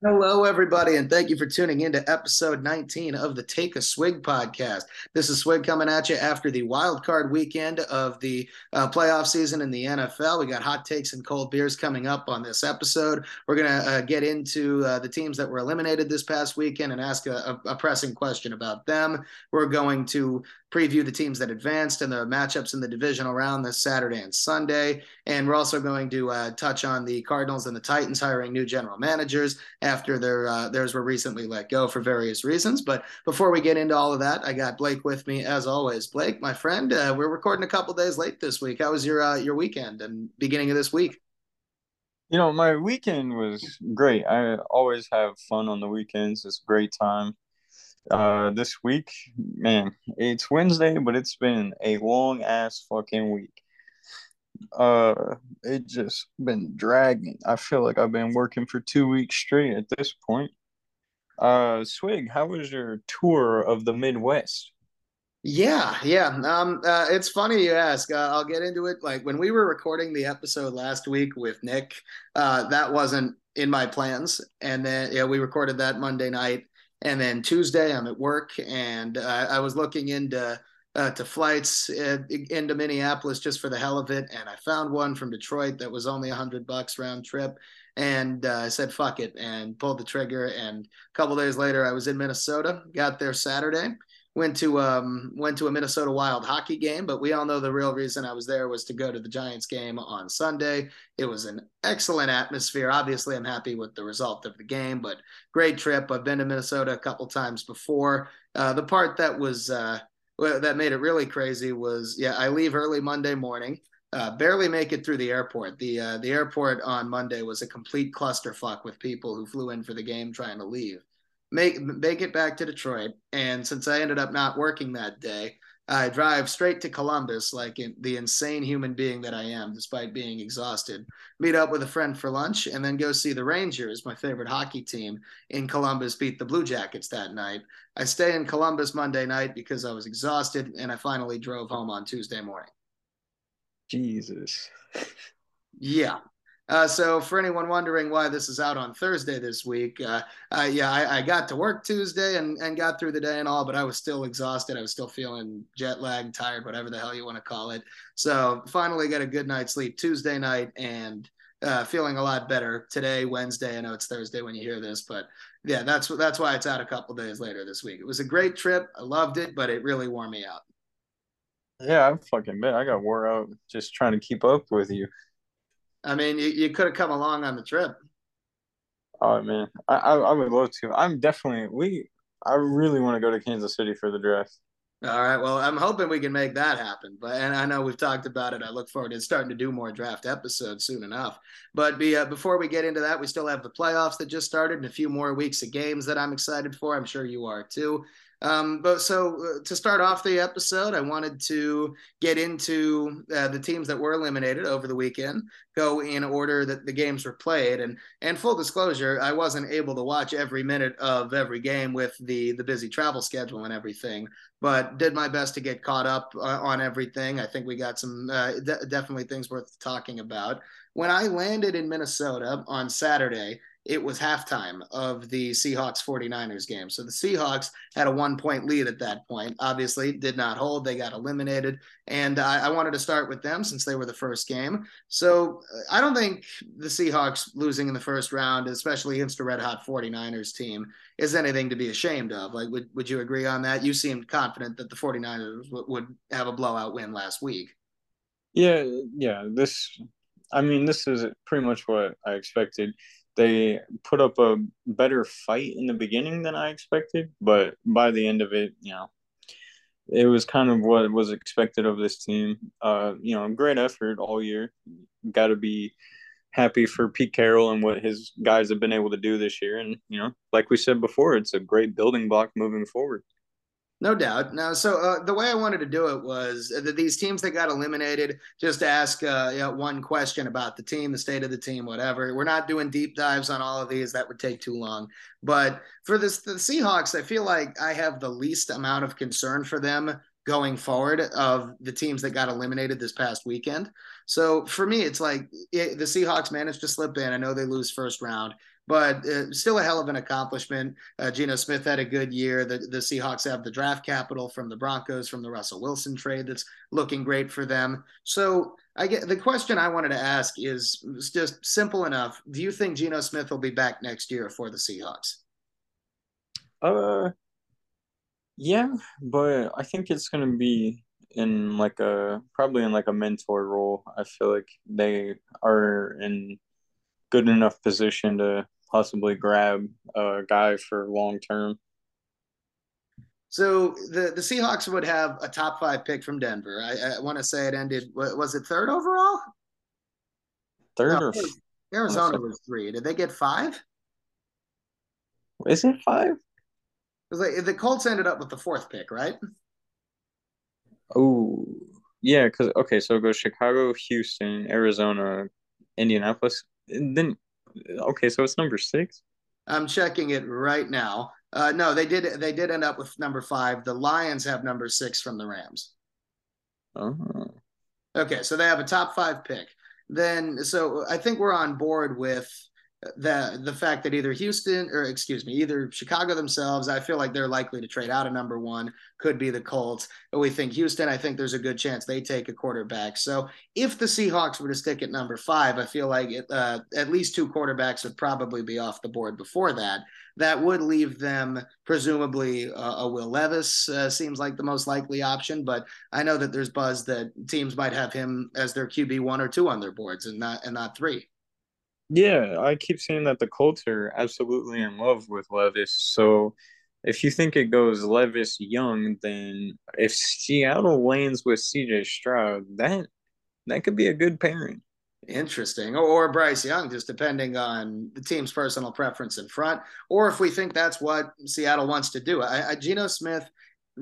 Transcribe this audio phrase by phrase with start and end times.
[0.00, 3.82] Hello, everybody, and thank you for tuning in to episode 19 of the Take a
[3.82, 4.84] Swig podcast.
[5.12, 9.26] This is Swig coming at you after the wild card weekend of the uh, playoff
[9.26, 10.38] season in the NFL.
[10.38, 13.24] We got hot takes and cold beers coming up on this episode.
[13.48, 16.92] We're going to uh, get into uh, the teams that were eliminated this past weekend
[16.92, 19.24] and ask a, a, a pressing question about them.
[19.50, 23.64] We're going to preview the teams that advanced and the matchups in the divisional round
[23.64, 25.02] this Saturday and Sunday.
[25.26, 28.66] And we're also going to uh, touch on the Cardinals and the Titans hiring new
[28.66, 32.82] general managers after their uh, theirs were recently let go for various reasons.
[32.82, 36.06] But before we get into all of that, I got Blake with me as always.
[36.06, 38.80] Blake, my friend, uh, we're recording a couple days late this week.
[38.80, 41.18] How was your uh, your weekend and beginning of this week?
[42.30, 44.26] You know, my weekend was great.
[44.26, 46.44] I always have fun on the weekends.
[46.44, 47.34] It's a great time.
[48.10, 53.62] Uh, this week, man, it's Wednesday, but it's been a long ass fucking week.
[54.72, 57.38] Uh, it just been dragging.
[57.46, 60.50] I feel like I've been working for two weeks straight at this point.
[61.38, 64.72] Uh, Swig, how was your tour of the Midwest?
[65.44, 66.40] Yeah, yeah.
[66.44, 68.10] Um, uh, it's funny you ask.
[68.10, 68.98] Uh, I'll get into it.
[69.02, 71.94] Like when we were recording the episode last week with Nick,
[72.34, 76.64] uh, that wasn't in my plans, and then yeah, we recorded that Monday night
[77.02, 80.60] and then Tuesday, I'm at work, and uh, I was looking into
[80.94, 82.18] uh, to flights uh,
[82.50, 85.90] into Minneapolis just for the hell of it, and I found one from Detroit that
[85.90, 87.56] was only a hundred bucks round trip,
[87.96, 90.46] and uh, I said fuck it and pulled the trigger.
[90.46, 93.94] And a couple days later, I was in Minnesota, got there Saturday,
[94.38, 97.72] went to um, went to a Minnesota Wild hockey game, but we all know the
[97.72, 100.90] real reason I was there was to go to the Giants game on Sunday.
[101.18, 102.92] It was an excellent atmosphere.
[102.92, 105.16] Obviously, I'm happy with the result of the game, but
[105.52, 106.12] great trip.
[106.12, 108.28] I've been to Minnesota a couple times before.
[108.54, 109.98] Uh, the part that was uh,
[110.38, 113.80] that made it really crazy was yeah, I leave early Monday morning.
[114.12, 115.80] Uh, barely make it through the airport.
[115.80, 119.82] The uh, the airport on Monday was a complete clusterfuck with people who flew in
[119.82, 121.02] for the game trying to leave
[121.50, 123.12] make make it back to Detroit.
[123.32, 125.56] And since I ended up not working that day,
[125.90, 130.12] I drive straight to Columbus, like in, the insane human being that I am, despite
[130.12, 131.06] being exhausted.
[131.40, 134.50] Meet up with a friend for lunch, and then go see the Rangers, my favorite
[134.50, 135.18] hockey team,
[135.48, 137.62] in Columbus beat the Blue Jackets that night.
[137.96, 141.88] I stay in Columbus Monday night because I was exhausted, and I finally drove home
[141.88, 142.70] on Tuesday morning.
[143.88, 144.68] Jesus.
[145.78, 146.18] Yeah,
[146.68, 150.68] uh, so for anyone wondering why this is out on Thursday this week, uh, uh,
[150.70, 153.64] yeah, I, I, got to work Tuesday and, and got through the day and all,
[153.64, 154.76] but I was still exhausted.
[154.76, 157.82] I was still feeling jet lagged, tired, whatever the hell you want to call it.
[158.16, 161.28] So finally got a good night's sleep Tuesday night and
[161.62, 163.78] uh, feeling a lot better today, Wednesday.
[163.78, 165.26] I know it's Thursday when you hear this, but
[165.64, 167.98] yeah, that's that's why it's out a couple days later this week.
[168.00, 168.88] It was a great trip.
[168.96, 170.60] I loved it, but it really wore me out.
[171.80, 172.74] Yeah, I'm fucking bad.
[172.74, 175.08] I got wore out just trying to keep up with you.
[176.08, 177.96] I mean, you, you could have come along on the trip.
[179.20, 180.92] Oh man, I, I, I would love to.
[180.92, 182.08] I'm definitely we.
[182.46, 184.56] I really want to go to Kansas City for the draft.
[185.04, 185.36] All right.
[185.36, 187.18] Well, I'm hoping we can make that happen.
[187.20, 188.62] But and I know we've talked about it.
[188.64, 191.38] I look forward to starting to do more draft episodes soon enough.
[191.74, 194.46] But be, uh, before we get into that, we still have the playoffs that just
[194.46, 196.96] started and a few more weeks of games that I'm excited for.
[196.96, 198.04] I'm sure you are too.
[198.40, 203.48] Um, but so uh, to start off the episode, I wanted to get into uh,
[203.48, 205.42] the teams that were eliminated over the weekend,
[205.74, 209.96] go in order that the games were played, and and full disclosure, I wasn't able
[209.96, 214.28] to watch every minute of every game with the the busy travel schedule and everything,
[214.60, 217.40] but did my best to get caught up uh, on everything.
[217.40, 220.60] I think we got some uh, de- definitely things worth talking about.
[220.94, 226.90] When I landed in Minnesota on Saturday, it was halftime of the Seahawks 49ers game.
[226.90, 229.56] So the Seahawks had a one point lead at that point.
[229.60, 230.84] Obviously, did not hold.
[230.84, 231.80] They got eliminated.
[232.06, 234.84] And I, I, wanted to start with them since they were the first game.
[235.08, 236.44] So uh, I don't think
[236.76, 241.34] the Seahawks losing in the first round, especially against a red hot 49ers team, is
[241.34, 242.52] anything to be ashamed of.
[242.52, 243.82] Like, would, would you agree on that?
[243.82, 247.74] You seemed confident that the 49ers w- would have a blowout win last week.
[248.52, 248.84] Yeah,
[249.16, 249.44] yeah.
[249.50, 249.98] This,
[250.52, 252.92] I mean, this is pretty much what I expected
[253.38, 258.26] they put up a better fight in the beginning than I expected, but by the
[258.26, 259.10] end of it, you know,
[260.08, 262.56] it was kind of what was expected of this team.
[262.82, 264.72] Uh, you know, great effort all year.
[265.30, 265.94] Got to be
[266.50, 269.78] happy for Pete Carroll and what his guys have been able to do this year.
[269.78, 273.22] And you know, like we said before, it's a great building block moving forward.
[274.00, 274.54] No doubt.
[274.54, 277.50] Now, so uh, the way I wanted to do it was that these teams that
[277.50, 281.50] got eliminated, just ask uh, you know, one question about the team, the state of
[281.50, 282.32] the team, whatever.
[282.32, 285.08] We're not doing deep dives on all of these; that would take too long.
[285.42, 289.64] But for this, the Seahawks, I feel like I have the least amount of concern
[289.64, 293.90] for them going forward of the teams that got eliminated this past weekend.
[294.24, 297.34] So for me, it's like it, the Seahawks managed to slip in.
[297.34, 298.54] I know they lose first round,
[298.86, 300.96] but uh, still a hell of an accomplishment.
[301.18, 302.64] Uh, Geno Smith had a good year.
[302.64, 306.46] The, the Seahawks have the draft capital from the Broncos from the Russell Wilson trade
[306.46, 308.02] that's looking great for them.
[308.24, 311.04] So I get the question I wanted to ask is
[311.34, 312.40] just simple enough.
[312.50, 315.34] Do you think Geno Smith will be back next year for the Seahawks?
[316.80, 317.32] Uh,
[318.58, 323.66] yeah, but I think it's gonna be in like a probably in like a mentor
[323.66, 324.02] role.
[324.16, 326.58] I feel like they are in
[327.30, 331.78] good enough position to possibly grab a guy for long term.
[333.48, 336.82] So the the Seahawks would have a top five pick from Denver.
[336.82, 338.10] I, I want to say it ended.
[338.14, 339.40] Was it third overall?
[340.96, 341.32] Third no, or
[341.94, 342.90] Arizona was three.
[342.90, 343.80] Did they get five?
[345.66, 346.34] Is it five?
[347.30, 349.34] Like, the Colts ended up with the fourth pick, right?
[351.14, 351.66] Oh,
[352.22, 352.46] yeah.
[352.46, 355.46] Because okay, so it goes Chicago, Houston, Arizona,
[355.96, 357.36] Indianapolis, and then
[357.98, 359.22] okay, so it's number six.
[359.66, 361.32] I'm checking it right now.
[361.52, 362.40] Uh, no, they did.
[362.40, 363.84] They did end up with number five.
[363.84, 365.92] The Lions have number six from the Rams.
[366.96, 367.16] Oh.
[368.16, 369.68] Okay, so they have a top five pick.
[370.08, 372.50] Then, so I think we're on board with
[373.16, 377.32] the the fact that either Houston or excuse me, either Chicago themselves, I feel like
[377.32, 378.92] they're likely to trade out of number one.
[379.18, 380.08] Could be the Colts.
[380.32, 381.08] But we think Houston.
[381.08, 383.16] I think there's a good chance they take a quarterback.
[383.16, 386.80] So if the Seahawks were to stick at number five, I feel like it, uh,
[386.96, 390.00] at least two quarterbacks would probably be off the board before that.
[390.36, 395.22] That would leave them presumably uh, a Will Levis uh, seems like the most likely
[395.22, 395.64] option.
[395.64, 399.40] But I know that there's buzz that teams might have him as their QB one
[399.40, 401.28] or two on their boards and not and not three.
[402.10, 405.94] Yeah, I keep saying that the Colts are absolutely in love with Levis.
[405.98, 406.54] So
[407.04, 413.06] if you think it goes Levis Young, then if Seattle lands with CJ Stroud, that
[413.66, 414.82] that could be a good pairing.
[415.26, 415.94] Interesting.
[415.94, 420.40] Or, or, Bryce Young, just depending on the team's personal preference in front, or if
[420.40, 422.40] we think that's what Seattle wants to do.
[422.40, 423.44] I, I, Geno Smith,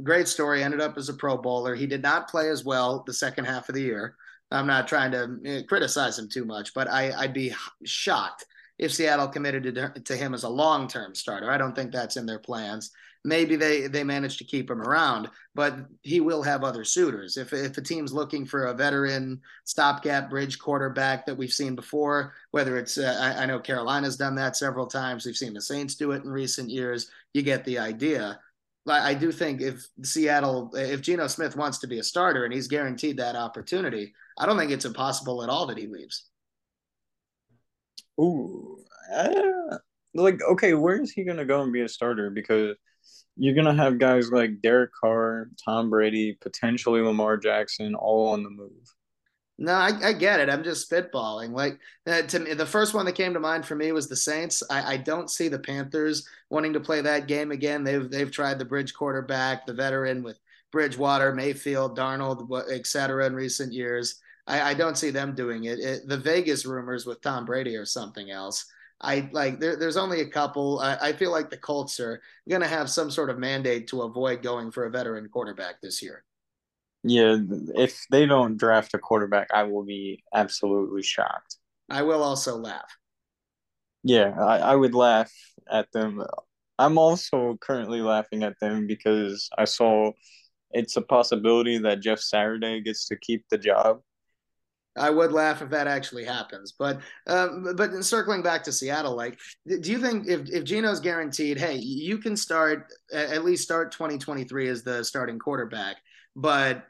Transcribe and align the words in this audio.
great 0.03 0.29
story, 0.29 0.63
ended 0.63 0.81
up 0.81 0.97
as 0.97 1.09
a 1.09 1.15
Pro 1.15 1.37
Bowler. 1.37 1.75
He 1.75 1.87
did 1.87 2.03
not 2.03 2.29
play 2.29 2.49
as 2.51 2.65
well 2.65 3.03
the 3.07 3.15
second 3.15 3.47
half 3.47 3.69
of 3.69 3.75
the 3.75 3.83
year. 3.83 4.15
I'm 4.51 4.67
not 4.67 4.89
trying 4.89 5.13
to 5.13 5.39
eh, 5.45 5.63
criticize 5.63 6.19
him 6.19 6.29
too 6.29 6.45
much, 6.45 6.73
but 6.75 6.89
I, 6.89 7.13
would 7.21 7.33
be 7.33 7.53
shocked 7.85 8.47
if 8.79 8.93
Seattle 8.93 9.29
committed 9.29 9.75
to, 9.75 10.01
to 10.01 10.17
him 10.17 10.35
as 10.35 10.45
a 10.45 10.49
long 10.49 10.89
term 10.89 11.15
starter. 11.15 11.51
I 11.51 11.59
don't 11.59 11.75
think 11.75 11.93
that's 11.93 12.17
in 12.17 12.27
their 12.27 12.39
plans. 12.39 12.91
Maybe 13.25 13.57
they 13.57 13.89
they 13.89 14.05
manage 14.05 14.37
to 14.37 14.45
keep 14.45 14.71
him 14.71 14.81
around, 14.81 15.29
but 15.53 15.79
he 16.03 16.21
will 16.21 16.45
have 16.45 16.63
other 16.63 16.85
suitors. 16.85 17.37
If 17.37 17.53
if 17.53 17.77
a 17.77 17.83
team's 17.83 18.13
looking 18.13 18.47
for 18.47 18.67
a 18.67 18.75
veteran 18.75 19.41
stopgap 19.65 20.31
bridge 20.31 20.61
quarterback 20.61 21.27
that 21.27 21.37
we've 21.37 21.53
seen 21.53 21.75
before, 21.75 22.35
whether 22.53 22.77
it's 22.77 22.99
uh, 22.99 23.19
I, 23.21 23.43
I 23.43 23.47
know 23.47 23.59
Carolina's 23.59 24.17
done 24.17 24.37
that 24.37 24.57
several 24.57 24.87
times. 24.87 25.27
We've 25.27 25.37
seen 25.37 25.55
the 25.55 25.61
Saints 25.61 25.97
do 25.97 26.13
it 26.13 26.23
in 26.23 26.31
recent 26.31 26.71
years. 26.71 27.11
You 27.35 27.43
get 27.43 27.65
the 27.65 27.81
idea. 27.81 28.39
I 28.89 29.15
do 29.15 29.33
think 29.33 29.61
if 29.61 29.89
Seattle, 30.03 30.71
if 30.75 31.03
Geno 31.03 31.27
Smith 31.27 31.57
wants 31.57 31.79
to 31.79 31.89
be 31.89 31.99
a 31.99 32.05
starter 32.05 32.45
and 32.45 32.55
he's 32.55 32.69
guaranteed 32.69 33.17
that 33.17 33.35
opportunity, 33.35 34.15
I 34.39 34.47
don't 34.47 34.59
think 34.59 34.71
it's 34.71 34.85
impossible 34.85 35.43
at 35.43 35.49
all 35.49 35.67
that 35.67 35.79
he 35.79 35.87
leaves. 35.87 36.29
Ooh, 38.21 38.79
uh, 39.13 39.79
like 40.15 40.41
okay, 40.43 40.75
where 40.75 41.01
is 41.01 41.13
he 41.13 41.25
gonna 41.25 41.45
go 41.45 41.63
and 41.63 41.73
be 41.73 41.83
a 41.83 41.89
starter? 41.89 42.31
Because 42.31 42.77
you're 43.37 43.55
gonna 43.55 43.75
have 43.75 43.99
guys 43.99 44.31
like 44.31 44.63
Derek 44.63 44.91
Carr, 44.99 45.51
Tom 45.65 45.91
Brady, 45.91 46.39
potentially 46.41 47.03
Lamar 47.03 47.37
Jackson, 47.37 47.95
all 47.95 48.29
on 48.29 48.43
the 48.43 48.51
move. 48.51 48.95
No, 49.59 49.73
I, 49.73 49.91
I 50.03 50.13
get 50.13 50.41
it. 50.41 50.51
I'm 50.51 50.65
just 50.65 50.91
spitballing. 50.91 51.53
Like 51.53 51.79
uh, 52.07 52.23
to 52.23 52.39
me, 52.41 52.55
the 52.55 52.67
first 52.67 52.93
one 52.93 53.07
that 53.07 53.15
came 53.15 53.33
to 53.33 53.41
mind 53.41 53.65
for 53.65 53.75
me 53.75 53.91
was 53.93 54.09
the 54.09 54.17
Saints. 54.17 54.63
I, 54.71 54.95
I 54.95 54.97
don't 54.99 55.31
see 55.31 55.49
the 55.49 55.59
Panthers 55.59 56.29
wanting 56.51 56.75
to 56.75 56.81
play 56.81 57.01
that 57.01 57.27
game 57.27 57.51
again. 57.53 57.83
They've 57.83 58.11
they've 58.11 58.31
tried 58.31 58.59
the 58.59 58.67
bridge 58.67 58.93
quarterback, 58.93 59.65
the 59.65 59.73
veteran 59.73 60.23
with 60.23 60.39
Bridgewater, 60.73 61.35
Mayfield, 61.35 61.97
Darnold, 61.97 62.71
et 62.71 62.87
cetera, 62.87 63.27
in 63.27 63.35
recent 63.35 63.73
years. 63.73 64.21
I, 64.47 64.71
I 64.71 64.75
don't 64.75 64.99
see 64.99 65.11
them 65.11 65.35
doing 65.35 65.65
it. 65.65 65.79
it. 65.79 66.09
The 66.09 66.19
Vegas 66.19 66.67
rumors 66.67 67.07
with 67.07 67.21
Tom 67.21 67.45
Brady 67.45 67.77
or 67.77 67.85
something 67.85 68.31
else. 68.31 68.65
I 69.01 69.29
like 69.33 69.61
there, 69.61 69.77
there's 69.77 69.97
only 69.97 70.21
a 70.23 70.29
couple. 70.29 70.79
I, 70.81 70.97
I 70.97 71.13
feel 71.13 71.31
like 71.31 71.51
the 71.51 71.59
Colts 71.59 72.01
are 72.01 72.23
going 72.49 72.63
to 72.63 72.69
have 72.69 72.89
some 72.89 73.11
sort 73.11 73.29
of 73.29 73.39
mandate 73.39 73.89
to 73.89 74.03
avoid 74.03 74.43
going 74.43 74.71
for 74.71 74.85
a 74.85 74.91
veteran 74.91 75.29
quarterback 75.29 75.81
this 75.83 76.03
year. 76.03 76.25
Yeah, 77.03 77.37
if 77.75 78.05
they 78.11 78.27
don't 78.27 78.57
draft 78.57 78.95
a 78.95 78.99
quarterback, 78.99 79.49
I 79.53 79.65
will 79.65 79.85
be 79.85 80.25
absolutely 80.35 81.03
shocked. 81.03 81.57
I 81.89 82.03
will 82.03 82.23
also 82.23 82.57
laugh. 82.57 82.97
Yeah, 84.03 84.35
I, 84.39 84.59
I 84.59 84.75
would 84.75 84.95
laugh 84.95 85.33
at 85.71 85.91
them. 85.93 86.25
I'm 86.79 86.99
also 86.99 87.57
currently 87.61 88.01
laughing 88.01 88.43
at 88.43 88.59
them 88.61 88.87
because 88.87 89.49
I 89.57 89.67
saw 89.67 90.13
it's 90.71 90.97
a 90.97 91.03
possibility 91.03 91.79
that 91.79 92.01
Jeff 92.01 92.19
Saturday 92.19 92.81
gets 92.81 93.07
to 93.09 93.17
keep 93.17 93.45
the 93.51 93.59
job. 93.59 94.01
I 94.97 95.11
would 95.11 95.33
laugh 95.33 95.63
if 95.63 95.71
that 95.71 95.87
actually 95.87 96.25
happens. 96.25 96.73
But 96.79 97.01
um, 97.27 97.75
but 97.77 98.05
circling 98.05 98.43
back 98.43 98.65
to 98.65 98.73
Seattle, 98.73 99.17
like, 99.17 99.39
do 99.67 99.91
you 99.91 99.99
think 99.99 100.27
if 100.27 100.49
if 100.51 100.65
Geno's 100.65 101.01
guaranteed, 101.01 101.59
hey, 101.59 101.77
you 101.77 102.19
can 102.19 102.37
start 102.37 102.93
at 103.13 103.45
least 103.45 103.65
start 103.65 103.93
2023 103.93 104.69
as 104.69 104.83
the 104.83 105.05
starting 105.05 105.39
quarterback, 105.39 105.97
but 106.35 106.87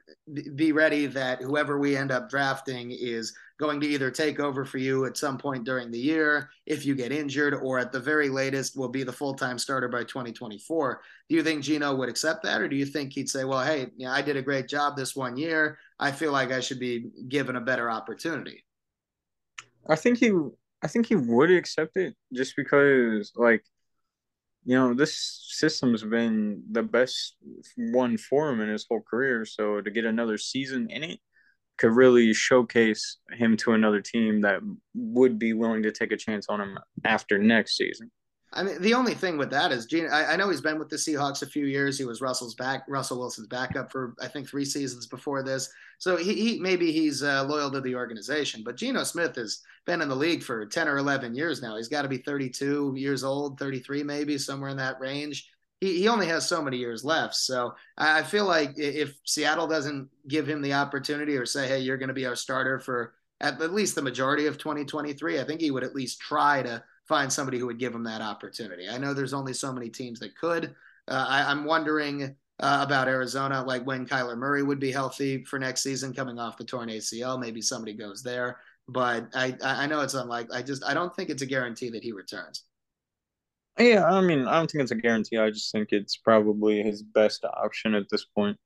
be 0.55 0.73
ready 0.73 1.07
that 1.07 1.41
whoever 1.41 1.79
we 1.79 1.97
end 1.97 2.11
up 2.11 2.29
drafting 2.29 2.91
is 2.91 3.33
going 3.59 3.81
to 3.81 3.87
either 3.87 4.11
take 4.11 4.39
over 4.39 4.65
for 4.65 4.79
you 4.79 5.07
at 5.07 5.17
some 5.17 5.39
point 5.39 5.65
during 5.65 5.91
the 5.91 5.99
year 5.99 6.51
if 6.67 6.85
you 6.85 6.95
get 6.95 7.13
injured, 7.13 7.55
or 7.55 7.79
at 7.79 7.93
the 7.93 8.01
very 8.01 8.29
latest 8.29 8.77
will 8.77 8.89
be 8.89 9.03
the 9.03 9.13
full 9.13 9.35
time 9.35 9.59
starter 9.59 9.89
by 9.89 10.05
2024. 10.05 11.01
Do 11.29 11.35
you 11.35 11.43
think 11.43 11.63
Geno 11.63 11.95
would 11.95 12.09
accept 12.09 12.43
that, 12.43 12.61
or 12.61 12.69
do 12.69 12.77
you 12.77 12.87
think 12.87 13.13
he'd 13.13 13.31
say, 13.31 13.45
"Well, 13.45 13.65
hey, 13.65 13.89
yeah, 13.97 14.13
I 14.13 14.23
did 14.23 14.37
a 14.37 14.43
great 14.43 14.69
job 14.69 14.97
this 14.97 15.17
one 15.17 15.37
year. 15.37 15.79
I 15.99 16.13
feel 16.13 16.33
like 16.33 16.53
I 16.53 16.61
should 16.61 16.79
be 16.79 17.11
given 17.29 17.57
a 17.57 17.61
better 17.61 17.91
opportunity"? 17.91 18.65
I 19.89 19.97
think 19.97 20.19
he, 20.19 20.33
I 20.83 20.89
think 20.89 21.07
he 21.07 21.17
would 21.17 21.51
accept 21.51 21.97
it 21.97 22.15
just 22.33 22.57
because, 22.57 23.33
like, 23.37 23.65
you 24.65 24.75
know, 24.75 24.95
this 24.95 25.47
system's 25.49 26.03
been 26.03 26.63
the 26.71 26.83
best 26.83 27.37
one 27.77 28.17
for 28.19 28.51
him 28.51 28.61
in 28.61 28.69
his 28.69 28.85
whole 28.89 29.01
career. 29.01 29.45
So 29.45 29.81
to 29.81 29.91
get 29.91 30.05
another 30.05 30.39
season 30.39 30.91
in 30.91 31.05
it 31.05 31.21
could 31.79 31.93
really 31.93 32.33
showcase 32.33 33.19
him 33.33 33.57
to 33.59 33.73
another 33.73 34.01
team 34.01 34.41
that 34.41 34.61
would 34.95 35.39
be 35.39 35.53
willing 35.53 35.83
to 35.83 35.93
take 35.93 36.13
a 36.13 36.17
chance 36.17 36.47
on 36.49 36.61
him 36.61 36.79
after 37.05 37.39
next 37.39 37.77
season. 37.77 38.11
I 38.53 38.63
mean, 38.63 38.81
the 38.81 38.95
only 38.95 39.13
thing 39.13 39.37
with 39.37 39.51
that 39.51 39.71
is 39.71 39.87
Gene. 39.87 40.09
I, 40.11 40.33
I, 40.33 40.37
know 40.37 40.49
he's 40.49 40.63
been 40.63 40.79
with 40.79 40.89
the 40.89 40.97
Seahawks 40.97 41.43
a 41.43 41.47
few 41.47 41.67
years. 41.67 41.99
He 41.99 42.07
was 42.07 42.23
Russell's 42.23 42.55
back, 42.55 42.85
Russell 42.89 43.19
Wilson's 43.19 43.49
backup 43.49 43.93
for 43.93 44.15
I 44.21 44.29
think 44.29 44.49
three 44.49 44.65
seasons 44.65 45.07
before 45.07 45.43
this. 45.43 45.71
So 45.99 46.17
he, 46.17 46.33
he 46.33 46.59
maybe 46.59 46.91
he's 46.91 47.23
uh, 47.23 47.45
loyal 47.45 47.71
to 47.73 47.81
the 47.81 47.95
organization. 47.95 48.63
But 48.65 48.77
Geno 48.77 49.05
Smith 49.05 49.37
has 49.37 49.63
been 49.85 50.01
in 50.01 50.09
the 50.09 50.17
league 50.17 50.43
for 50.43 50.65
ten 50.65 50.89
or 50.89 50.97
eleven 50.97 51.35
years 51.35 51.61
now. 51.61 51.77
He's 51.77 51.89
got 51.89 52.03
to 52.03 52.09
be 52.09 52.19
thirty-two 52.19 52.95
years 52.97 53.25
old, 53.25 53.59
thirty-three 53.59 54.03
maybe 54.05 54.39
somewhere 54.39 54.71
in 54.71 54.77
that 54.79 55.01
range. 55.01 55.51
He, 55.81 55.99
he 56.01 56.09
only 56.09 56.27
has 56.27 56.49
so 56.49 56.63
many 56.63 56.77
years 56.77 57.05
left. 57.05 57.35
So 57.35 57.75
I 57.97 58.23
feel 58.23 58.47
like 58.47 58.75
if 58.77 59.19
Seattle 59.25 59.67
doesn't 59.67 60.09
give 60.29 60.49
him 60.49 60.63
the 60.63 60.75
opportunity 60.75 61.37
or 61.37 61.47
say, 61.47 61.69
hey, 61.69 61.81
you're 61.81 61.99
going 61.99 62.09
to 62.09 62.15
be 62.15 62.27
our 62.27 62.37
starter 62.37 62.79
for 62.79 63.15
at, 63.41 63.61
least 63.73 63.95
the 63.95 64.03
majority 64.03 64.47
of 64.47 64.59
2023, 64.59 65.41
I 65.41 65.45
think 65.45 65.61
he 65.61 65.71
would 65.71 65.85
at 65.85 65.95
least 65.95 66.21
try 66.21 66.63
to 66.63 66.83
find 67.07 67.33
somebody 67.33 67.59
who 67.59 67.67
would 67.67 67.79
give 67.79 67.95
him 67.95 68.05
that 68.05 68.23
opportunity. 68.23 68.89
I 68.89 68.99
know 68.99 69.15
there's 69.15 69.35
only 69.35 69.53
so 69.53 69.73
many 69.73 69.91
teams 69.91 70.19
that 70.21 70.37
could. 70.37 70.75
Uh, 71.09 71.27
I, 71.29 71.51
I'm 71.51 71.65
wondering 71.65 72.35
uh, 72.59 72.81
about 72.83 73.09
Arizona, 73.09 73.63
like 73.63 73.87
when 73.87 74.07
Kyler 74.07 74.37
Murray 74.37 74.63
would 74.63 74.81
be 74.81 74.91
healthy 74.91 75.45
for 75.45 75.59
next 75.59 75.83
season, 75.83 76.15
coming 76.15 76.39
off 76.39 76.57
the 76.57 76.65
torn 76.65 76.89
ACL. 76.89 77.39
Maybe 77.39 77.61
somebody 77.61 77.93
goes 77.93 78.23
there, 78.23 78.59
but 78.89 79.29
I 79.35 79.57
I 79.63 79.87
know 79.87 80.01
it's 80.01 80.15
unlikely. 80.15 80.57
I 80.57 80.63
just 80.63 80.83
I 80.83 80.95
don't 80.95 81.15
think 81.15 81.29
it's 81.29 81.43
a 81.43 81.47
guarantee 81.47 81.91
that 81.91 82.03
he 82.03 82.13
returns. 82.13 82.65
Yeah, 83.79 84.05
I 84.05 84.21
mean, 84.21 84.47
I 84.47 84.57
don't 84.57 84.71
think 84.71 84.83
it's 84.83 84.93
a 84.93 84.97
guarantee. 84.97 85.37
I 85.37 85.51
just 85.51 85.71
think 85.71 85.89
it's 85.93 86.17
probably 86.17 86.83
his 86.83 87.03
best 87.03 87.45
option 87.45 87.95
at 87.95 88.09
this 88.11 88.25
point. 88.25 88.57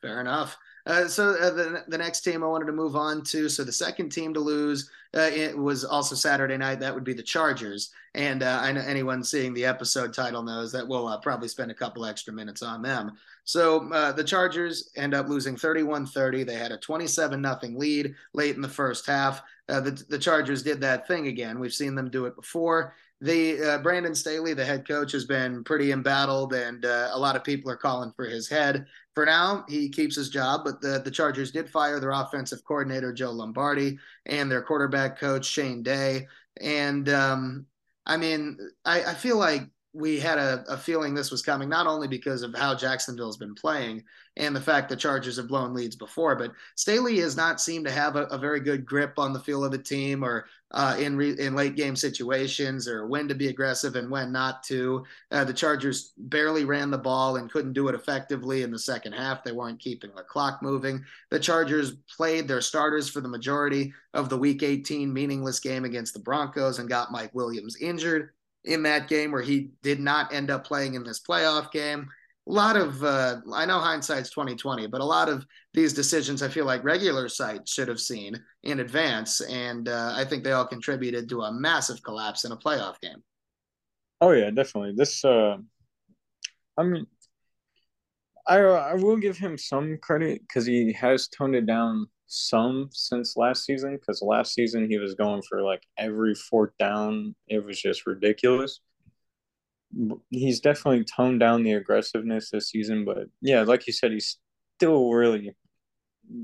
Fair 0.00 0.20
enough. 0.20 0.56
Uh, 0.86 1.06
so 1.06 1.36
uh, 1.38 1.50
the 1.50 1.84
the 1.88 1.98
next 1.98 2.20
team 2.20 2.42
I 2.42 2.46
wanted 2.46 2.66
to 2.66 2.72
move 2.72 2.96
on 2.96 3.22
to. 3.24 3.48
So 3.48 3.62
the 3.62 3.72
second 3.72 4.10
team 4.10 4.32
to 4.34 4.40
lose 4.40 4.90
uh, 5.14 5.30
it 5.32 5.56
was 5.56 5.84
also 5.84 6.14
Saturday 6.14 6.56
night. 6.56 6.80
That 6.80 6.94
would 6.94 7.04
be 7.04 7.12
the 7.12 7.22
Chargers. 7.22 7.90
And 8.14 8.42
uh, 8.42 8.60
I 8.62 8.72
know 8.72 8.80
anyone 8.80 9.22
seeing 9.22 9.54
the 9.54 9.64
episode 9.64 10.14
title 10.14 10.42
knows 10.42 10.72
that 10.72 10.86
we'll 10.86 11.08
uh, 11.08 11.18
probably 11.18 11.48
spend 11.48 11.70
a 11.70 11.74
couple 11.74 12.04
extra 12.04 12.32
minutes 12.32 12.62
on 12.62 12.82
them. 12.82 13.12
So 13.44 13.90
uh, 13.92 14.12
the 14.12 14.24
Chargers 14.24 14.90
end 14.96 15.14
up 15.14 15.28
losing 15.28 15.56
31-30. 15.56 16.46
They 16.46 16.54
had 16.54 16.72
a 16.72 16.78
27 16.78 17.40
nothing 17.40 17.78
lead 17.78 18.14
late 18.34 18.56
in 18.56 18.62
the 18.62 18.68
first 18.68 19.06
half. 19.06 19.42
the 19.66 20.02
the 20.08 20.18
Chargers 20.18 20.62
did 20.62 20.80
that 20.82 21.06
thing 21.06 21.26
again. 21.26 21.58
We've 21.58 21.72
seen 21.72 21.94
them 21.94 22.10
do 22.10 22.26
it 22.26 22.36
before 22.36 22.94
the 23.20 23.60
uh, 23.62 23.78
Brandon 23.78 24.14
Staley, 24.14 24.54
the 24.54 24.64
head 24.64 24.86
coach, 24.86 25.12
has 25.12 25.24
been 25.24 25.64
pretty 25.64 25.90
embattled, 25.90 26.52
and 26.54 26.84
uh, 26.84 27.10
a 27.12 27.18
lot 27.18 27.34
of 27.34 27.42
people 27.42 27.70
are 27.70 27.76
calling 27.76 28.12
for 28.14 28.24
his 28.24 28.48
head. 28.48 28.86
For 29.14 29.26
now, 29.26 29.64
he 29.68 29.88
keeps 29.88 30.14
his 30.14 30.28
job, 30.28 30.62
but 30.64 30.80
the 30.80 31.00
the 31.04 31.10
Chargers 31.10 31.50
did 31.50 31.68
fire 31.68 31.98
their 31.98 32.12
offensive 32.12 32.64
coordinator 32.64 33.12
Joe 33.12 33.32
Lombardi 33.32 33.98
and 34.26 34.50
their 34.50 34.62
quarterback 34.62 35.18
coach 35.18 35.46
Shane 35.46 35.82
Day. 35.82 36.28
And 36.60 37.08
um, 37.08 37.66
I 38.06 38.16
mean, 38.16 38.56
I, 38.84 39.02
I 39.02 39.14
feel 39.14 39.36
like 39.36 39.62
we 39.92 40.20
had 40.20 40.38
a, 40.38 40.64
a, 40.68 40.76
feeling 40.76 41.14
this 41.14 41.30
was 41.30 41.42
coming, 41.42 41.68
not 41.68 41.86
only 41.86 42.06
because 42.06 42.42
of 42.42 42.54
how 42.54 42.74
Jacksonville's 42.74 43.36
been 43.36 43.54
playing 43.54 44.04
and 44.38 44.54
the 44.54 44.60
fact 44.60 44.88
the 44.88 44.96
Chargers 44.96 45.36
have 45.36 45.48
blown 45.48 45.74
leads 45.74 45.96
before, 45.96 46.36
but 46.36 46.52
Staley 46.76 47.18
has 47.18 47.36
not 47.36 47.60
seemed 47.60 47.84
to 47.86 47.90
have 47.90 48.16
a, 48.16 48.22
a 48.24 48.38
very 48.38 48.60
good 48.60 48.86
grip 48.86 49.18
on 49.18 49.32
the 49.32 49.40
feel 49.40 49.64
of 49.64 49.72
the 49.72 49.78
team 49.78 50.24
or 50.24 50.46
uh, 50.70 50.96
in 50.98 51.16
re, 51.16 51.34
in 51.38 51.54
late 51.54 51.74
game 51.74 51.96
situations 51.96 52.86
or 52.86 53.06
when 53.06 53.26
to 53.26 53.34
be 53.34 53.48
aggressive 53.48 53.96
and 53.96 54.10
when 54.10 54.30
not 54.30 54.62
to. 54.62 55.04
Uh, 55.32 55.44
the 55.44 55.52
Chargers 55.52 56.12
barely 56.16 56.64
ran 56.64 56.90
the 56.90 56.98
ball 56.98 57.36
and 57.36 57.50
couldn't 57.50 57.72
do 57.72 57.88
it 57.88 57.94
effectively 57.94 58.62
in 58.62 58.70
the 58.70 58.78
second 58.78 59.12
half. 59.12 59.42
They 59.42 59.52
weren't 59.52 59.80
keeping 59.80 60.10
the 60.14 60.22
clock 60.22 60.62
moving. 60.62 61.04
The 61.30 61.40
Chargers 61.40 61.94
played 62.16 62.46
their 62.46 62.60
starters 62.60 63.10
for 63.10 63.20
the 63.20 63.28
majority 63.28 63.92
of 64.14 64.28
the 64.28 64.38
Week 64.38 64.62
18 64.62 65.12
meaningless 65.12 65.58
game 65.58 65.84
against 65.84 66.14
the 66.14 66.20
Broncos 66.20 66.78
and 66.78 66.88
got 66.88 67.12
Mike 67.12 67.34
Williams 67.34 67.76
injured 67.76 68.30
in 68.64 68.82
that 68.82 69.08
game 69.08 69.32
where 69.32 69.42
he 69.42 69.70
did 69.82 69.98
not 69.98 70.32
end 70.32 70.50
up 70.50 70.64
playing 70.64 70.94
in 70.94 71.02
this 71.02 71.20
playoff 71.20 71.72
game. 71.72 72.08
A 72.48 72.52
lot 72.52 72.76
of 72.76 73.04
uh, 73.04 73.36
I 73.52 73.66
know 73.66 73.78
hindsight's 73.78 74.30
twenty 74.30 74.56
twenty, 74.56 74.86
but 74.86 75.02
a 75.02 75.04
lot 75.04 75.28
of 75.28 75.44
these 75.74 75.92
decisions 75.92 76.42
I 76.42 76.48
feel 76.48 76.64
like 76.64 76.82
regular 76.82 77.28
sites 77.28 77.72
should 77.72 77.88
have 77.88 78.00
seen 78.00 78.42
in 78.62 78.80
advance, 78.80 79.42
and 79.42 79.88
uh, 79.88 80.14
I 80.16 80.24
think 80.24 80.44
they 80.44 80.52
all 80.52 80.66
contributed 80.66 81.28
to 81.28 81.42
a 81.42 81.52
massive 81.52 82.02
collapse 82.02 82.44
in 82.44 82.52
a 82.52 82.56
playoff 82.56 82.98
game. 83.00 83.22
Oh 84.20 84.30
yeah, 84.30 84.50
definitely. 84.50 84.94
This, 84.96 85.24
uh, 85.24 85.58
I 86.76 86.82
mean, 86.82 87.06
I 88.46 88.58
I 88.60 88.94
will 88.94 89.18
give 89.18 89.36
him 89.36 89.58
some 89.58 89.98
credit 90.00 90.40
because 90.40 90.64
he 90.64 90.92
has 90.94 91.28
toned 91.28 91.54
it 91.54 91.66
down 91.66 92.06
some 92.28 92.88
since 92.92 93.36
last 93.36 93.64
season 93.64 93.96
because 93.96 94.22
last 94.22 94.54
season 94.54 94.88
he 94.88 94.98
was 94.98 95.14
going 95.14 95.42
for 95.48 95.62
like 95.62 95.82
every 95.98 96.34
fourth 96.34 96.70
down. 96.78 97.34
It 97.48 97.64
was 97.64 97.80
just 97.80 98.06
ridiculous. 98.06 98.80
He's 100.30 100.60
definitely 100.60 101.04
toned 101.04 101.40
down 101.40 101.62
the 101.62 101.72
aggressiveness 101.72 102.50
this 102.50 102.70
season, 102.70 103.04
but 103.04 103.26
yeah, 103.40 103.62
like 103.62 103.86
you 103.86 103.92
said, 103.92 104.12
he's 104.12 104.38
still 104.76 105.10
really 105.10 105.54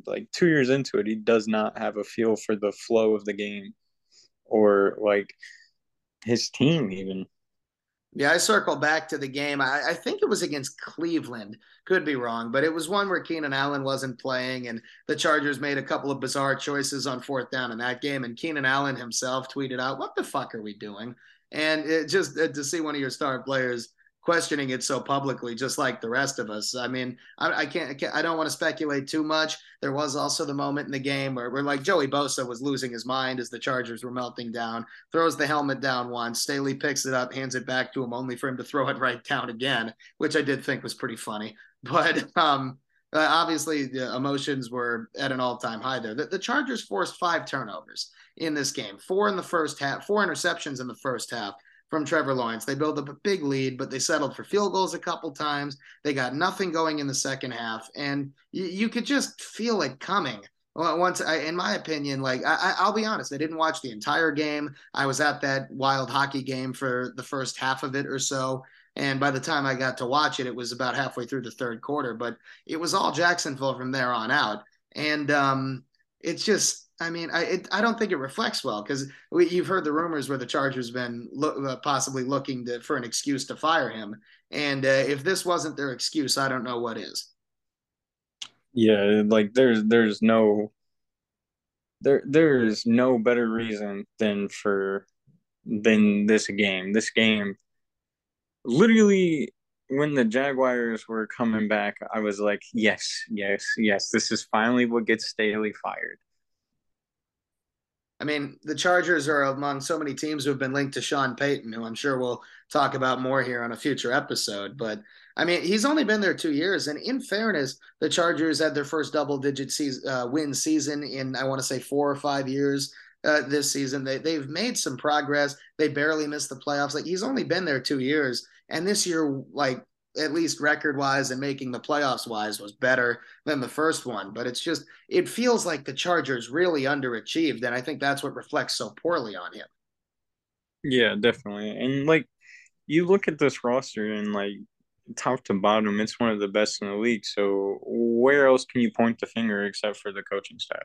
like 0.06 0.30
two 0.32 0.46
years 0.46 0.70
into 0.70 0.98
it. 0.98 1.06
He 1.06 1.14
does 1.14 1.46
not 1.46 1.78
have 1.78 1.96
a 1.96 2.04
feel 2.04 2.36
for 2.36 2.56
the 2.56 2.72
flow 2.72 3.14
of 3.14 3.24
the 3.24 3.34
game 3.34 3.74
or 4.44 4.96
like 5.00 5.32
his 6.24 6.50
team 6.50 6.90
even. 6.90 7.26
Yeah, 8.16 8.30
I 8.30 8.36
circle 8.36 8.76
back 8.76 9.08
to 9.08 9.18
the 9.18 9.26
game. 9.26 9.60
I, 9.60 9.82
I, 9.88 9.94
think 9.94 10.22
it 10.22 10.28
was 10.28 10.42
against 10.42 10.80
Cleveland. 10.80 11.56
Could 11.84 12.04
be 12.04 12.14
wrong, 12.14 12.52
but 12.52 12.62
it 12.62 12.72
was 12.72 12.88
one 12.88 13.08
where 13.08 13.20
Keenan 13.20 13.52
Allen 13.52 13.82
wasn't 13.82 14.20
playing, 14.20 14.68
and 14.68 14.80
the 15.08 15.16
Chargers 15.16 15.58
made 15.58 15.78
a 15.78 15.82
couple 15.82 16.12
of 16.12 16.20
bizarre 16.20 16.54
choices 16.54 17.08
on 17.08 17.20
fourth 17.20 17.50
down 17.50 17.72
in 17.72 17.78
that 17.78 18.00
game. 18.00 18.22
And 18.22 18.36
Keenan 18.36 18.64
Allen 18.64 18.94
himself 18.94 19.48
tweeted 19.48 19.80
out, 19.80 19.98
"What 19.98 20.14
the 20.14 20.22
fuck 20.22 20.54
are 20.54 20.62
we 20.62 20.74
doing?" 20.74 21.16
And 21.54 21.86
it 21.86 22.08
just 22.08 22.38
uh, 22.38 22.48
to 22.48 22.62
see 22.64 22.80
one 22.80 22.94
of 22.94 23.00
your 23.00 23.10
star 23.10 23.42
players 23.42 23.94
questioning 24.24 24.70
it 24.70 24.82
so 24.82 24.98
publicly, 24.98 25.54
just 25.54 25.76
like 25.76 26.00
the 26.00 26.08
rest 26.08 26.38
of 26.38 26.48
us. 26.48 26.74
I 26.74 26.88
mean, 26.88 27.16
I, 27.38 27.52
I, 27.52 27.66
can't, 27.66 27.90
I, 27.90 27.94
can't, 27.94 28.14
I 28.14 28.22
don't 28.22 28.38
want 28.38 28.46
to 28.46 28.56
speculate 28.56 29.06
too 29.06 29.22
much. 29.22 29.56
There 29.82 29.92
was 29.92 30.16
also 30.16 30.46
the 30.46 30.54
moment 30.54 30.86
in 30.86 30.92
the 30.92 30.98
game 30.98 31.34
where, 31.34 31.50
where 31.50 31.62
like 31.62 31.82
Joey 31.82 32.08
Bosa 32.08 32.46
was 32.46 32.62
losing 32.62 32.90
his 32.90 33.04
mind 33.04 33.38
as 33.38 33.50
the 33.50 33.58
Chargers 33.58 34.02
were 34.02 34.10
melting 34.10 34.50
down, 34.50 34.86
throws 35.12 35.36
the 35.36 35.46
helmet 35.46 35.80
down 35.80 36.08
once. 36.08 36.40
Staley 36.40 36.74
picks 36.74 37.04
it 37.04 37.12
up, 37.12 37.34
hands 37.34 37.54
it 37.54 37.66
back 37.66 37.92
to 37.92 38.02
him, 38.02 38.14
only 38.14 38.34
for 38.34 38.48
him 38.48 38.56
to 38.56 38.64
throw 38.64 38.88
it 38.88 38.98
right 38.98 39.22
down 39.24 39.50
again, 39.50 39.92
which 40.16 40.36
I 40.36 40.42
did 40.42 40.64
think 40.64 40.82
was 40.82 40.94
pretty 40.94 41.16
funny. 41.16 41.54
But 41.82 42.24
um, 42.34 42.78
uh, 43.14 43.26
obviously, 43.30 43.86
the 43.86 44.14
emotions 44.14 44.70
were 44.70 45.08
at 45.18 45.32
an 45.32 45.40
all-time 45.40 45.80
high 45.80 46.00
there. 46.00 46.14
The, 46.14 46.26
the 46.26 46.38
Chargers 46.38 46.82
forced 46.82 47.16
five 47.16 47.46
turnovers 47.46 48.10
in 48.38 48.54
this 48.54 48.72
game, 48.72 48.98
four 48.98 49.28
in 49.28 49.36
the 49.36 49.42
first 49.42 49.78
half, 49.78 50.06
four 50.06 50.26
interceptions 50.26 50.80
in 50.80 50.88
the 50.88 50.96
first 50.96 51.30
half 51.30 51.54
from 51.90 52.04
Trevor 52.04 52.34
Lawrence. 52.34 52.64
They 52.64 52.74
built 52.74 52.98
up 52.98 53.08
a 53.08 53.16
big 53.22 53.44
lead, 53.44 53.78
but 53.78 53.90
they 53.90 54.00
settled 54.00 54.34
for 54.34 54.42
field 54.42 54.72
goals 54.72 54.94
a 54.94 54.98
couple 54.98 55.30
times. 55.30 55.76
They 56.02 56.12
got 56.12 56.34
nothing 56.34 56.72
going 56.72 56.98
in 56.98 57.06
the 57.06 57.14
second 57.14 57.52
half, 57.52 57.88
and 57.94 58.32
you, 58.50 58.64
you 58.64 58.88
could 58.88 59.06
just 59.06 59.40
feel 59.40 59.82
it 59.82 60.00
coming. 60.00 60.40
Once, 60.76 61.20
I, 61.20 61.36
in 61.36 61.54
my 61.54 61.76
opinion, 61.76 62.20
like 62.20 62.40
I, 62.44 62.74
I'll 62.78 62.92
be 62.92 63.04
honest, 63.04 63.32
I 63.32 63.36
didn't 63.36 63.58
watch 63.58 63.80
the 63.80 63.92
entire 63.92 64.32
game. 64.32 64.74
I 64.92 65.06
was 65.06 65.20
at 65.20 65.40
that 65.42 65.70
wild 65.70 66.10
hockey 66.10 66.42
game 66.42 66.72
for 66.72 67.12
the 67.14 67.22
first 67.22 67.56
half 67.56 67.84
of 67.84 67.94
it 67.94 68.06
or 68.06 68.18
so. 68.18 68.64
And 68.96 69.18
by 69.18 69.30
the 69.30 69.40
time 69.40 69.66
I 69.66 69.74
got 69.74 69.98
to 69.98 70.06
watch 70.06 70.38
it, 70.38 70.46
it 70.46 70.54
was 70.54 70.72
about 70.72 70.94
halfway 70.94 71.26
through 71.26 71.42
the 71.42 71.50
third 71.50 71.80
quarter. 71.80 72.14
But 72.14 72.36
it 72.66 72.78
was 72.78 72.94
all 72.94 73.12
Jacksonville 73.12 73.76
from 73.76 73.90
there 73.90 74.12
on 74.12 74.30
out. 74.30 74.62
And 74.94 75.30
um, 75.30 75.84
it's 76.20 76.44
just 76.44 76.84
I 77.00 77.10
mean, 77.10 77.30
I 77.32 77.42
it, 77.44 77.68
I 77.72 77.80
don't 77.80 77.98
think 77.98 78.12
it 78.12 78.16
reflects 78.16 78.62
well 78.62 78.82
because 78.82 79.06
you've 79.32 79.66
heard 79.66 79.84
the 79.84 79.92
rumors 79.92 80.28
where 80.28 80.38
the 80.38 80.46
Chargers 80.46 80.90
been 80.90 81.28
lo- 81.32 81.64
uh, 81.64 81.76
possibly 81.76 82.22
looking 82.22 82.64
to, 82.66 82.80
for 82.80 82.96
an 82.96 83.04
excuse 83.04 83.46
to 83.46 83.56
fire 83.56 83.90
him, 83.90 84.16
and 84.52 84.84
uh, 84.84 84.88
if 84.88 85.24
this 85.24 85.44
wasn't 85.44 85.76
their 85.76 85.92
excuse, 85.92 86.38
I 86.38 86.48
don't 86.48 86.62
know 86.62 86.78
what 86.78 86.96
is. 86.96 87.32
Yeah, 88.72 89.22
like 89.26 89.54
there's 89.54 89.82
there's 89.84 90.22
no 90.22 90.70
there 92.00 92.22
there's 92.26 92.86
no 92.86 93.18
better 93.18 93.48
reason 93.48 94.06
than 94.20 94.48
for 94.48 95.06
than 95.66 96.26
this 96.26 96.46
game. 96.46 96.92
This 96.92 97.10
game, 97.10 97.56
literally, 98.64 99.52
when 99.88 100.14
the 100.14 100.24
Jaguars 100.24 101.06
were 101.08 101.26
coming 101.26 101.68
back, 101.68 101.96
I 102.12 102.20
was 102.20 102.40
like, 102.40 102.62
yes, 102.72 103.24
yes, 103.28 103.64
yes, 103.76 104.10
this 104.10 104.32
is 104.32 104.44
finally 104.44 104.86
what 104.86 105.06
gets 105.06 105.28
Staley 105.28 105.72
fired 105.82 106.18
I 108.20 108.24
mean, 108.24 108.58
the 108.62 108.74
Chargers 108.74 109.28
are 109.28 109.42
among 109.42 109.80
so 109.80 109.98
many 109.98 110.14
teams 110.14 110.44
who 110.44 110.50
have 110.50 110.58
been 110.58 110.72
linked 110.72 110.94
to 110.94 111.02
Sean 111.02 111.34
Payton, 111.34 111.72
who 111.72 111.84
I'm 111.84 111.94
sure 111.94 112.18
we'll 112.18 112.42
talk 112.72 112.94
about 112.94 113.20
more 113.20 113.42
here 113.42 113.62
on 113.62 113.72
a 113.72 113.76
future 113.76 114.12
episode. 114.12 114.78
But 114.78 115.02
I 115.36 115.44
mean, 115.44 115.62
he's 115.62 115.84
only 115.84 116.04
been 116.04 116.20
there 116.20 116.34
two 116.34 116.52
years, 116.52 116.86
and 116.86 116.98
in 116.98 117.20
fairness, 117.20 117.78
the 118.00 118.08
Chargers 118.08 118.60
had 118.60 118.74
their 118.74 118.84
first 118.84 119.12
double-digit 119.12 119.70
season, 119.70 120.08
uh, 120.08 120.26
win 120.26 120.54
season 120.54 121.02
in 121.02 121.34
I 121.34 121.44
want 121.44 121.58
to 121.58 121.66
say 121.66 121.78
four 121.80 122.10
or 122.10 122.16
five 122.16 122.48
years. 122.48 122.94
Uh, 123.24 123.40
this 123.40 123.72
season, 123.72 124.04
they 124.04 124.18
they've 124.18 124.48
made 124.48 124.78
some 124.78 124.96
progress. 124.96 125.56
They 125.76 125.88
barely 125.88 126.26
missed 126.26 126.50
the 126.50 126.56
playoffs. 126.56 126.94
Like 126.94 127.06
he's 127.06 127.22
only 127.22 127.42
been 127.42 127.64
there 127.64 127.80
two 127.80 128.00
years, 128.00 128.46
and 128.68 128.86
this 128.86 129.06
year, 129.06 129.42
like 129.52 129.82
at 130.16 130.32
least 130.32 130.60
record 130.60 130.96
wise 130.96 131.30
and 131.30 131.40
making 131.40 131.72
the 131.72 131.80
playoffs 131.80 132.28
wise 132.28 132.60
was 132.60 132.72
better 132.72 133.22
than 133.44 133.60
the 133.60 133.68
first 133.68 134.06
one. 134.06 134.32
But 134.32 134.46
it's 134.46 134.60
just 134.60 134.84
it 135.08 135.28
feels 135.28 135.66
like 135.66 135.84
the 135.84 135.92
Chargers 135.92 136.50
really 136.50 136.82
underachieved, 136.82 137.64
and 137.64 137.74
I 137.74 137.80
think 137.80 138.00
that's 138.00 138.22
what 138.22 138.34
reflects 138.34 138.76
so 138.76 138.90
poorly 138.90 139.36
on 139.36 139.52
him. 139.52 139.66
Yeah, 140.82 141.14
definitely. 141.18 141.70
And 141.70 142.06
like 142.06 142.28
you 142.86 143.06
look 143.06 143.28
at 143.28 143.38
this 143.38 143.64
roster 143.64 144.12
and 144.12 144.32
like 144.32 144.52
top 145.16 145.42
to 145.44 145.54
bottom, 145.54 146.00
it's 146.00 146.20
one 146.20 146.30
of 146.30 146.40
the 146.40 146.48
best 146.48 146.82
in 146.82 146.88
the 146.88 146.96
league. 146.96 147.24
So 147.24 147.78
where 147.82 148.46
else 148.46 148.64
can 148.64 148.80
you 148.82 148.90
point 148.92 149.18
the 149.18 149.26
finger 149.26 149.64
except 149.64 149.96
for 149.98 150.12
the 150.12 150.22
coaching 150.22 150.58
staff? 150.58 150.82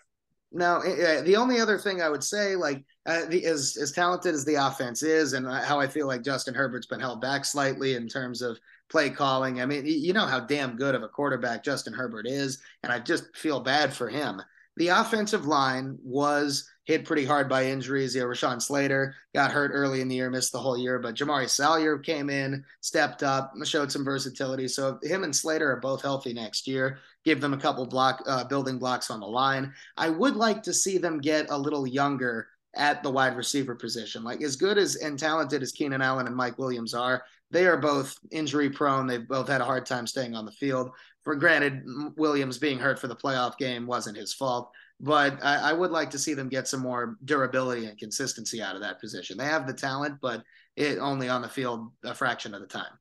No, 0.51 0.79
eh, 0.79 0.95
eh, 0.97 1.21
the 1.21 1.35
only 1.35 1.59
other 1.59 1.77
thing 1.77 2.01
I 2.01 2.09
would 2.09 2.23
say, 2.23 2.55
like, 2.55 2.83
uh, 3.05 3.25
the, 3.25 3.45
as 3.45 3.77
as 3.79 3.91
talented 3.91 4.33
as 4.33 4.45
the 4.45 4.55
offense 4.55 5.03
is, 5.03 5.33
and 5.33 5.47
uh, 5.47 5.61
how 5.61 5.79
I 5.79 5.87
feel 5.87 6.07
like 6.07 6.23
Justin 6.23 6.55
Herbert's 6.55 6.87
been 6.87 6.99
held 6.99 7.21
back 7.21 7.45
slightly 7.45 7.93
in 7.93 8.07
terms 8.07 8.41
of 8.41 8.59
play 8.89 9.11
calling. 9.11 9.61
I 9.61 9.67
mean, 9.67 9.85
you 9.85 10.11
know 10.13 10.25
how 10.25 10.39
damn 10.39 10.75
good 10.75 10.95
of 10.95 11.03
a 11.03 11.07
quarterback 11.07 11.63
Justin 11.63 11.93
Herbert 11.93 12.25
is, 12.25 12.59
and 12.81 12.91
I 12.91 12.99
just 12.99 13.35
feel 13.37 13.59
bad 13.59 13.93
for 13.93 14.09
him. 14.09 14.41
The 14.77 14.87
offensive 14.87 15.45
line 15.45 15.97
was 16.01 16.67
hit 16.89 17.05
pretty 17.05 17.23
hard 17.23 17.47
by 17.47 17.67
injuries. 17.67 18.15
You 18.15 18.21
know, 18.21 18.27
Rashawn 18.27 18.59
Slater 18.59 19.13
got 19.35 19.51
hurt 19.51 19.69
early 19.71 20.01
in 20.01 20.07
the 20.07 20.15
year, 20.15 20.31
missed 20.31 20.51
the 20.51 20.57
whole 20.57 20.75
year, 20.75 20.97
but 20.97 21.13
Jamaree 21.13 21.47
Salyer 21.47 21.99
came 21.99 22.31
in, 22.31 22.65
stepped 22.81 23.21
up, 23.21 23.53
showed 23.63 23.91
some 23.91 24.03
versatility. 24.03 24.67
So 24.67 24.97
him 25.03 25.23
and 25.23 25.35
Slater 25.35 25.71
are 25.71 25.79
both 25.79 26.01
healthy 26.01 26.33
next 26.33 26.67
year, 26.67 26.97
give 27.23 27.41
them 27.41 27.53
a 27.53 27.59
couple 27.59 27.85
block 27.85 28.23
uh, 28.25 28.43
building 28.43 28.79
blocks 28.79 29.11
on 29.11 29.19
the 29.19 29.27
line. 29.27 29.71
I 29.97 30.09
would 30.09 30.35
like 30.35 30.63
to 30.63 30.73
see 30.73 30.97
them 30.97 31.21
get 31.21 31.51
a 31.51 31.57
little 31.57 31.85
younger 31.85 32.47
at 32.75 33.03
the 33.03 33.11
wide 33.11 33.37
receiver 33.37 33.75
position. 33.75 34.23
Like 34.23 34.41
as 34.41 34.55
good 34.55 34.79
as 34.79 34.95
and 34.95 35.19
talented 35.19 35.61
as 35.61 35.71
Keenan 35.71 36.01
Allen 36.01 36.25
and 36.25 36.35
Mike 36.35 36.57
Williams 36.57 36.95
are, 36.95 37.23
they 37.51 37.67
are 37.67 37.77
both 37.77 38.17
injury 38.31 38.71
prone. 38.71 39.05
They've 39.05 39.27
both 39.27 39.47
had 39.47 39.61
a 39.61 39.65
hard 39.65 39.85
time 39.85 40.07
staying 40.07 40.33
on 40.33 40.45
the 40.45 40.51
field. 40.51 40.89
For 41.23 41.35
granted, 41.35 41.83
Williams 42.17 42.57
being 42.57 42.79
hurt 42.79 42.97
for 42.97 43.07
the 43.07 43.15
playoff 43.15 43.59
game 43.59 43.85
wasn't 43.85 44.17
his 44.17 44.33
fault, 44.33 44.71
but 44.99 45.43
I, 45.43 45.69
I, 45.69 45.73
would 45.73 45.91
like 45.91 46.09
to 46.11 46.19
see 46.19 46.33
them 46.33 46.49
get 46.49 46.67
some 46.67 46.81
more 46.81 47.17
durability 47.23 47.85
and 47.85 47.97
consistency 47.97 48.61
out 48.61 48.75
of 48.75 48.81
that 48.81 48.99
position. 48.99 49.37
They 49.37 49.45
have 49.45 49.65
the 49.65 49.73
talent, 49.73 50.17
but 50.21 50.43
it 50.75 50.97
only 50.99 51.29
on 51.29 51.41
the 51.41 51.47
field 51.47 51.91
a 52.03 52.13
fraction 52.13 52.53
of 52.53 52.61
the 52.61 52.67
time. 52.67 52.91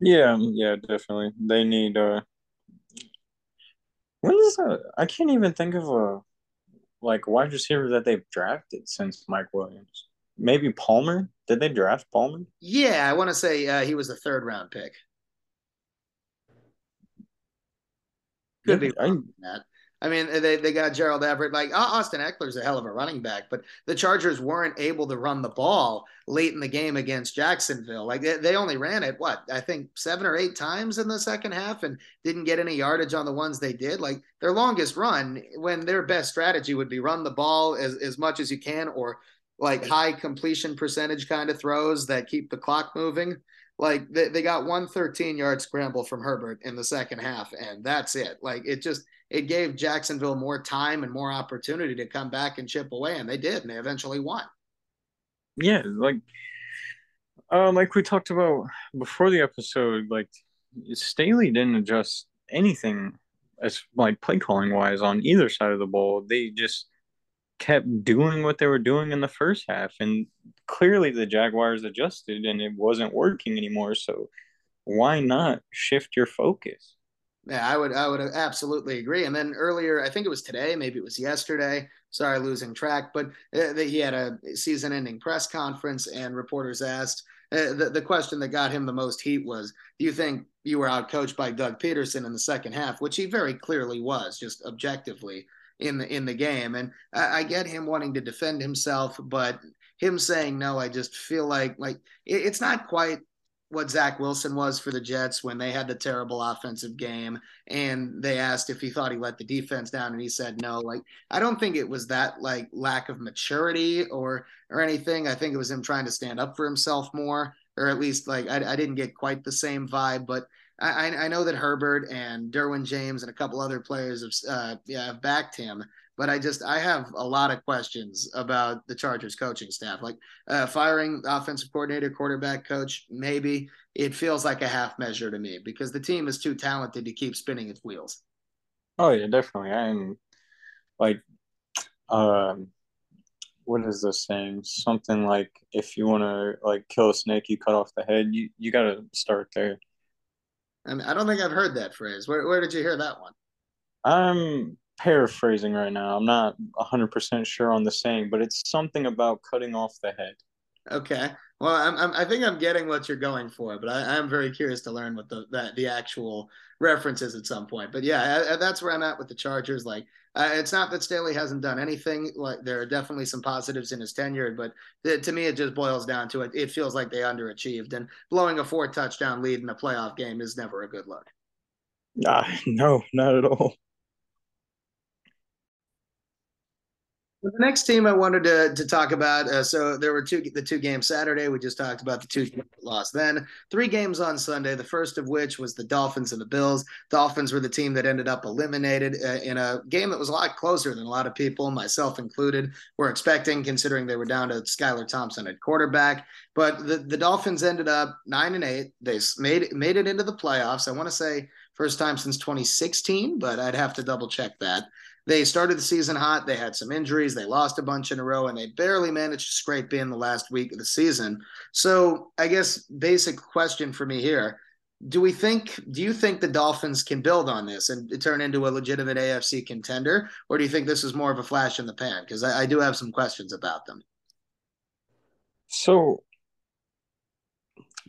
Yeah, 0.00 0.36
yeah, 0.38 0.76
definitely. 0.76 1.30
They 1.40 1.64
need 1.64 1.96
uh 1.96 2.20
when 4.20 4.34
is 4.34 4.56
that? 4.56 4.82
I 4.96 5.06
can't 5.06 5.30
even 5.30 5.52
think 5.52 5.74
of 5.74 5.88
a 5.88 6.20
like 7.00 7.26
wide 7.26 7.52
receiver 7.52 7.88
that 7.90 8.04
they've 8.04 8.28
drafted 8.30 8.88
since 8.88 9.24
Mike 9.28 9.52
Williams. 9.52 10.08
Maybe 10.38 10.72
Palmer. 10.72 11.28
Did 11.48 11.60
they 11.60 11.68
draft 11.68 12.06
Palmer? 12.12 12.44
Yeah, 12.60 13.08
I 13.08 13.14
want 13.14 13.30
to 13.30 13.34
say 13.34 13.66
uh, 13.66 13.84
he 13.84 13.94
was 13.94 14.10
a 14.10 14.16
third 14.16 14.44
round 14.44 14.70
pick. 14.70 14.92
Could 18.64 18.80
be 18.80 18.92
that. 18.92 19.64
I 20.02 20.08
mean, 20.08 20.26
they, 20.42 20.56
they 20.56 20.72
got 20.72 20.94
Gerald 20.94 21.22
Everett. 21.22 21.52
Like 21.52 21.70
uh, 21.70 21.76
Austin 21.76 22.20
Ekeler's 22.20 22.56
a 22.56 22.64
hell 22.64 22.76
of 22.76 22.84
a 22.84 22.90
running 22.90 23.22
back, 23.22 23.44
but 23.48 23.62
the 23.86 23.94
Chargers 23.94 24.40
weren't 24.40 24.78
able 24.78 25.06
to 25.06 25.16
run 25.16 25.42
the 25.42 25.48
ball 25.48 26.04
late 26.26 26.52
in 26.52 26.58
the 26.58 26.66
game 26.66 26.96
against 26.96 27.36
Jacksonville. 27.36 28.04
Like 28.04 28.20
they, 28.20 28.36
they 28.36 28.56
only 28.56 28.76
ran 28.76 29.04
it, 29.04 29.14
what, 29.18 29.44
I 29.50 29.60
think 29.60 29.90
seven 29.94 30.26
or 30.26 30.36
eight 30.36 30.56
times 30.56 30.98
in 30.98 31.06
the 31.06 31.20
second 31.20 31.52
half 31.52 31.84
and 31.84 31.98
didn't 32.24 32.44
get 32.44 32.58
any 32.58 32.74
yardage 32.74 33.14
on 33.14 33.26
the 33.26 33.32
ones 33.32 33.60
they 33.60 33.72
did. 33.72 34.00
Like 34.00 34.20
their 34.40 34.52
longest 34.52 34.96
run, 34.96 35.40
when 35.56 35.86
their 35.86 36.02
best 36.02 36.30
strategy 36.30 36.74
would 36.74 36.88
be 36.88 36.98
run 36.98 37.22
the 37.22 37.30
ball 37.30 37.76
as, 37.76 37.94
as 37.98 38.18
much 38.18 38.40
as 38.40 38.50
you 38.50 38.58
can 38.58 38.88
or 38.88 39.20
like 39.60 39.86
high 39.86 40.10
completion 40.10 40.74
percentage 40.74 41.28
kind 41.28 41.48
of 41.48 41.60
throws 41.60 42.08
that 42.08 42.28
keep 42.28 42.50
the 42.50 42.56
clock 42.56 42.90
moving. 42.96 43.36
Like 43.78 44.08
they, 44.10 44.28
they 44.28 44.42
got 44.42 44.66
one 44.66 44.88
13 44.88 45.36
yard 45.36 45.62
scramble 45.62 46.02
from 46.02 46.22
Herbert 46.22 46.60
in 46.62 46.74
the 46.74 46.84
second 46.84 47.20
half, 47.20 47.52
and 47.52 47.84
that's 47.84 48.16
it. 48.16 48.38
Like 48.42 48.62
it 48.66 48.82
just 48.82 49.04
it 49.32 49.48
gave 49.48 49.76
Jacksonville 49.76 50.36
more 50.36 50.62
time 50.62 51.04
and 51.04 51.10
more 51.10 51.32
opportunity 51.32 51.94
to 51.94 52.06
come 52.06 52.28
back 52.28 52.58
and 52.58 52.68
chip 52.68 52.92
away, 52.92 53.16
and 53.16 53.26
they 53.26 53.38
did, 53.38 53.62
and 53.62 53.70
they 53.70 53.76
eventually 53.78 54.20
won. 54.20 54.44
Yeah, 55.56 55.82
like 55.86 56.16
uh, 57.50 57.72
like 57.72 57.94
we 57.94 58.02
talked 58.02 58.28
about 58.28 58.66
before 58.96 59.30
the 59.30 59.40
episode, 59.40 60.10
like 60.10 60.28
Staley 60.92 61.50
didn't 61.50 61.76
adjust 61.76 62.26
anything 62.50 63.14
as 63.62 63.82
like 63.96 64.20
play 64.20 64.38
calling 64.38 64.74
wise 64.74 65.00
on 65.00 65.24
either 65.24 65.48
side 65.48 65.72
of 65.72 65.78
the 65.78 65.86
ball. 65.86 66.22
They 66.28 66.50
just 66.50 66.86
kept 67.58 68.04
doing 68.04 68.42
what 68.42 68.58
they 68.58 68.66
were 68.66 68.78
doing 68.78 69.12
in 69.12 69.22
the 69.22 69.28
first 69.28 69.64
half, 69.66 69.94
and 69.98 70.26
clearly 70.66 71.10
the 71.10 71.24
Jaguars 71.24 71.84
adjusted, 71.84 72.44
and 72.44 72.60
it 72.60 72.74
wasn't 72.76 73.14
working 73.14 73.56
anymore. 73.56 73.94
So 73.94 74.28
why 74.84 75.20
not 75.20 75.62
shift 75.70 76.16
your 76.16 76.26
focus? 76.26 76.96
Yeah, 77.46 77.66
I 77.68 77.76
would 77.76 77.92
I 77.92 78.06
would 78.08 78.20
absolutely 78.20 78.98
agree. 78.98 79.24
And 79.24 79.34
then 79.34 79.52
earlier, 79.54 80.02
I 80.02 80.08
think 80.08 80.26
it 80.26 80.30
was 80.30 80.42
today, 80.42 80.76
maybe 80.76 80.98
it 80.98 81.04
was 81.04 81.18
yesterday. 81.18 81.88
Sorry, 82.10 82.38
losing 82.38 82.74
track, 82.74 83.12
but 83.12 83.30
uh, 83.56 83.74
he 83.74 83.98
had 83.98 84.14
a 84.14 84.38
season-ending 84.54 85.18
press 85.18 85.46
conference, 85.46 86.06
and 86.06 86.36
reporters 86.36 86.82
asked 86.82 87.24
uh, 87.50 87.72
the 87.72 87.90
the 87.90 88.02
question 88.02 88.38
that 88.40 88.48
got 88.48 88.70
him 88.70 88.86
the 88.86 88.92
most 88.92 89.20
heat 89.20 89.44
was, 89.44 89.72
"Do 89.98 90.04
you 90.04 90.12
think 90.12 90.46
you 90.62 90.78
were 90.78 90.88
outcoached 90.88 91.36
by 91.36 91.50
Doug 91.50 91.80
Pederson 91.80 92.24
in 92.26 92.32
the 92.32 92.38
second 92.38 92.74
half?" 92.74 93.00
Which 93.00 93.16
he 93.16 93.26
very 93.26 93.54
clearly 93.54 94.00
was, 94.00 94.38
just 94.38 94.64
objectively 94.64 95.46
in 95.80 95.98
the 95.98 96.14
in 96.14 96.24
the 96.24 96.34
game. 96.34 96.74
And 96.76 96.92
I, 97.12 97.40
I 97.40 97.42
get 97.42 97.66
him 97.66 97.86
wanting 97.86 98.14
to 98.14 98.20
defend 98.20 98.60
himself, 98.62 99.18
but 99.20 99.58
him 99.98 100.18
saying 100.18 100.58
no, 100.58 100.78
I 100.78 100.88
just 100.88 101.16
feel 101.16 101.46
like 101.46 101.76
like 101.78 101.96
it, 102.26 102.42
it's 102.46 102.60
not 102.60 102.88
quite 102.88 103.20
what 103.72 103.90
Zach 103.90 104.20
Wilson 104.20 104.54
was 104.54 104.78
for 104.78 104.90
the 104.90 105.00
Jets 105.00 105.42
when 105.42 105.56
they 105.56 105.72
had 105.72 105.88
the 105.88 105.94
terrible 105.94 106.42
offensive 106.42 106.94
game 106.98 107.40
and 107.68 108.22
they 108.22 108.38
asked 108.38 108.68
if 108.68 108.82
he 108.82 108.90
thought 108.90 109.12
he 109.12 109.16
let 109.16 109.38
the 109.38 109.44
defense 109.44 109.88
down 109.90 110.12
and 110.12 110.20
he 110.20 110.28
said 110.28 110.60
no. 110.60 110.80
Like 110.80 111.00
I 111.30 111.40
don't 111.40 111.58
think 111.58 111.76
it 111.76 111.88
was 111.88 112.06
that 112.08 112.42
like 112.42 112.68
lack 112.72 113.08
of 113.08 113.18
maturity 113.18 114.04
or 114.04 114.46
or 114.68 114.82
anything. 114.82 115.26
I 115.26 115.34
think 115.34 115.54
it 115.54 115.58
was 115.58 115.70
him 115.70 115.82
trying 115.82 116.04
to 116.04 116.10
stand 116.10 116.38
up 116.38 116.54
for 116.54 116.66
himself 116.66 117.08
more, 117.14 117.56
or 117.78 117.88
at 117.88 117.98
least 117.98 118.28
like 118.28 118.46
I, 118.46 118.72
I 118.72 118.76
didn't 118.76 118.96
get 118.96 119.14
quite 119.14 119.42
the 119.42 119.50
same 119.50 119.88
vibe. 119.88 120.26
But 120.26 120.48
I, 120.78 121.08
I 121.16 121.28
know 121.28 121.42
that 121.42 121.54
Herbert 121.54 122.10
and 122.10 122.52
Derwin 122.52 122.84
James 122.84 123.22
and 123.22 123.30
a 123.30 123.34
couple 123.34 123.58
other 123.58 123.80
players 123.80 124.22
have 124.22 124.54
uh, 124.54 124.76
yeah 124.84 125.06
have 125.06 125.22
backed 125.22 125.56
him 125.56 125.82
but 126.16 126.28
I 126.28 126.38
just 126.38 126.62
I 126.62 126.78
have 126.78 127.06
a 127.14 127.26
lot 127.26 127.50
of 127.50 127.64
questions 127.64 128.30
about 128.34 128.86
the 128.86 128.94
Chargers 128.94 129.34
coaching 129.34 129.70
staff. 129.70 130.02
Like 130.02 130.16
uh, 130.48 130.66
firing 130.66 131.22
offensive 131.26 131.72
coordinator, 131.72 132.10
quarterback 132.10 132.66
coach, 132.66 133.06
maybe 133.10 133.68
it 133.94 134.14
feels 134.14 134.44
like 134.44 134.62
a 134.62 134.68
half 134.68 134.98
measure 134.98 135.30
to 135.30 135.38
me 135.38 135.58
because 135.64 135.92
the 135.92 136.00
team 136.00 136.28
is 136.28 136.38
too 136.38 136.54
talented 136.54 137.04
to 137.04 137.12
keep 137.12 137.36
spinning 137.36 137.68
its 137.68 137.80
wheels. 137.82 138.22
Oh 138.98 139.10
yeah, 139.10 139.26
definitely. 139.26 139.70
And 139.70 140.16
like, 140.98 141.20
um, 142.08 142.68
what 143.64 143.84
is 143.86 144.02
this 144.02 144.26
saying? 144.26 144.62
Something 144.64 145.26
like 145.26 145.50
if 145.72 145.96
you 145.96 146.06
want 146.06 146.22
to 146.22 146.66
like 146.66 146.88
kill 146.88 147.10
a 147.10 147.14
snake, 147.14 147.48
you 147.48 147.56
cut 147.56 147.74
off 147.74 147.92
the 147.96 148.04
head. 148.04 148.28
You 148.32 148.50
you 148.58 148.70
got 148.70 148.82
to 148.82 149.04
start 149.12 149.48
there. 149.54 149.78
I 150.86 150.94
mean, 150.94 151.06
I 151.06 151.14
don't 151.14 151.26
think 151.26 151.40
I've 151.40 151.52
heard 151.52 151.76
that 151.76 151.94
phrase. 151.94 152.28
Where 152.28 152.46
where 152.46 152.60
did 152.60 152.74
you 152.74 152.80
hear 152.80 152.96
that 152.96 153.20
one? 153.20 153.32
Um, 154.04 154.76
paraphrasing 154.98 155.72
right 155.72 155.92
now. 155.92 156.16
I'm 156.16 156.24
not 156.24 156.56
100% 156.78 157.46
sure 157.46 157.72
on 157.72 157.84
the 157.84 157.90
saying, 157.90 158.30
but 158.30 158.42
it's 158.42 158.68
something 158.68 159.06
about 159.06 159.42
cutting 159.42 159.74
off 159.74 159.94
the 160.02 160.12
head. 160.12 160.34
Okay. 160.90 161.30
Well, 161.60 161.74
I'm, 161.76 161.96
I'm, 161.96 162.12
i 162.14 162.24
think 162.24 162.42
I'm 162.42 162.58
getting 162.58 162.88
what 162.88 163.08
you're 163.08 163.16
going 163.16 163.48
for, 163.48 163.78
but 163.78 163.88
I, 163.88 164.16
am 164.16 164.28
very 164.28 164.50
curious 164.50 164.80
to 164.82 164.90
learn 164.90 165.14
what 165.14 165.28
the 165.28 165.46
that 165.52 165.76
the 165.76 165.86
actual 165.86 166.50
reference 166.80 167.22
is 167.22 167.36
at 167.36 167.46
some 167.46 167.68
point. 167.68 167.92
But 167.92 168.02
yeah, 168.02 168.44
I, 168.48 168.54
I, 168.54 168.56
that's 168.56 168.82
where 168.82 168.92
I'm 168.92 169.04
at 169.04 169.16
with 169.16 169.28
the 169.28 169.34
Chargers. 169.36 169.86
Like, 169.86 170.04
uh, 170.34 170.50
it's 170.54 170.72
not 170.72 170.90
that 170.90 171.04
Staley 171.04 171.34
hasn't 171.34 171.60
done 171.60 171.78
anything. 171.78 172.32
Like, 172.34 172.64
there 172.64 172.80
are 172.80 172.86
definitely 172.86 173.26
some 173.26 173.42
positives 173.42 173.92
in 173.92 174.00
his 174.00 174.12
tenure, 174.12 174.56
but 174.56 175.22
to 175.22 175.30
me, 175.30 175.44
it 175.44 175.56
just 175.56 175.74
boils 175.74 176.04
down 176.04 176.28
to 176.30 176.42
it. 176.42 176.50
It 176.52 176.72
feels 176.72 176.96
like 176.96 177.12
they 177.12 177.18
underachieved, 177.18 177.92
and 177.92 178.08
blowing 178.28 178.58
a 178.58 178.64
four 178.64 178.88
touchdown 178.88 179.40
lead 179.40 179.60
in 179.60 179.68
a 179.68 179.74
playoff 179.74 180.16
game 180.16 180.40
is 180.40 180.56
never 180.56 180.82
a 180.82 180.90
good 180.90 181.06
look. 181.06 181.26
Uh, 182.26 182.44
no, 182.66 183.02
not 183.12 183.36
at 183.36 183.44
all. 183.44 183.76
The 187.42 187.50
next 187.58 187.82
team 187.84 188.06
I 188.06 188.12
wanted 188.12 188.44
to, 188.44 188.72
to 188.72 188.86
talk 188.86 189.10
about, 189.10 189.48
uh, 189.48 189.64
so 189.64 189.96
there 189.96 190.12
were 190.12 190.22
two 190.22 190.42
the 190.54 190.62
two 190.62 190.78
games 190.78 191.08
Saturday. 191.08 191.48
We 191.48 191.58
just 191.58 191.76
talked 191.76 192.00
about 192.00 192.20
the 192.20 192.28
two 192.28 192.48
lost. 192.82 193.12
Then 193.12 193.48
three 193.68 193.88
games 193.88 194.20
on 194.20 194.38
Sunday. 194.38 194.76
The 194.76 194.84
first 194.84 195.18
of 195.18 195.28
which 195.28 195.58
was 195.58 195.74
the 195.74 195.82
Dolphins 195.82 196.30
and 196.30 196.40
the 196.40 196.46
Bills. 196.46 196.84
Dolphins 197.10 197.52
were 197.52 197.58
the 197.58 197.68
team 197.68 197.94
that 197.94 198.06
ended 198.06 198.28
up 198.28 198.44
eliminated 198.44 199.16
uh, 199.24 199.42
in 199.42 199.56
a 199.56 199.82
game 199.88 200.10
that 200.10 200.20
was 200.20 200.28
a 200.28 200.32
lot 200.32 200.54
closer 200.54 200.94
than 200.94 201.04
a 201.04 201.10
lot 201.10 201.26
of 201.26 201.34
people, 201.34 201.68
myself 201.72 202.20
included, 202.20 202.70
were 202.96 203.10
expecting, 203.10 203.64
considering 203.64 204.06
they 204.06 204.14
were 204.14 204.24
down 204.24 204.50
to 204.50 204.60
Skylar 204.60 205.08
Thompson 205.08 205.48
at 205.48 205.60
quarterback. 205.60 206.24
But 206.54 206.86
the, 206.86 206.98
the 206.98 207.16
Dolphins 207.16 207.64
ended 207.64 207.88
up 207.88 208.20
nine 208.24 208.54
and 208.54 208.62
eight. 208.62 208.92
They 209.00 209.18
made 209.38 209.72
made 209.72 209.96
it 209.96 210.06
into 210.06 210.22
the 210.22 210.36
playoffs. 210.36 210.86
I 210.86 210.92
want 210.92 211.08
to 211.08 211.10
say 211.10 211.48
first 211.74 211.98
time 211.98 212.16
since 212.16 212.36
2016, 212.36 213.40
but 213.40 213.58
I'd 213.58 213.74
have 213.74 213.94
to 213.94 214.04
double 214.04 214.28
check 214.28 214.60
that. 214.60 214.84
They 215.26 215.44
started 215.44 215.78
the 215.78 215.82
season 215.82 216.16
hot. 216.16 216.46
They 216.46 216.56
had 216.56 216.74
some 216.74 216.90
injuries. 216.90 217.34
They 217.34 217.44
lost 217.44 217.78
a 217.78 217.82
bunch 217.82 218.10
in 218.10 218.18
a 218.18 218.24
row, 218.24 218.48
and 218.48 218.58
they 218.58 218.66
barely 218.66 219.10
managed 219.10 219.46
to 219.46 219.52
scrape 219.52 219.92
in 219.92 220.10
the 220.10 220.16
last 220.16 220.50
week 220.50 220.72
of 220.72 220.78
the 220.78 220.84
season. 220.84 221.40
So, 221.72 222.32
I 222.38 222.48
guess 222.48 222.78
basic 222.86 223.36
question 223.36 223.92
for 223.92 224.04
me 224.04 224.20
here: 224.20 224.58
Do 225.08 225.20
we 225.20 225.30
think? 225.30 225.78
Do 225.92 226.02
you 226.02 226.12
think 226.12 226.40
the 226.40 226.48
Dolphins 226.48 227.04
can 227.04 227.22
build 227.22 227.48
on 227.48 227.66
this 227.66 227.88
and 227.88 228.20
turn 228.20 228.40
into 228.40 228.66
a 228.66 228.70
legitimate 228.70 229.16
AFC 229.16 229.64
contender, 229.64 230.28
or 230.48 230.58
do 230.58 230.64
you 230.64 230.70
think 230.70 230.88
this 230.88 231.04
is 231.04 231.14
more 231.14 231.30
of 231.30 231.38
a 231.38 231.44
flash 231.44 231.78
in 231.78 231.86
the 231.86 231.94
pan? 231.94 232.24
Because 232.24 232.42
I, 232.42 232.62
I 232.62 232.66
do 232.66 232.80
have 232.80 232.96
some 232.96 233.12
questions 233.12 233.52
about 233.52 233.86
them. 233.86 234.02
So, 235.68 236.24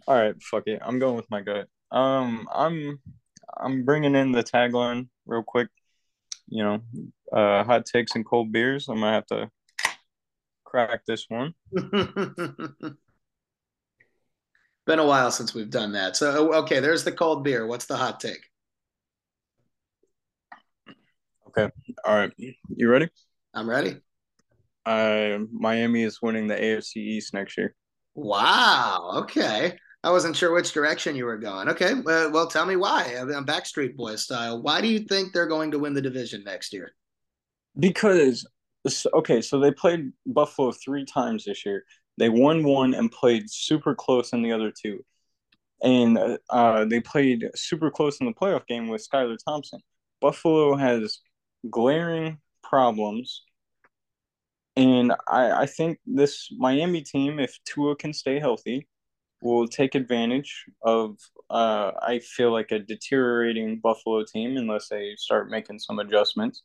all 0.08 0.16
right, 0.16 0.36
fuck 0.42 0.64
it. 0.66 0.82
I'm 0.84 0.98
going 0.98 1.16
with 1.16 1.30
my 1.30 1.42
gut. 1.42 1.68
Um, 1.92 2.48
I'm 2.52 3.00
I'm 3.56 3.86
bringing 3.86 4.16
in 4.16 4.32
the 4.32 4.44
tagline 4.44 5.10
real 5.28 5.44
quick 5.44 5.70
you 6.48 6.64
know, 6.64 6.80
uh, 7.32 7.64
hot 7.64 7.86
takes 7.86 8.16
and 8.16 8.26
cold 8.26 8.52
beers. 8.52 8.88
I'm 8.88 9.00
gonna 9.00 9.14
have 9.14 9.26
to 9.28 9.50
crack 10.64 11.06
this 11.06 11.26
one. 11.30 11.54
Been 14.86 15.00
a 15.00 15.06
while 15.06 15.32
since 15.32 15.54
we've 15.54 15.70
done 15.70 15.94
that. 15.94 16.18
So 16.18 16.54
okay, 16.56 16.80
there's 16.80 17.04
the 17.04 17.12
cold 17.12 17.44
beer. 17.44 17.66
What's 17.66 17.86
the 17.86 17.96
hot 17.96 18.20
take? 18.20 18.42
Okay. 21.48 21.72
All 22.06 22.16
right. 22.16 22.32
You 22.38 22.90
ready? 22.90 23.10
I'm 23.54 23.70
ready. 23.70 23.98
Uh, 24.86 25.40
Miami 25.52 26.04
is 26.04 26.22
winning 26.22 26.48
the 26.48 26.56
AFC 26.56 26.98
East 26.98 27.34
next 27.34 27.58
year. 27.58 27.76
Wow. 28.16 29.20
Okay. 29.24 29.78
I 30.04 30.12
wasn't 30.12 30.36
sure 30.36 30.54
which 30.54 30.74
direction 30.74 31.16
you 31.16 31.26
were 31.26 31.38
going. 31.38 31.70
Okay. 31.70 31.94
Uh, 31.94 32.30
well, 32.30 32.48
tell 32.48 32.66
me 32.66 32.76
why. 32.76 33.16
I'm 33.18 33.46
Backstreet 33.46 33.96
Boy 33.96 34.18
style. 34.18 34.62
Why 34.62 34.82
do 34.82 34.88
you 34.88 35.00
think 35.00 35.32
they're 35.32 35.48
going 35.48 35.72
to 35.72 35.80
win 35.80 35.94
the 35.94 36.02
division 36.02 36.44
next 36.44 36.74
year? 36.74 36.94
Because 37.80 38.46
okay, 39.14 39.42
so 39.42 39.60
they 39.60 39.72
played 39.72 40.12
Buffalo 40.26 40.72
three 40.72 41.06
times 41.06 41.46
this 41.46 41.66
year. 41.66 41.86
They 42.18 42.30
won 42.30 42.64
one 42.64 42.94
and 42.94 43.12
played 43.12 43.50
super 43.50 43.96
close 43.96 44.34
in 44.34 44.42
the 44.42 44.52
other 44.52 44.72
two, 44.72 45.04
and 45.82 46.38
uh, 46.50 46.86
they 46.86 47.00
played 47.00 47.50
super 47.56 47.90
close 47.90 48.20
in 48.20 48.28
the 48.28 48.34
playoff 48.34 48.68
game 48.68 48.90
with 48.90 49.08
Skylar 49.08 49.38
Thompson. 49.44 49.80
Buffalo 50.22 50.76
has 50.76 51.20
glaring 51.70 52.40
problems, 52.62 53.44
and 54.76 55.14
I, 55.28 55.64
I 55.64 55.66
think 55.66 56.00
this 56.06 56.50
Miami 56.56 57.02
team, 57.02 57.40
if 57.40 57.58
Tua 57.66 57.96
can 57.96 58.14
stay 58.14 58.38
healthy, 58.40 58.88
will 59.44 59.68
take 59.68 59.96
advantage 59.96 60.66
of. 60.84 61.18
Uh, 61.50 61.92
I 62.02 62.20
feel 62.20 62.52
like 62.52 62.72
a 62.72 62.80
deteriorating 62.80 63.80
Buffalo 63.80 64.24
team 64.24 64.58
unless 64.58 64.88
they 64.90 65.16
start 65.18 65.52
making 65.52 65.80
some 65.80 66.00
adjustments 66.00 66.64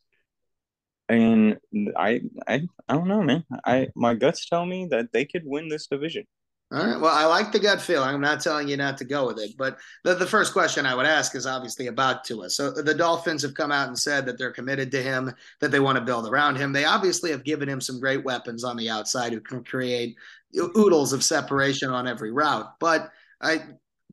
and 1.09 1.57
I, 1.97 2.21
I, 2.47 2.67
I 2.87 2.93
don't 2.93 3.07
know, 3.07 3.23
man. 3.23 3.43
I 3.65 3.87
my 3.95 4.13
guts 4.13 4.47
tell 4.47 4.65
me 4.65 4.87
that 4.91 5.11
they 5.11 5.25
could 5.25 5.43
win 5.45 5.67
this 5.67 5.87
division. 5.87 6.25
All 6.71 6.85
right. 6.85 6.99
Well, 6.99 7.15
I 7.15 7.25
like 7.25 7.51
the 7.51 7.57
gut 7.57 7.81
feeling. 7.81 8.09
I'm 8.09 8.21
not 8.21 8.41
telling 8.41 8.67
you 8.67 8.77
not 8.77 8.95
to 8.99 9.05
go 9.05 9.25
with 9.25 9.39
it, 9.39 9.57
but 9.57 9.79
the, 10.03 10.13
the 10.13 10.27
first 10.27 10.53
question 10.53 10.85
I 10.85 10.93
would 10.93 11.07
ask 11.07 11.35
is 11.35 11.47
obviously 11.47 11.87
about 11.87 12.23
Tua. 12.23 12.51
So 12.51 12.69
the 12.69 12.93
Dolphins 12.93 13.41
have 13.41 13.55
come 13.55 13.71
out 13.71 13.87
and 13.87 13.97
said 13.97 14.27
that 14.27 14.37
they're 14.37 14.51
committed 14.51 14.91
to 14.91 15.01
him, 15.01 15.33
that 15.61 15.71
they 15.71 15.79
want 15.79 15.97
to 15.97 16.03
build 16.03 16.27
around 16.27 16.57
him. 16.57 16.71
They 16.71 16.85
obviously 16.85 17.31
have 17.31 17.43
given 17.43 17.67
him 17.67 17.81
some 17.81 17.99
great 17.99 18.23
weapons 18.23 18.63
on 18.63 18.77
the 18.77 18.87
outside 18.87 19.33
who 19.33 19.41
can 19.41 19.63
create 19.63 20.15
oodles 20.55 21.11
of 21.11 21.23
separation 21.23 21.89
on 21.89 22.07
every 22.07 22.31
route. 22.31 22.67
But 22.79 23.09
I 23.41 23.63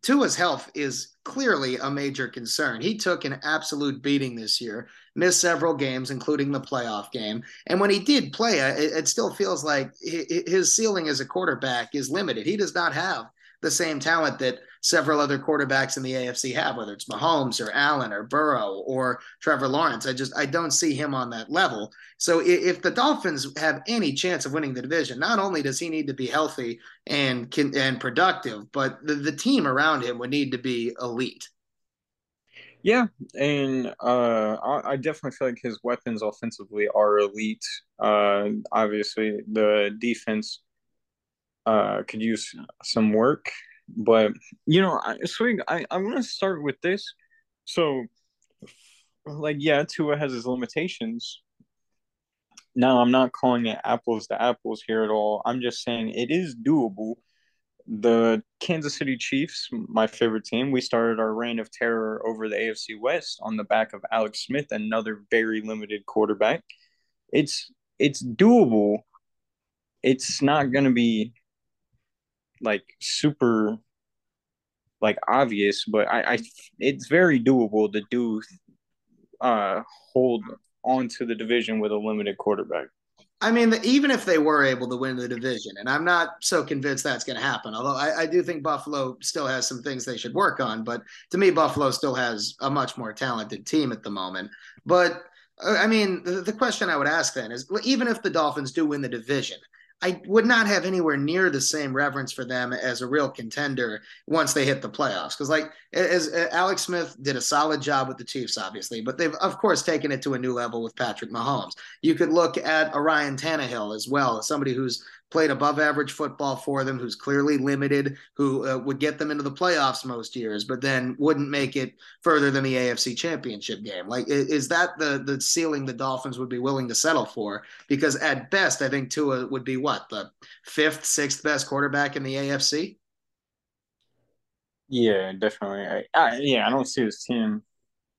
Tua's 0.06 0.36
health 0.36 0.70
is 0.72 1.16
clearly 1.24 1.78
a 1.78 1.90
major 1.90 2.28
concern. 2.28 2.80
He 2.80 2.96
took 2.96 3.24
an 3.24 3.40
absolute 3.42 4.02
beating 4.02 4.36
this 4.36 4.60
year, 4.60 4.86
missed 5.16 5.40
several 5.40 5.74
games, 5.74 6.12
including 6.12 6.52
the 6.52 6.60
playoff 6.60 7.10
game. 7.10 7.42
And 7.66 7.80
when 7.80 7.90
he 7.90 7.98
did 7.98 8.32
play, 8.32 8.60
it, 8.60 8.92
it 8.92 9.08
still 9.08 9.34
feels 9.34 9.64
like 9.64 9.90
his 10.00 10.76
ceiling 10.76 11.08
as 11.08 11.18
a 11.18 11.26
quarterback 11.26 11.96
is 11.96 12.08
limited. 12.08 12.46
He 12.46 12.56
does 12.56 12.72
not 12.72 12.92
have 12.92 13.26
the 13.62 13.70
same 13.72 13.98
talent 13.98 14.38
that 14.38 14.60
several 14.82 15.20
other 15.20 15.38
quarterbacks 15.38 15.96
in 15.96 16.02
the 16.02 16.12
AFC 16.12 16.54
have, 16.54 16.76
whether 16.76 16.92
it's 16.92 17.08
Mahomes 17.08 17.64
or 17.64 17.70
Allen 17.72 18.12
or 18.12 18.24
Burrow 18.24 18.82
or 18.86 19.20
Trevor 19.40 19.68
Lawrence. 19.68 20.06
I 20.06 20.12
just 20.12 20.36
I 20.36 20.46
don't 20.46 20.70
see 20.70 20.94
him 20.94 21.14
on 21.14 21.30
that 21.30 21.50
level. 21.50 21.92
So 22.18 22.40
if 22.40 22.82
the 22.82 22.90
Dolphins 22.90 23.46
have 23.58 23.82
any 23.88 24.12
chance 24.12 24.46
of 24.46 24.52
winning 24.52 24.74
the 24.74 24.82
division, 24.82 25.18
not 25.18 25.38
only 25.38 25.62
does 25.62 25.78
he 25.78 25.88
need 25.88 26.06
to 26.06 26.14
be 26.14 26.26
healthy 26.26 26.80
and 27.06 27.50
can, 27.50 27.76
and 27.76 28.00
productive, 28.00 28.70
but 28.72 29.04
the, 29.06 29.14
the 29.14 29.32
team 29.32 29.66
around 29.66 30.02
him 30.02 30.18
would 30.18 30.30
need 30.30 30.52
to 30.52 30.58
be 30.58 30.94
elite. 31.00 31.48
Yeah, 32.82 33.06
and 33.34 33.92
uh, 34.00 34.56
I, 34.62 34.92
I, 34.92 34.96
definitely 34.96 35.32
feel 35.32 35.48
like 35.48 35.58
his 35.60 35.80
weapons 35.82 36.22
offensively 36.22 36.86
are 36.94 37.18
elite. 37.18 37.64
Uh, 37.98 38.50
obviously, 38.70 39.40
the 39.50 39.96
defense 39.98 40.62
uh, 41.66 42.04
could 42.06 42.22
use 42.22 42.54
some 42.84 43.12
work. 43.12 43.50
But 43.88 44.32
you 44.66 44.80
know, 44.80 45.00
I, 45.02 45.18
swing. 45.24 45.60
I 45.68 45.84
I'm 45.90 46.04
gonna 46.04 46.22
start 46.22 46.62
with 46.62 46.80
this. 46.80 47.14
So, 47.64 48.04
like, 49.26 49.56
yeah, 49.58 49.84
Tua 49.84 50.16
has 50.16 50.32
his 50.32 50.46
limitations. 50.46 51.42
Now, 52.74 53.00
I'm 53.00 53.10
not 53.10 53.32
calling 53.32 53.66
it 53.66 53.78
apples 53.84 54.26
to 54.28 54.40
apples 54.40 54.82
here 54.86 55.02
at 55.02 55.10
all. 55.10 55.42
I'm 55.44 55.60
just 55.60 55.82
saying 55.82 56.10
it 56.10 56.30
is 56.30 56.54
doable. 56.54 57.14
The 57.86 58.42
Kansas 58.60 58.96
City 58.96 59.16
Chiefs, 59.16 59.68
my 59.72 60.06
favorite 60.06 60.44
team, 60.44 60.72
we 60.72 60.80
started 60.80 61.20
our 61.20 61.32
reign 61.32 61.58
of 61.58 61.70
terror 61.70 62.22
over 62.26 62.48
the 62.48 62.56
AFC 62.56 63.00
West 63.00 63.38
on 63.42 63.56
the 63.56 63.64
back 63.64 63.92
of 63.92 64.04
Alex 64.12 64.44
Smith, 64.44 64.66
another 64.72 65.22
very 65.30 65.62
limited 65.62 66.04
quarterback. 66.04 66.64
It's 67.32 67.72
it's 67.98 68.22
doable. 68.22 68.98
It's 70.02 70.42
not 70.42 70.72
going 70.72 70.84
to 70.84 70.92
be 70.92 71.32
like 72.60 72.84
super 73.00 73.78
like 75.00 75.18
obvious, 75.28 75.84
but 75.84 76.08
I, 76.08 76.34
I 76.34 76.38
it's 76.78 77.08
very 77.08 77.40
doable 77.40 77.92
to 77.92 78.02
do 78.10 78.42
uh 79.40 79.82
hold 80.12 80.42
on 80.82 81.08
to 81.08 81.26
the 81.26 81.34
division 81.34 81.80
with 81.80 81.92
a 81.92 81.96
limited 81.96 82.38
quarterback. 82.38 82.86
I 83.42 83.52
mean, 83.52 83.74
even 83.82 84.10
if 84.10 84.24
they 84.24 84.38
were 84.38 84.64
able 84.64 84.88
to 84.88 84.96
win 84.96 85.16
the 85.16 85.28
division, 85.28 85.72
and 85.78 85.90
I'm 85.90 86.04
not 86.04 86.36
so 86.40 86.64
convinced 86.64 87.04
that's 87.04 87.24
going 87.24 87.36
to 87.36 87.42
happen, 87.44 87.74
although 87.74 87.94
I, 87.94 88.22
I, 88.22 88.26
do 88.26 88.42
think 88.42 88.62
Buffalo 88.62 89.18
still 89.20 89.46
has 89.46 89.68
some 89.68 89.82
things 89.82 90.06
they 90.06 90.16
should 90.16 90.32
work 90.32 90.58
on. 90.58 90.84
But 90.84 91.02
to 91.32 91.38
me, 91.38 91.50
Buffalo 91.50 91.90
still 91.90 92.14
has 92.14 92.54
a 92.60 92.70
much 92.70 92.96
more 92.96 93.12
talented 93.12 93.66
team 93.66 93.92
at 93.92 94.02
the 94.02 94.10
moment. 94.10 94.50
But 94.86 95.24
uh, 95.62 95.76
I 95.78 95.86
mean, 95.86 96.24
the, 96.24 96.40
the 96.40 96.52
question 96.52 96.88
I 96.88 96.96
would 96.96 97.06
ask 97.06 97.34
then 97.34 97.52
is 97.52 97.70
even 97.84 98.08
if 98.08 98.22
the 98.22 98.30
Dolphins 98.30 98.72
do 98.72 98.86
win 98.86 99.02
the 99.02 99.08
division, 99.08 99.58
I 100.02 100.20
would 100.26 100.44
not 100.44 100.66
have 100.66 100.84
anywhere 100.84 101.16
near 101.16 101.48
the 101.48 101.60
same 101.60 101.96
reverence 101.96 102.30
for 102.30 102.44
them 102.44 102.72
as 102.72 103.00
a 103.00 103.06
real 103.06 103.30
contender 103.30 104.02
once 104.26 104.52
they 104.52 104.66
hit 104.66 104.82
the 104.82 104.90
playoffs. 104.90 105.30
Because, 105.30 105.48
like, 105.48 105.70
as, 105.94 106.28
as 106.28 106.48
Alex 106.52 106.82
Smith 106.82 107.16
did 107.22 107.34
a 107.34 107.40
solid 107.40 107.80
job 107.80 108.06
with 108.06 108.18
the 108.18 108.24
Chiefs, 108.24 108.58
obviously, 108.58 109.00
but 109.00 109.16
they've 109.16 109.34
of 109.36 109.58
course 109.58 109.82
taken 109.82 110.12
it 110.12 110.20
to 110.22 110.34
a 110.34 110.38
new 110.38 110.52
level 110.52 110.82
with 110.82 110.94
Patrick 110.96 111.32
Mahomes. 111.32 111.72
You 112.02 112.14
could 112.14 112.30
look 112.30 112.58
at 112.58 112.94
Ryan 112.94 113.36
Tannehill 113.36 113.96
as 113.96 114.06
well, 114.06 114.42
somebody 114.42 114.74
who's 114.74 115.02
played 115.30 115.50
above 115.50 115.80
average 115.80 116.12
football 116.12 116.56
for 116.56 116.84
them, 116.84 116.98
who's 116.98 117.16
clearly 117.16 117.58
limited, 117.58 118.16
who 118.34 118.68
uh, 118.68 118.78
would 118.78 119.00
get 119.00 119.18
them 119.18 119.30
into 119.30 119.42
the 119.42 119.50
playoffs 119.50 120.04
most 120.04 120.36
years, 120.36 120.64
but 120.64 120.80
then 120.80 121.16
wouldn't 121.18 121.48
make 121.48 121.76
it 121.76 121.94
further 122.22 122.50
than 122.50 122.64
the 122.64 122.74
AFC 122.74 123.16
Championship 123.16 123.82
game. 123.82 124.08
Like, 124.08 124.28
is 124.28 124.68
that 124.68 124.98
the 124.98 125.22
the 125.24 125.40
ceiling 125.40 125.84
the 125.84 125.92
Dolphins 125.92 126.38
would 126.38 126.48
be 126.48 126.58
willing 126.58 126.88
to 126.88 126.94
settle 126.94 127.26
for? 127.26 127.64
Because 127.88 128.16
at 128.16 128.50
best, 128.50 128.82
I 128.82 128.88
think 128.88 129.10
Tua 129.10 129.46
would 129.48 129.64
be 129.64 129.76
what 129.76 130.08
the 130.08 130.30
fifth, 130.64 131.04
sixth 131.04 131.42
best 131.42 131.66
quarterback 131.66 132.16
in 132.16 132.22
the 132.22 132.34
AFC. 132.34 132.96
Yeah, 134.88 135.32
definitely. 135.32 135.86
I, 135.86 136.04
I, 136.14 136.38
yeah, 136.40 136.66
I 136.66 136.70
don't 136.70 136.86
see 136.86 137.04
this 137.04 137.24
team. 137.24 137.62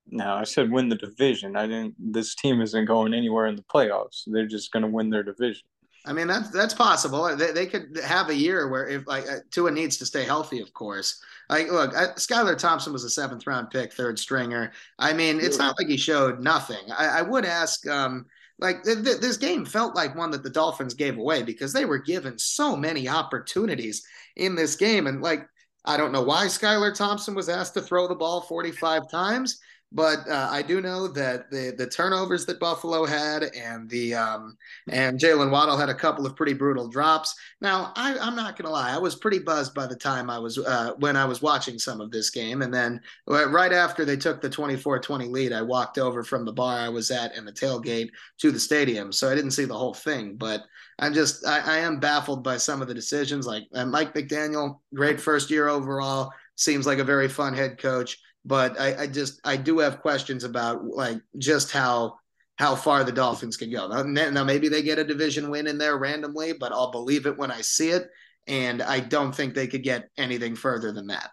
No, 0.10 0.34
I 0.34 0.44
said 0.44 0.72
win 0.72 0.90
the 0.90 0.96
division. 0.96 1.56
I 1.56 1.68
didn't. 1.68 1.96
This 2.00 2.36
team 2.36 2.62
isn't 2.62 2.86
going 2.86 3.14
anywhere 3.14 3.48
in 3.48 3.56
the 3.56 3.64
playoffs. 3.64 4.24
They're 4.26 4.48
just 4.48 4.72
going 4.72 4.84
to 4.84 4.90
win 4.90 5.10
their 5.10 5.24
division. 5.24 5.64
I 6.08 6.14
mean 6.14 6.28
that's 6.28 6.50
that's 6.50 6.74
possible. 6.74 7.36
They, 7.36 7.52
they 7.52 7.66
could 7.66 8.00
have 8.04 8.30
a 8.30 8.36
year 8.36 8.70
where 8.70 8.88
if 8.88 9.06
like 9.08 9.30
uh, 9.30 9.40
Tua 9.52 9.72
needs 9.72 9.98
to 9.98 10.06
stay 10.06 10.24
healthy, 10.24 10.62
of 10.62 10.74
course. 10.74 11.22
Like 11.50 11.72
look, 11.72 11.96
I, 11.96 12.08
Skylar 12.14 12.58
Thompson 12.58 12.94
was 12.94 13.04
a 13.04 13.10
seventh 13.10 13.46
round 13.46 13.70
pick, 13.70 13.94
third 13.94 14.18
stringer. 14.18 14.72
I 14.98 15.14
mean, 15.14 15.40
it's 15.40 15.58
not 15.58 15.76
like 15.78 15.88
he 15.88 15.98
showed 15.98 16.40
nothing. 16.40 16.92
I, 16.98 17.20
I 17.20 17.22
would 17.22 17.46
ask, 17.46 17.86
um, 17.88 18.26
like 18.60 18.84
th- 18.84 19.04
th- 19.04 19.20
this 19.20 19.38
game 19.38 19.66
felt 19.66 19.96
like 19.96 20.16
one 20.16 20.32
that 20.32 20.44
the 20.44 20.50
Dolphins 20.50 20.94
gave 20.94 21.18
away 21.18 21.44
because 21.44 21.74
they 21.74 21.86
were 21.86 22.00
given 22.00 22.40
so 22.40 22.76
many 22.76 23.08
opportunities 23.08 24.06
in 24.36 24.56
this 24.56 24.76
game, 24.76 25.08
and 25.08 25.22
like 25.22 25.48
I 25.86 25.98
don't 25.98 26.12
know 26.12 26.24
why 26.24 26.46
Skylar 26.46 26.96
Thompson 26.96 27.36
was 27.36 27.50
asked 27.50 27.74
to 27.76 27.82
throw 27.82 28.08
the 28.08 28.16
ball 28.16 28.42
45 28.42 29.10
times. 29.10 29.60
But 29.94 30.28
uh, 30.28 30.50
I 30.52 30.64
do 30.64 30.82
know 30.82 31.08
that 31.08 31.50
the 31.50 31.74
the 31.78 31.88
turnovers 31.88 32.46
that 32.46 32.60
Buffalo 32.60 33.06
had 33.06 33.44
and 33.56 33.90
the 33.90 34.16
um, 34.16 34.58
and 34.90 35.18
Jaylen 35.18 35.50
Waddle 35.50 35.78
had 35.78 35.88
a 35.88 35.96
couple 35.96 36.26
of 36.26 36.36
pretty 36.36 36.54
brutal 36.54 36.90
drops. 36.90 37.34
Now 37.62 37.94
I, 37.96 38.18
I'm 38.20 38.36
not 38.36 38.58
gonna 38.58 38.74
lie, 38.74 38.94
I 38.94 38.98
was 38.98 39.16
pretty 39.16 39.40
buzzed 39.40 39.74
by 39.74 39.88
the 39.88 39.96
time 39.96 40.30
I 40.30 40.40
was 40.40 40.58
uh, 40.58 40.94
when 41.00 41.16
I 41.16 41.24
was 41.24 41.42
watching 41.42 41.80
some 41.80 42.02
of 42.02 42.12
this 42.12 42.30
game, 42.30 42.64
and 42.64 42.74
then 42.74 43.00
uh, 43.30 43.50
right 43.50 43.72
after 43.72 44.04
they 44.04 44.18
took 44.18 44.42
the 44.42 44.50
24-20 44.50 45.32
lead, 45.32 45.54
I 45.54 45.62
walked 45.62 45.98
over 45.98 46.22
from 46.22 46.44
the 46.44 46.52
bar 46.52 46.78
I 46.80 46.90
was 46.90 47.10
at 47.10 47.36
in 47.38 47.46
the 47.46 47.54
tailgate 47.54 48.10
to 48.40 48.52
the 48.52 48.60
stadium, 48.60 49.14
so 49.14 49.32
I 49.32 49.36
didn't 49.36 49.52
see 49.52 49.66
the 49.66 49.78
whole 49.78 49.94
thing, 49.94 50.36
but. 50.36 50.64
I'm 51.00 51.14
just 51.14 51.46
I, 51.46 51.60
I 51.60 51.78
am 51.78 52.00
baffled 52.00 52.44
by 52.44 52.58
some 52.58 52.82
of 52.82 52.88
the 52.88 52.94
decisions. 52.96 53.46
Like 53.46 53.66
uh, 53.76 53.86
Mike 53.86 54.16
McDaniel, 54.16 54.80
great 54.96 55.22
first 55.22 55.52
year 55.52 55.68
overall, 55.68 56.32
seems 56.56 56.88
like 56.88 56.98
a 56.98 57.04
very 57.04 57.28
fun 57.28 57.54
head 57.54 57.78
coach 57.78 58.18
but 58.48 58.80
I, 58.80 59.04
I 59.04 59.08
just 59.08 59.42
I 59.44 59.58
do 59.58 59.80
have 59.80 60.02
questions 60.02 60.44
about 60.46 60.86
like 60.86 61.20
just 61.38 61.72
how 61.72 62.18
how 62.58 62.76
far 62.76 63.04
the 63.04 63.12
Dolphins 63.12 63.58
can 63.58 63.72
go. 63.72 63.88
Now, 63.88 64.30
now, 64.32 64.44
maybe 64.44 64.68
they 64.68 64.82
get 64.82 64.98
a 64.98 65.04
division 65.04 65.52
win 65.52 65.68
in 65.68 65.78
there 65.78 65.96
randomly, 65.96 66.54
but 66.54 66.72
I'll 66.72 66.90
believe 66.90 67.28
it 67.28 67.38
when 67.38 67.52
I 67.52 67.62
see 67.62 67.90
it. 67.90 68.10
And 68.48 68.82
I 68.82 69.00
don't 69.00 69.36
think 69.36 69.54
they 69.54 69.68
could 69.68 69.84
get 69.84 70.10
anything 70.18 70.56
further 70.56 70.92
than 70.92 71.08
that. 71.08 71.30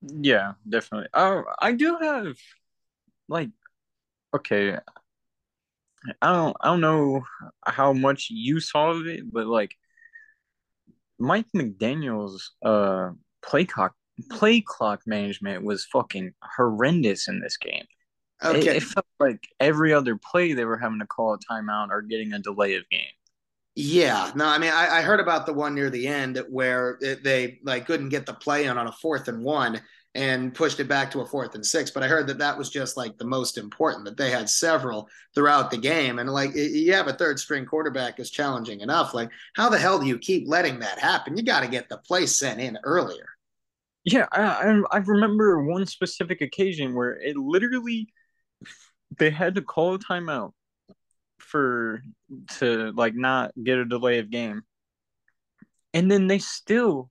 Yeah, 0.00 0.52
definitely. 0.66 1.08
Uh, 1.12 1.42
I 1.60 1.72
do 1.72 1.98
have 2.00 2.36
like 3.28 3.50
okay, 4.34 4.78
I 6.22 6.32
don't 6.32 6.56
I 6.60 6.68
don't 6.68 6.80
know 6.80 7.22
how 7.66 7.92
much 7.92 8.28
you 8.30 8.60
saw 8.60 8.92
of 8.92 9.06
it, 9.06 9.30
but 9.30 9.46
like 9.46 9.74
Mike 11.18 11.46
McDaniel's 11.54 12.52
uh 12.64 13.10
play 13.42 13.64
clock 13.64 13.94
play 14.30 14.60
clock 14.60 15.02
management 15.06 15.64
was 15.64 15.84
fucking 15.84 16.32
horrendous 16.42 17.28
in 17.28 17.40
this 17.40 17.56
game. 17.56 17.84
Okay. 18.44 18.58
It, 18.58 18.76
it, 18.76 18.82
felt 18.82 19.06
like 19.18 19.48
every 19.60 19.92
other 19.92 20.16
play 20.16 20.52
they 20.52 20.64
were 20.64 20.76
having 20.76 20.98
to 20.98 21.06
call 21.06 21.34
a 21.34 21.38
timeout 21.38 21.88
or 21.90 22.02
getting 22.02 22.32
a 22.32 22.38
delay 22.38 22.74
of 22.74 22.88
game. 22.90 23.06
Yeah, 23.78 24.30
no, 24.34 24.46
I 24.46 24.56
mean, 24.56 24.72
I, 24.72 24.98
I 24.98 25.02
heard 25.02 25.20
about 25.20 25.44
the 25.44 25.52
one 25.52 25.74
near 25.74 25.90
the 25.90 26.06
end 26.06 26.42
where 26.48 26.96
it, 27.02 27.22
they 27.22 27.58
like 27.62 27.86
couldn't 27.86 28.08
get 28.08 28.24
the 28.24 28.32
play 28.32 28.66
on 28.68 28.78
on 28.78 28.86
a 28.86 28.92
fourth 28.92 29.28
and 29.28 29.44
one 29.44 29.82
and 30.14 30.54
pushed 30.54 30.80
it 30.80 30.88
back 30.88 31.10
to 31.10 31.20
a 31.20 31.26
fourth 31.26 31.54
and 31.54 31.64
six. 31.64 31.90
But 31.90 32.02
I 32.02 32.08
heard 32.08 32.26
that 32.28 32.38
that 32.38 32.56
was 32.56 32.70
just 32.70 32.96
like 32.96 33.18
the 33.18 33.26
most 33.26 33.58
important. 33.58 34.06
That 34.06 34.16
they 34.16 34.30
had 34.30 34.48
several 34.48 35.10
throughout 35.34 35.70
the 35.70 35.76
game, 35.76 36.18
and 36.18 36.30
like 36.30 36.54
you 36.54 36.94
have 36.94 37.08
a 37.08 37.12
third 37.12 37.38
string 37.38 37.66
quarterback 37.66 38.18
is 38.18 38.30
challenging 38.30 38.80
enough. 38.80 39.12
Like, 39.12 39.28
how 39.54 39.68
the 39.68 39.78
hell 39.78 39.98
do 39.98 40.06
you 40.06 40.18
keep 40.18 40.48
letting 40.48 40.78
that 40.78 40.98
happen? 40.98 41.36
You 41.36 41.42
got 41.42 41.60
to 41.60 41.68
get 41.68 41.90
the 41.90 41.98
play 41.98 42.24
sent 42.24 42.60
in 42.60 42.78
earlier. 42.82 43.35
Yeah, 44.06 44.26
I, 44.30 44.82
I 44.92 44.98
remember 44.98 45.64
one 45.64 45.84
specific 45.84 46.40
occasion 46.40 46.94
where 46.94 47.20
it 47.20 47.36
literally 47.36 48.08
they 49.18 49.30
had 49.30 49.56
to 49.56 49.62
call 49.62 49.94
a 49.94 49.98
timeout 49.98 50.52
for 51.38 52.02
to 52.58 52.92
like 52.92 53.16
not 53.16 53.50
get 53.62 53.78
a 53.78 53.84
delay 53.84 54.20
of 54.20 54.30
game. 54.30 54.62
And 55.92 56.08
then 56.08 56.28
they 56.28 56.38
still 56.38 57.08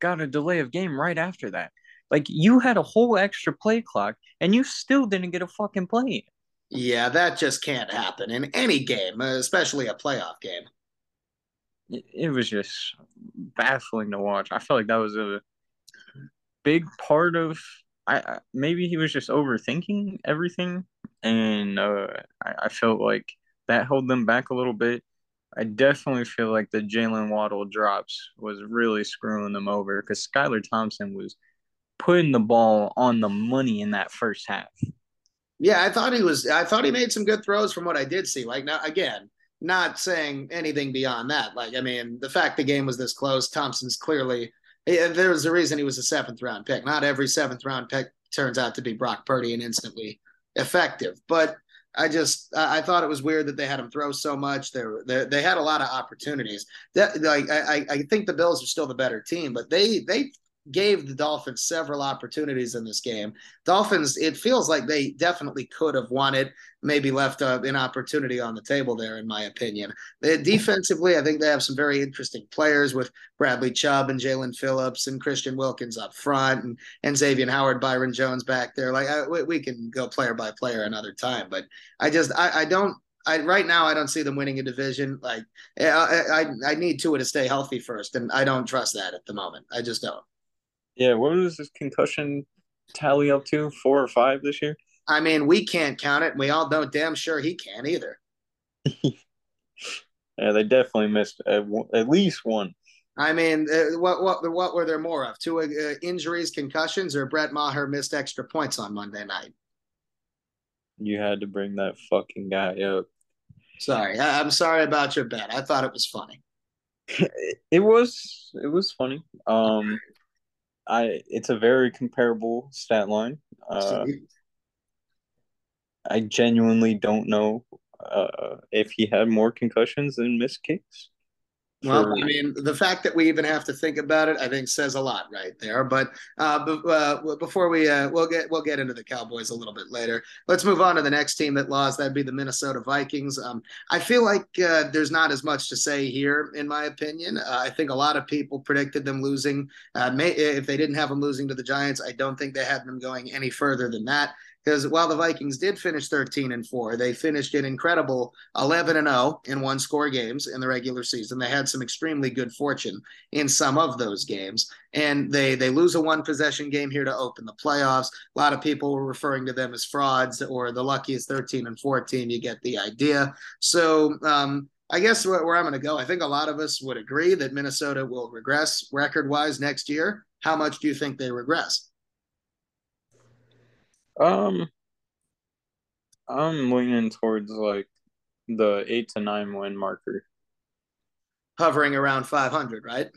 got 0.00 0.20
a 0.20 0.26
delay 0.26 0.60
of 0.60 0.70
game 0.70 0.98
right 0.98 1.18
after 1.18 1.50
that. 1.50 1.72
Like 2.12 2.26
you 2.28 2.60
had 2.60 2.76
a 2.76 2.82
whole 2.82 3.18
extra 3.18 3.52
play 3.52 3.82
clock 3.82 4.14
and 4.40 4.54
you 4.54 4.62
still 4.62 5.06
didn't 5.06 5.32
get 5.32 5.42
a 5.42 5.48
fucking 5.48 5.88
play. 5.88 6.26
Yeah, 6.70 7.08
that 7.08 7.38
just 7.38 7.64
can't 7.64 7.92
happen 7.92 8.30
in 8.30 8.44
any 8.54 8.84
game, 8.84 9.20
especially 9.20 9.88
a 9.88 9.94
playoff 9.94 10.40
game. 10.40 10.62
It 11.88 12.30
was 12.30 12.48
just 12.48 12.94
baffling 13.34 14.12
to 14.12 14.18
watch. 14.18 14.52
I 14.52 14.60
felt 14.60 14.78
like 14.78 14.88
that 14.88 14.96
was 14.96 15.16
a 15.16 15.40
big 16.66 16.84
part 16.98 17.36
of 17.36 17.60
I 18.08 18.40
maybe 18.52 18.88
he 18.88 18.96
was 18.96 19.12
just 19.12 19.30
overthinking 19.30 20.18
everything, 20.24 20.84
and 21.22 21.78
uh, 21.78 22.08
I, 22.44 22.54
I 22.64 22.68
felt 22.68 23.00
like 23.00 23.32
that 23.68 23.86
held 23.86 24.08
them 24.08 24.26
back 24.26 24.50
a 24.50 24.54
little 24.54 24.72
bit. 24.72 25.02
I 25.56 25.64
definitely 25.64 26.24
feel 26.24 26.50
like 26.50 26.70
the 26.70 26.82
Jaylen 26.82 27.30
Waddle 27.30 27.64
drops 27.64 28.30
was 28.36 28.58
really 28.68 29.04
screwing 29.04 29.52
them 29.52 29.68
over 29.68 30.02
because 30.02 30.26
Skylar 30.26 30.62
Thompson 30.68 31.14
was 31.14 31.36
putting 31.98 32.30
the 32.30 32.40
ball 32.40 32.92
on 32.96 33.20
the 33.20 33.28
money 33.28 33.80
in 33.80 33.92
that 33.92 34.12
first 34.12 34.44
half. 34.48 34.68
Yeah, 35.58 35.82
I 35.82 35.90
thought 35.90 36.12
he 36.12 36.22
was. 36.22 36.46
I 36.46 36.64
thought 36.64 36.84
he 36.84 36.90
made 36.90 37.12
some 37.12 37.24
good 37.24 37.44
throws 37.44 37.72
from 37.72 37.84
what 37.84 37.96
I 37.96 38.04
did 38.04 38.26
see. 38.26 38.44
Like 38.44 38.64
now, 38.64 38.80
again, 38.84 39.30
not 39.60 39.98
saying 39.98 40.48
anything 40.50 40.92
beyond 40.92 41.30
that. 41.30 41.56
Like 41.56 41.74
I 41.76 41.80
mean, 41.80 42.18
the 42.20 42.30
fact 42.30 42.56
the 42.56 42.64
game 42.64 42.86
was 42.86 42.98
this 42.98 43.14
close, 43.14 43.48
Thompson's 43.48 43.96
clearly 43.96 44.52
there 44.86 45.30
was 45.30 45.44
a 45.44 45.52
reason 45.52 45.78
he 45.78 45.84
was 45.84 45.98
a 45.98 46.02
seventh 46.02 46.42
round 46.42 46.66
pick. 46.66 46.84
Not 46.84 47.04
every 47.04 47.26
seventh 47.26 47.64
round 47.64 47.88
pick 47.88 48.08
turns 48.34 48.58
out 48.58 48.74
to 48.76 48.82
be 48.82 48.92
Brock 48.92 49.26
Purdy 49.26 49.52
and 49.54 49.62
instantly 49.62 50.20
effective, 50.54 51.20
but 51.28 51.56
I 51.96 52.08
just 52.08 52.54
I 52.54 52.82
thought 52.82 53.04
it 53.04 53.08
was 53.08 53.22
weird 53.22 53.46
that 53.46 53.56
they 53.56 53.66
had 53.66 53.80
him 53.80 53.90
throw 53.90 54.12
so 54.12 54.36
much. 54.36 54.72
They 54.72 54.82
they, 55.06 55.24
they 55.24 55.42
had 55.42 55.56
a 55.58 55.62
lot 55.62 55.80
of 55.80 55.88
opportunities. 55.88 56.66
That 56.94 57.20
like 57.22 57.50
I 57.50 57.86
I 57.88 58.02
think 58.02 58.26
the 58.26 58.34
Bills 58.34 58.62
are 58.62 58.66
still 58.66 58.86
the 58.86 58.94
better 58.94 59.20
team, 59.20 59.52
but 59.52 59.70
they 59.70 60.00
they 60.00 60.30
gave 60.70 61.06
the 61.06 61.14
Dolphins 61.14 61.64
several 61.64 62.02
opportunities 62.02 62.74
in 62.74 62.84
this 62.84 63.00
game. 63.00 63.32
Dolphins, 63.64 64.16
it 64.16 64.36
feels 64.36 64.68
like 64.68 64.86
they 64.86 65.10
definitely 65.12 65.66
could 65.66 65.94
have 65.94 66.10
won 66.10 66.34
it, 66.34 66.52
maybe 66.82 67.10
left 67.10 67.40
a, 67.42 67.60
an 67.62 67.76
opportunity 67.76 68.40
on 68.40 68.54
the 68.54 68.62
table 68.62 68.96
there, 68.96 69.18
in 69.18 69.26
my 69.26 69.42
opinion. 69.42 69.92
They, 70.20 70.42
defensively, 70.42 71.16
I 71.16 71.22
think 71.22 71.40
they 71.40 71.48
have 71.48 71.62
some 71.62 71.76
very 71.76 72.02
interesting 72.02 72.46
players 72.50 72.94
with 72.94 73.10
Bradley 73.38 73.70
Chubb 73.70 74.10
and 74.10 74.20
Jaelan 74.20 74.56
Phillips 74.56 75.06
and 75.06 75.20
Christian 75.20 75.56
Wilkins 75.56 75.98
up 75.98 76.14
front 76.14 76.64
and, 76.64 76.78
and 77.02 77.16
Xavier 77.16 77.50
Howard, 77.50 77.80
Byron 77.80 78.12
Jones 78.12 78.44
back 78.44 78.74
there. 78.74 78.92
Like, 78.92 79.08
I, 79.08 79.26
we, 79.26 79.42
we, 79.42 79.60
can 79.60 79.90
go 79.90 80.08
player 80.08 80.34
by 80.34 80.52
player 80.58 80.82
another 80.82 81.12
time, 81.12 81.46
but 81.50 81.64
I 82.00 82.10
just, 82.10 82.32
I, 82.36 82.60
I 82.60 82.64
don't. 82.64 82.94
I, 83.28 83.40
right 83.40 83.66
now, 83.66 83.86
I 83.86 83.94
don't 83.94 84.06
see 84.06 84.22
them 84.22 84.36
winning 84.36 84.60
a 84.60 84.62
division. 84.62 85.18
Like, 85.20 85.42
I, 85.80 86.22
I, 86.32 86.46
I 86.64 86.74
need 86.76 87.00
Tua 87.00 87.18
to 87.18 87.24
stay 87.24 87.48
healthy 87.48 87.80
first, 87.80 88.14
and 88.14 88.30
I 88.30 88.44
don't 88.44 88.66
trust 88.66 88.94
that 88.94 89.14
at 89.14 89.26
the 89.26 89.34
moment. 89.34 89.66
I 89.72 89.82
just 89.82 90.02
don't. 90.02 90.22
Yeah, 90.96 91.14
what 91.14 91.32
was 91.32 91.58
his 91.58 91.70
concussion 91.70 92.46
tally 92.94 93.30
up 93.30 93.44
to? 93.46 93.70
Four 93.70 94.02
or 94.02 94.08
five 94.08 94.42
this 94.42 94.62
year? 94.62 94.76
I 95.08 95.20
mean, 95.20 95.46
we 95.46 95.64
can't 95.64 96.00
count 96.00 96.24
it. 96.24 96.36
We 96.36 96.50
all 96.50 96.68
know 96.68 96.84
damn 96.84 97.14
sure 97.14 97.38
he 97.38 97.54
can't 97.54 97.86
either. 97.86 98.18
yeah, 99.04 100.52
they 100.52 100.64
definitely 100.64 101.08
missed 101.08 101.40
at, 101.46 101.64
at 101.94 102.08
least 102.08 102.40
one. 102.44 102.74
I 103.18 103.32
mean, 103.32 103.66
uh, 103.72 103.98
what 103.98 104.22
what 104.22 104.50
what 104.50 104.74
were 104.74 104.84
there 104.84 104.98
more 104.98 105.26
of? 105.26 105.38
Two 105.38 105.60
uh, 105.60 105.66
injuries, 106.02 106.50
concussions, 106.50 107.16
or 107.16 107.26
Brett 107.26 107.52
Maher 107.52 107.86
missed 107.86 108.12
extra 108.12 108.44
points 108.44 108.78
on 108.78 108.92
Monday 108.92 109.24
night? 109.24 109.52
You 110.98 111.18
had 111.18 111.40
to 111.40 111.46
bring 111.46 111.76
that 111.76 111.96
fucking 112.10 112.50
guy 112.50 112.80
up. 112.82 113.06
Sorry, 113.78 114.18
I, 114.18 114.40
am 114.40 114.50
sorry 114.50 114.84
about 114.84 115.16
your 115.16 115.26
bet. 115.26 115.52
I 115.52 115.62
thought 115.62 115.84
it 115.84 115.92
was 115.92 116.06
funny. 116.06 116.42
it 117.70 117.80
was 117.80 118.50
it 118.62 118.66
was 118.66 118.92
funny. 118.92 119.22
Um, 119.46 119.98
I 120.88 121.20
it's 121.26 121.48
a 121.48 121.58
very 121.58 121.90
comparable 121.90 122.68
stat 122.72 123.08
line. 123.08 123.38
Uh, 123.68 124.06
I 126.08 126.20
genuinely 126.20 126.94
don't 126.94 127.28
know 127.28 127.64
uh, 128.04 128.56
if 128.70 128.92
he 128.92 129.06
had 129.10 129.28
more 129.28 129.50
concussions 129.50 130.16
than 130.16 130.38
missed 130.38 130.62
kicks. 130.62 131.10
Well, 131.88 132.12
I 132.12 132.24
mean, 132.24 132.54
the 132.56 132.74
fact 132.74 133.02
that 133.04 133.14
we 133.14 133.28
even 133.28 133.44
have 133.44 133.64
to 133.64 133.72
think 133.72 133.98
about 133.98 134.28
it, 134.28 134.36
I 134.38 134.48
think, 134.48 134.68
says 134.68 134.94
a 134.94 135.00
lot 135.00 135.26
right 135.32 135.58
there. 135.58 135.84
But 135.84 136.10
uh, 136.38 136.64
b- 136.64 136.80
uh, 136.88 137.36
before 137.36 137.68
we 137.68 137.88
uh, 137.88 138.08
we'll 138.10 138.26
get 138.26 138.50
we'll 138.50 138.62
get 138.62 138.78
into 138.78 138.94
the 138.94 139.04
Cowboys 139.04 139.50
a 139.50 139.54
little 139.54 139.74
bit 139.74 139.90
later. 139.90 140.22
Let's 140.48 140.64
move 140.64 140.80
on 140.80 140.96
to 140.96 141.02
the 141.02 141.10
next 141.10 141.36
team 141.36 141.54
that 141.54 141.68
lost. 141.68 141.98
That'd 141.98 142.14
be 142.14 142.22
the 142.22 142.32
Minnesota 142.32 142.80
Vikings. 142.80 143.38
Um, 143.38 143.62
I 143.90 143.98
feel 143.98 144.24
like 144.24 144.46
uh, 144.58 144.84
there's 144.90 145.10
not 145.10 145.30
as 145.30 145.44
much 145.44 145.68
to 145.68 145.76
say 145.76 146.10
here, 146.10 146.52
in 146.54 146.68
my 146.68 146.84
opinion. 146.84 147.38
Uh, 147.38 147.58
I 147.60 147.70
think 147.70 147.90
a 147.90 147.94
lot 147.94 148.16
of 148.16 148.26
people 148.26 148.60
predicted 148.60 149.04
them 149.04 149.22
losing. 149.22 149.68
Uh, 149.94 150.10
may, 150.10 150.30
if 150.30 150.66
they 150.66 150.76
didn't 150.76 150.96
have 150.96 151.08
them 151.08 151.20
losing 151.20 151.48
to 151.48 151.54
the 151.54 151.62
Giants, 151.62 152.02
I 152.06 152.12
don't 152.12 152.38
think 152.38 152.54
they 152.54 152.64
had 152.64 152.84
them 152.84 152.98
going 152.98 153.32
any 153.32 153.50
further 153.50 153.90
than 153.90 154.04
that 154.06 154.34
because 154.66 154.88
while 154.88 155.06
the 155.06 155.14
Vikings 155.14 155.58
did 155.58 155.78
finish 155.78 156.08
13 156.08 156.50
and 156.50 156.66
4, 156.66 156.96
they 156.96 157.14
finished 157.14 157.54
an 157.54 157.64
incredible 157.64 158.34
11 158.58 158.96
and 158.96 159.06
0 159.06 159.40
in 159.44 159.60
one 159.60 159.78
score 159.78 160.10
games 160.10 160.48
in 160.48 160.60
the 160.60 160.66
regular 160.66 161.04
season. 161.04 161.38
They 161.38 161.48
had 161.48 161.68
some 161.68 161.82
extremely 161.82 162.30
good 162.30 162.52
fortune 162.52 163.00
in 163.30 163.48
some 163.48 163.78
of 163.78 163.96
those 163.96 164.24
games 164.24 164.68
and 164.92 165.30
they 165.30 165.54
they 165.54 165.70
lose 165.70 165.94
a 165.94 166.00
one 166.00 166.22
possession 166.22 166.68
game 166.68 166.90
here 166.90 167.04
to 167.04 167.16
open 167.16 167.46
the 167.46 167.52
playoffs. 167.52 168.08
A 168.34 168.38
lot 168.38 168.52
of 168.52 168.60
people 168.60 168.92
were 168.92 169.06
referring 169.06 169.46
to 169.46 169.52
them 169.52 169.72
as 169.72 169.84
frauds 169.84 170.42
or 170.42 170.72
the 170.72 170.82
luckiest 170.82 171.28
13 171.28 171.68
and 171.68 171.78
14, 171.78 172.28
you 172.28 172.40
get 172.40 172.60
the 172.62 172.76
idea. 172.76 173.34
So, 173.60 174.18
um, 174.22 174.68
I 174.90 174.98
guess 175.00 175.24
where, 175.26 175.44
where 175.44 175.56
I'm 175.56 175.64
going 175.64 175.74
to 175.74 175.78
go, 175.80 175.98
I 175.98 176.04
think 176.04 176.22
a 176.22 176.26
lot 176.26 176.48
of 176.48 176.58
us 176.58 176.80
would 176.82 176.96
agree 176.96 177.34
that 177.34 177.52
Minnesota 177.52 178.04
will 178.04 178.30
regress 178.30 178.88
record 178.92 179.28
wise 179.28 179.60
next 179.60 179.88
year. 179.88 180.24
How 180.42 180.56
much 180.56 180.78
do 180.78 180.88
you 180.88 180.94
think 180.94 181.18
they 181.18 181.30
regress? 181.30 181.88
Um, 184.20 184.68
I'm 186.28 186.70
leaning 186.72 187.10
towards 187.10 187.50
like 187.50 187.88
the 188.48 188.84
eight 188.86 189.10
to 189.10 189.20
nine 189.20 189.54
win 189.54 189.76
marker. 189.76 190.24
Hovering 191.58 191.94
around 191.94 192.24
500, 192.24 192.84
right? 192.84 193.08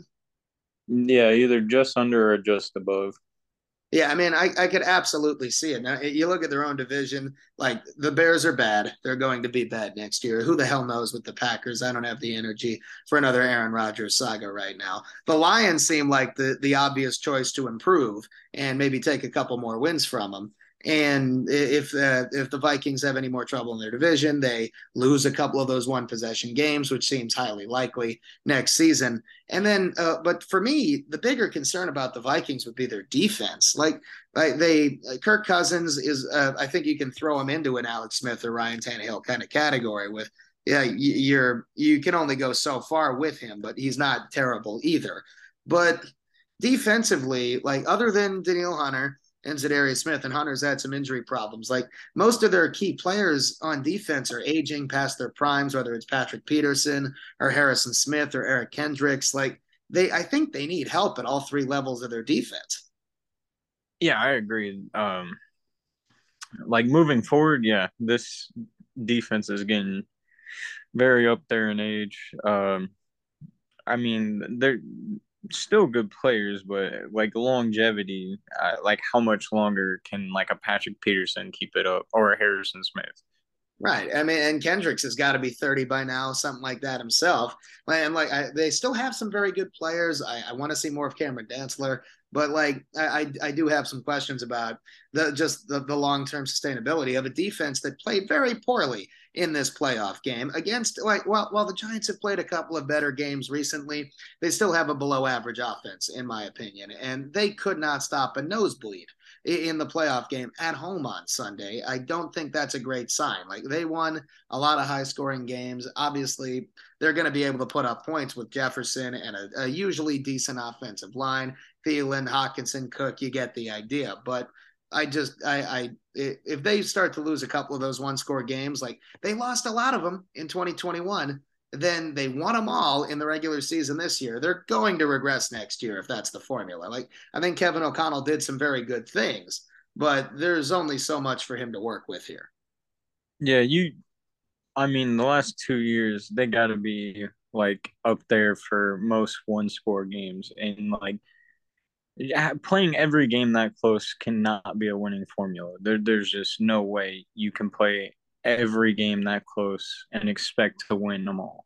Yeah, 0.87 1.31
either 1.31 1.61
just 1.61 1.97
under 1.97 2.31
or 2.33 2.37
just 2.37 2.75
above. 2.75 3.15
Yeah, 3.91 4.11
I 4.11 4.15
mean, 4.15 4.35
I, 4.35 4.49
I 4.57 4.67
could 4.67 4.83
absolutely 4.83 5.49
see 5.49 5.73
it. 5.73 5.81
Now, 5.81 5.99
you 5.99 6.27
look 6.27 6.43
at 6.43 6.51
their 6.51 6.63
own 6.63 6.75
division, 6.75 7.33
like 7.57 7.81
the 7.97 8.11
Bears 8.11 8.45
are 8.45 8.53
bad. 8.55 8.93
They're 9.03 9.15
going 9.15 9.41
to 9.41 9.49
be 9.49 9.63
bad 9.63 9.95
next 9.95 10.23
year. 10.23 10.43
Who 10.43 10.55
the 10.55 10.65
hell 10.65 10.85
knows 10.85 11.11
with 11.11 11.23
the 11.23 11.33
Packers? 11.33 11.81
I 11.81 11.91
don't 11.91 12.03
have 12.03 12.19
the 12.19 12.35
energy 12.35 12.79
for 13.07 13.17
another 13.17 13.41
Aaron 13.41 13.71
Rodgers 13.71 14.15
saga 14.15 14.51
right 14.51 14.77
now. 14.77 15.01
The 15.25 15.35
Lions 15.35 15.87
seem 15.87 16.07
like 16.07 16.35
the, 16.35 16.57
the 16.61 16.75
obvious 16.75 17.17
choice 17.17 17.51
to 17.53 17.67
improve 17.67 18.27
and 18.53 18.77
maybe 18.77 18.99
take 18.99 19.23
a 19.23 19.29
couple 19.29 19.57
more 19.57 19.79
wins 19.79 20.05
from 20.05 20.31
them. 20.31 20.53
And 20.85 21.49
if 21.49 21.93
uh, 21.93 22.25
if 22.31 22.49
the 22.49 22.57
Vikings 22.57 23.03
have 23.03 23.17
any 23.17 23.27
more 23.27 23.43
trouble 23.43 23.73
in 23.73 23.79
their 23.79 23.91
division, 23.91 24.39
they 24.39 24.71
lose 24.95 25.25
a 25.25 25.31
couple 25.31 25.59
of 25.59 25.67
those 25.67 25.89
one 25.89 26.07
possession 26.07 26.53
games, 26.53 26.89
which 26.89 27.07
seems 27.07 27.33
highly 27.33 27.65
likely 27.65 28.21
next 28.45 28.75
season. 28.75 29.21
And 29.49 29.65
then, 29.65 29.93
uh, 29.97 30.17
but 30.23 30.41
for 30.43 30.61
me, 30.61 31.03
the 31.09 31.17
bigger 31.17 31.49
concern 31.49 31.89
about 31.89 32.13
the 32.13 32.21
Vikings 32.21 32.65
would 32.65 32.75
be 32.75 32.85
their 32.85 33.03
defense. 33.03 33.75
Like, 33.75 33.99
like 34.35 34.55
they, 34.55 34.99
Kirk 35.21 35.45
Cousins 35.45 35.97
is, 35.97 36.25
uh, 36.31 36.53
I 36.57 36.65
think 36.65 36.85
you 36.85 36.97
can 36.97 37.11
throw 37.11 37.39
him 37.39 37.49
into 37.49 37.75
an 37.77 37.85
Alex 37.85 38.19
Smith 38.19 38.45
or 38.45 38.53
Ryan 38.53 38.79
Tannehill 38.79 39.25
kind 39.25 39.43
of 39.43 39.49
category 39.49 40.09
with, 40.09 40.29
yeah, 40.65 40.83
you're 40.83 41.67
you 41.75 41.99
can 41.99 42.15
only 42.15 42.35
go 42.35 42.53
so 42.53 42.79
far 42.79 43.15
with 43.15 43.39
him, 43.39 43.59
but 43.59 43.77
he's 43.77 43.97
not 43.97 44.31
terrible 44.31 44.79
either. 44.83 45.23
But 45.65 46.05
defensively, 46.61 47.59
like 47.63 47.83
other 47.87 48.11
than 48.11 48.43
Danielle 48.43 48.77
Hunter 48.77 49.18
and 49.45 49.57
Za'Darius 49.57 49.97
Smith 49.97 50.25
and 50.25 50.33
Hunter's 50.33 50.63
had 50.63 50.81
some 50.81 50.93
injury 50.93 51.23
problems. 51.23 51.69
Like 51.69 51.87
most 52.15 52.43
of 52.43 52.51
their 52.51 52.69
key 52.69 52.93
players 52.93 53.57
on 53.61 53.83
defense 53.83 54.31
are 54.31 54.41
aging 54.41 54.87
past 54.87 55.17
their 55.17 55.29
primes, 55.29 55.75
whether 55.75 55.93
it's 55.93 56.05
Patrick 56.05 56.45
Peterson 56.45 57.13
or 57.39 57.49
Harrison 57.49 57.93
Smith 57.93 58.35
or 58.35 58.45
Eric 58.45 58.71
Kendricks. 58.71 59.33
Like 59.33 59.61
they, 59.89 60.11
I 60.11 60.23
think 60.23 60.51
they 60.51 60.67
need 60.67 60.87
help 60.87 61.19
at 61.19 61.25
all 61.25 61.41
three 61.41 61.63
levels 61.63 62.03
of 62.03 62.09
their 62.09 62.23
defense. 62.23 62.89
Yeah, 63.99 64.19
I 64.19 64.31
agree. 64.31 64.81
Um, 64.93 65.37
like 66.65 66.85
moving 66.85 67.21
forward, 67.21 67.63
yeah, 67.63 67.87
this 67.99 68.51
defense 69.03 69.49
is 69.49 69.63
getting 69.63 70.03
very 70.93 71.27
up 71.27 71.41
there 71.47 71.69
in 71.69 71.79
age. 71.79 72.31
Um, 72.43 72.89
I 73.85 73.95
mean, 73.95 74.59
they're 74.59 74.79
still 75.51 75.87
good 75.87 76.11
players, 76.11 76.63
but 76.63 76.93
like 77.11 77.35
longevity, 77.35 78.39
uh, 78.61 78.75
like 78.83 78.99
how 79.11 79.19
much 79.19 79.51
longer 79.51 80.01
can 80.03 80.31
like 80.31 80.51
a 80.51 80.55
Patrick 80.55 80.99
Peterson 81.01 81.51
keep 81.51 81.75
it 81.75 81.87
up 81.87 82.05
or 82.13 82.33
a 82.33 82.37
Harrison 82.37 82.83
Smith? 82.83 83.23
Right. 83.81 84.13
I 84.13 84.23
mean, 84.23 84.39
and 84.39 84.61
Kendricks 84.61 85.03
has 85.03 85.15
got 85.15 85.31
to 85.31 85.39
be 85.39 85.51
30 85.51 85.85
by 85.85 86.03
now, 86.03 86.33
something 86.33 86.61
like 86.61 86.81
that 86.81 86.99
himself. 86.99 87.55
And 87.87 88.13
like, 88.13 88.31
I, 88.31 88.49
they 88.53 88.71
still 88.71 88.93
have 88.93 89.15
some 89.15 89.31
very 89.31 89.53
good 89.53 89.71
players. 89.71 90.21
I, 90.21 90.43
I 90.49 90.53
want 90.53 90.71
to 90.71 90.75
see 90.75 90.89
more 90.89 91.07
of 91.07 91.15
Cameron 91.15 91.47
Dantzler, 91.49 92.01
but 92.31 92.51
like, 92.51 92.85
I, 92.97 93.31
I 93.41 93.51
do 93.51 93.67
have 93.67 93.87
some 93.87 94.03
questions 94.03 94.43
about 94.43 94.77
the 95.13 95.31
just 95.31 95.67
the, 95.67 95.79
the 95.79 95.95
long 95.95 96.25
term 96.25 96.45
sustainability 96.45 97.17
of 97.17 97.25
a 97.25 97.29
defense 97.29 97.81
that 97.81 97.99
played 97.99 98.27
very 98.27 98.55
poorly 98.55 99.09
in 99.35 99.53
this 99.53 99.69
playoff 99.69 100.21
game 100.23 100.51
against 100.55 100.99
like 101.03 101.25
well 101.25 101.47
while 101.51 101.65
the 101.65 101.73
Giants 101.73 102.07
have 102.07 102.19
played 102.19 102.39
a 102.39 102.43
couple 102.43 102.77
of 102.77 102.87
better 102.87 103.11
games 103.11 103.49
recently, 103.49 104.11
they 104.41 104.51
still 104.51 104.71
have 104.71 104.89
a 104.89 104.95
below 104.95 105.25
average 105.25 105.59
offense 105.59 106.09
in 106.09 106.25
my 106.25 106.43
opinion, 106.43 106.91
and 106.91 107.33
they 107.33 107.51
could 107.51 107.79
not 107.79 108.03
stop 108.03 108.37
a 108.37 108.41
nosebleed 108.41 109.07
in 109.45 109.77
the 109.77 109.85
playoff 109.85 110.29
game 110.29 110.51
at 110.59 110.75
home 110.75 111.05
on 111.05 111.27
Sunday. 111.27 111.81
I 111.87 111.97
don't 111.97 112.33
think 112.33 112.51
that's 112.51 112.75
a 112.75 112.79
great 112.79 113.09
sign. 113.09 113.47
Like 113.47 113.63
they 113.63 113.85
won 113.85 114.21
a 114.51 114.59
lot 114.59 114.79
of 114.79 114.85
high 114.85 115.03
scoring 115.03 115.45
games. 115.45 115.87
Obviously, 115.95 116.67
they're 116.99 117.13
going 117.13 117.25
to 117.25 117.31
be 117.31 117.43
able 117.43 117.59
to 117.59 117.65
put 117.65 117.85
up 117.85 118.05
points 118.05 118.35
with 118.35 118.49
Jefferson 118.49 119.13
and 119.13 119.35
a, 119.35 119.63
a 119.63 119.67
usually 119.67 120.17
decent 120.17 120.59
offensive 120.61 121.15
line. 121.15 121.55
Thielen, 121.85 122.27
Hockenson, 122.27 122.91
Cook, 122.91 123.21
you 123.21 123.29
get 123.29 123.53
the 123.53 123.69
idea. 123.69 124.15
But 124.25 124.49
I 124.91 125.05
just 125.05 125.43
I, 125.45 125.61
I 125.61 125.89
if 126.15 126.63
they 126.63 126.81
start 126.81 127.13
to 127.13 127.21
lose 127.21 127.43
a 127.43 127.47
couple 127.47 127.75
of 127.75 127.81
those 127.81 127.99
one 127.99 128.17
score 128.17 128.43
games, 128.43 128.81
like 128.81 128.99
they 129.21 129.33
lost 129.33 129.65
a 129.65 129.71
lot 129.71 129.93
of 129.93 130.03
them 130.03 130.25
in 130.35 130.47
2021, 130.47 131.39
then 131.71 132.13
they 132.15 132.27
won 132.27 132.55
them 132.55 132.67
all 132.67 133.05
in 133.05 133.19
the 133.19 133.25
regular 133.25 133.61
season 133.61 133.97
this 133.97 134.19
year. 134.19 134.39
They're 134.39 134.65
going 134.67 134.97
to 134.99 135.07
regress 135.07 135.51
next 135.51 135.83
year 135.83 135.99
if 135.99 136.07
that's 136.07 136.31
the 136.31 136.39
formula. 136.39 136.87
Like 136.87 137.07
I 137.33 137.39
think 137.39 137.57
Kevin 137.57 137.83
O'Connell 137.83 138.21
did 138.21 138.41
some 138.41 138.57
very 138.57 138.83
good 138.83 139.07
things, 139.07 139.61
but 139.95 140.31
there's 140.35 140.71
only 140.71 140.97
so 140.97 141.21
much 141.21 141.45
for 141.45 141.55
him 141.55 141.71
to 141.73 141.79
work 141.79 142.05
with 142.07 142.25
here. 142.25 142.49
Yeah, 143.39 143.59
you 143.59 143.93
I 144.79 144.87
mean 144.87 145.17
the 145.17 145.25
last 145.25 145.61
2 145.67 145.75
years 145.75 146.29
they 146.29 146.47
got 146.47 146.67
to 146.67 146.77
be 146.77 147.27
like 147.51 147.91
up 148.05 148.21
there 148.29 148.55
for 148.55 148.97
most 149.01 149.37
one 149.45 149.67
score 149.67 150.05
games 150.05 150.53
and 150.55 150.89
like 150.89 151.17
playing 152.63 152.95
every 152.95 153.27
game 153.27 153.53
that 153.53 153.75
close 153.75 154.13
cannot 154.13 154.79
be 154.79 154.87
a 154.87 154.97
winning 154.97 155.25
formula. 155.35 155.73
There, 155.81 155.97
there's 156.01 156.31
just 156.31 156.61
no 156.61 156.83
way 156.83 157.25
you 157.35 157.51
can 157.51 157.69
play 157.69 158.15
every 158.45 158.93
game 158.93 159.25
that 159.25 159.45
close 159.45 160.05
and 160.13 160.29
expect 160.29 160.85
to 160.87 160.95
win 160.95 161.25
them 161.25 161.41
all. 161.41 161.65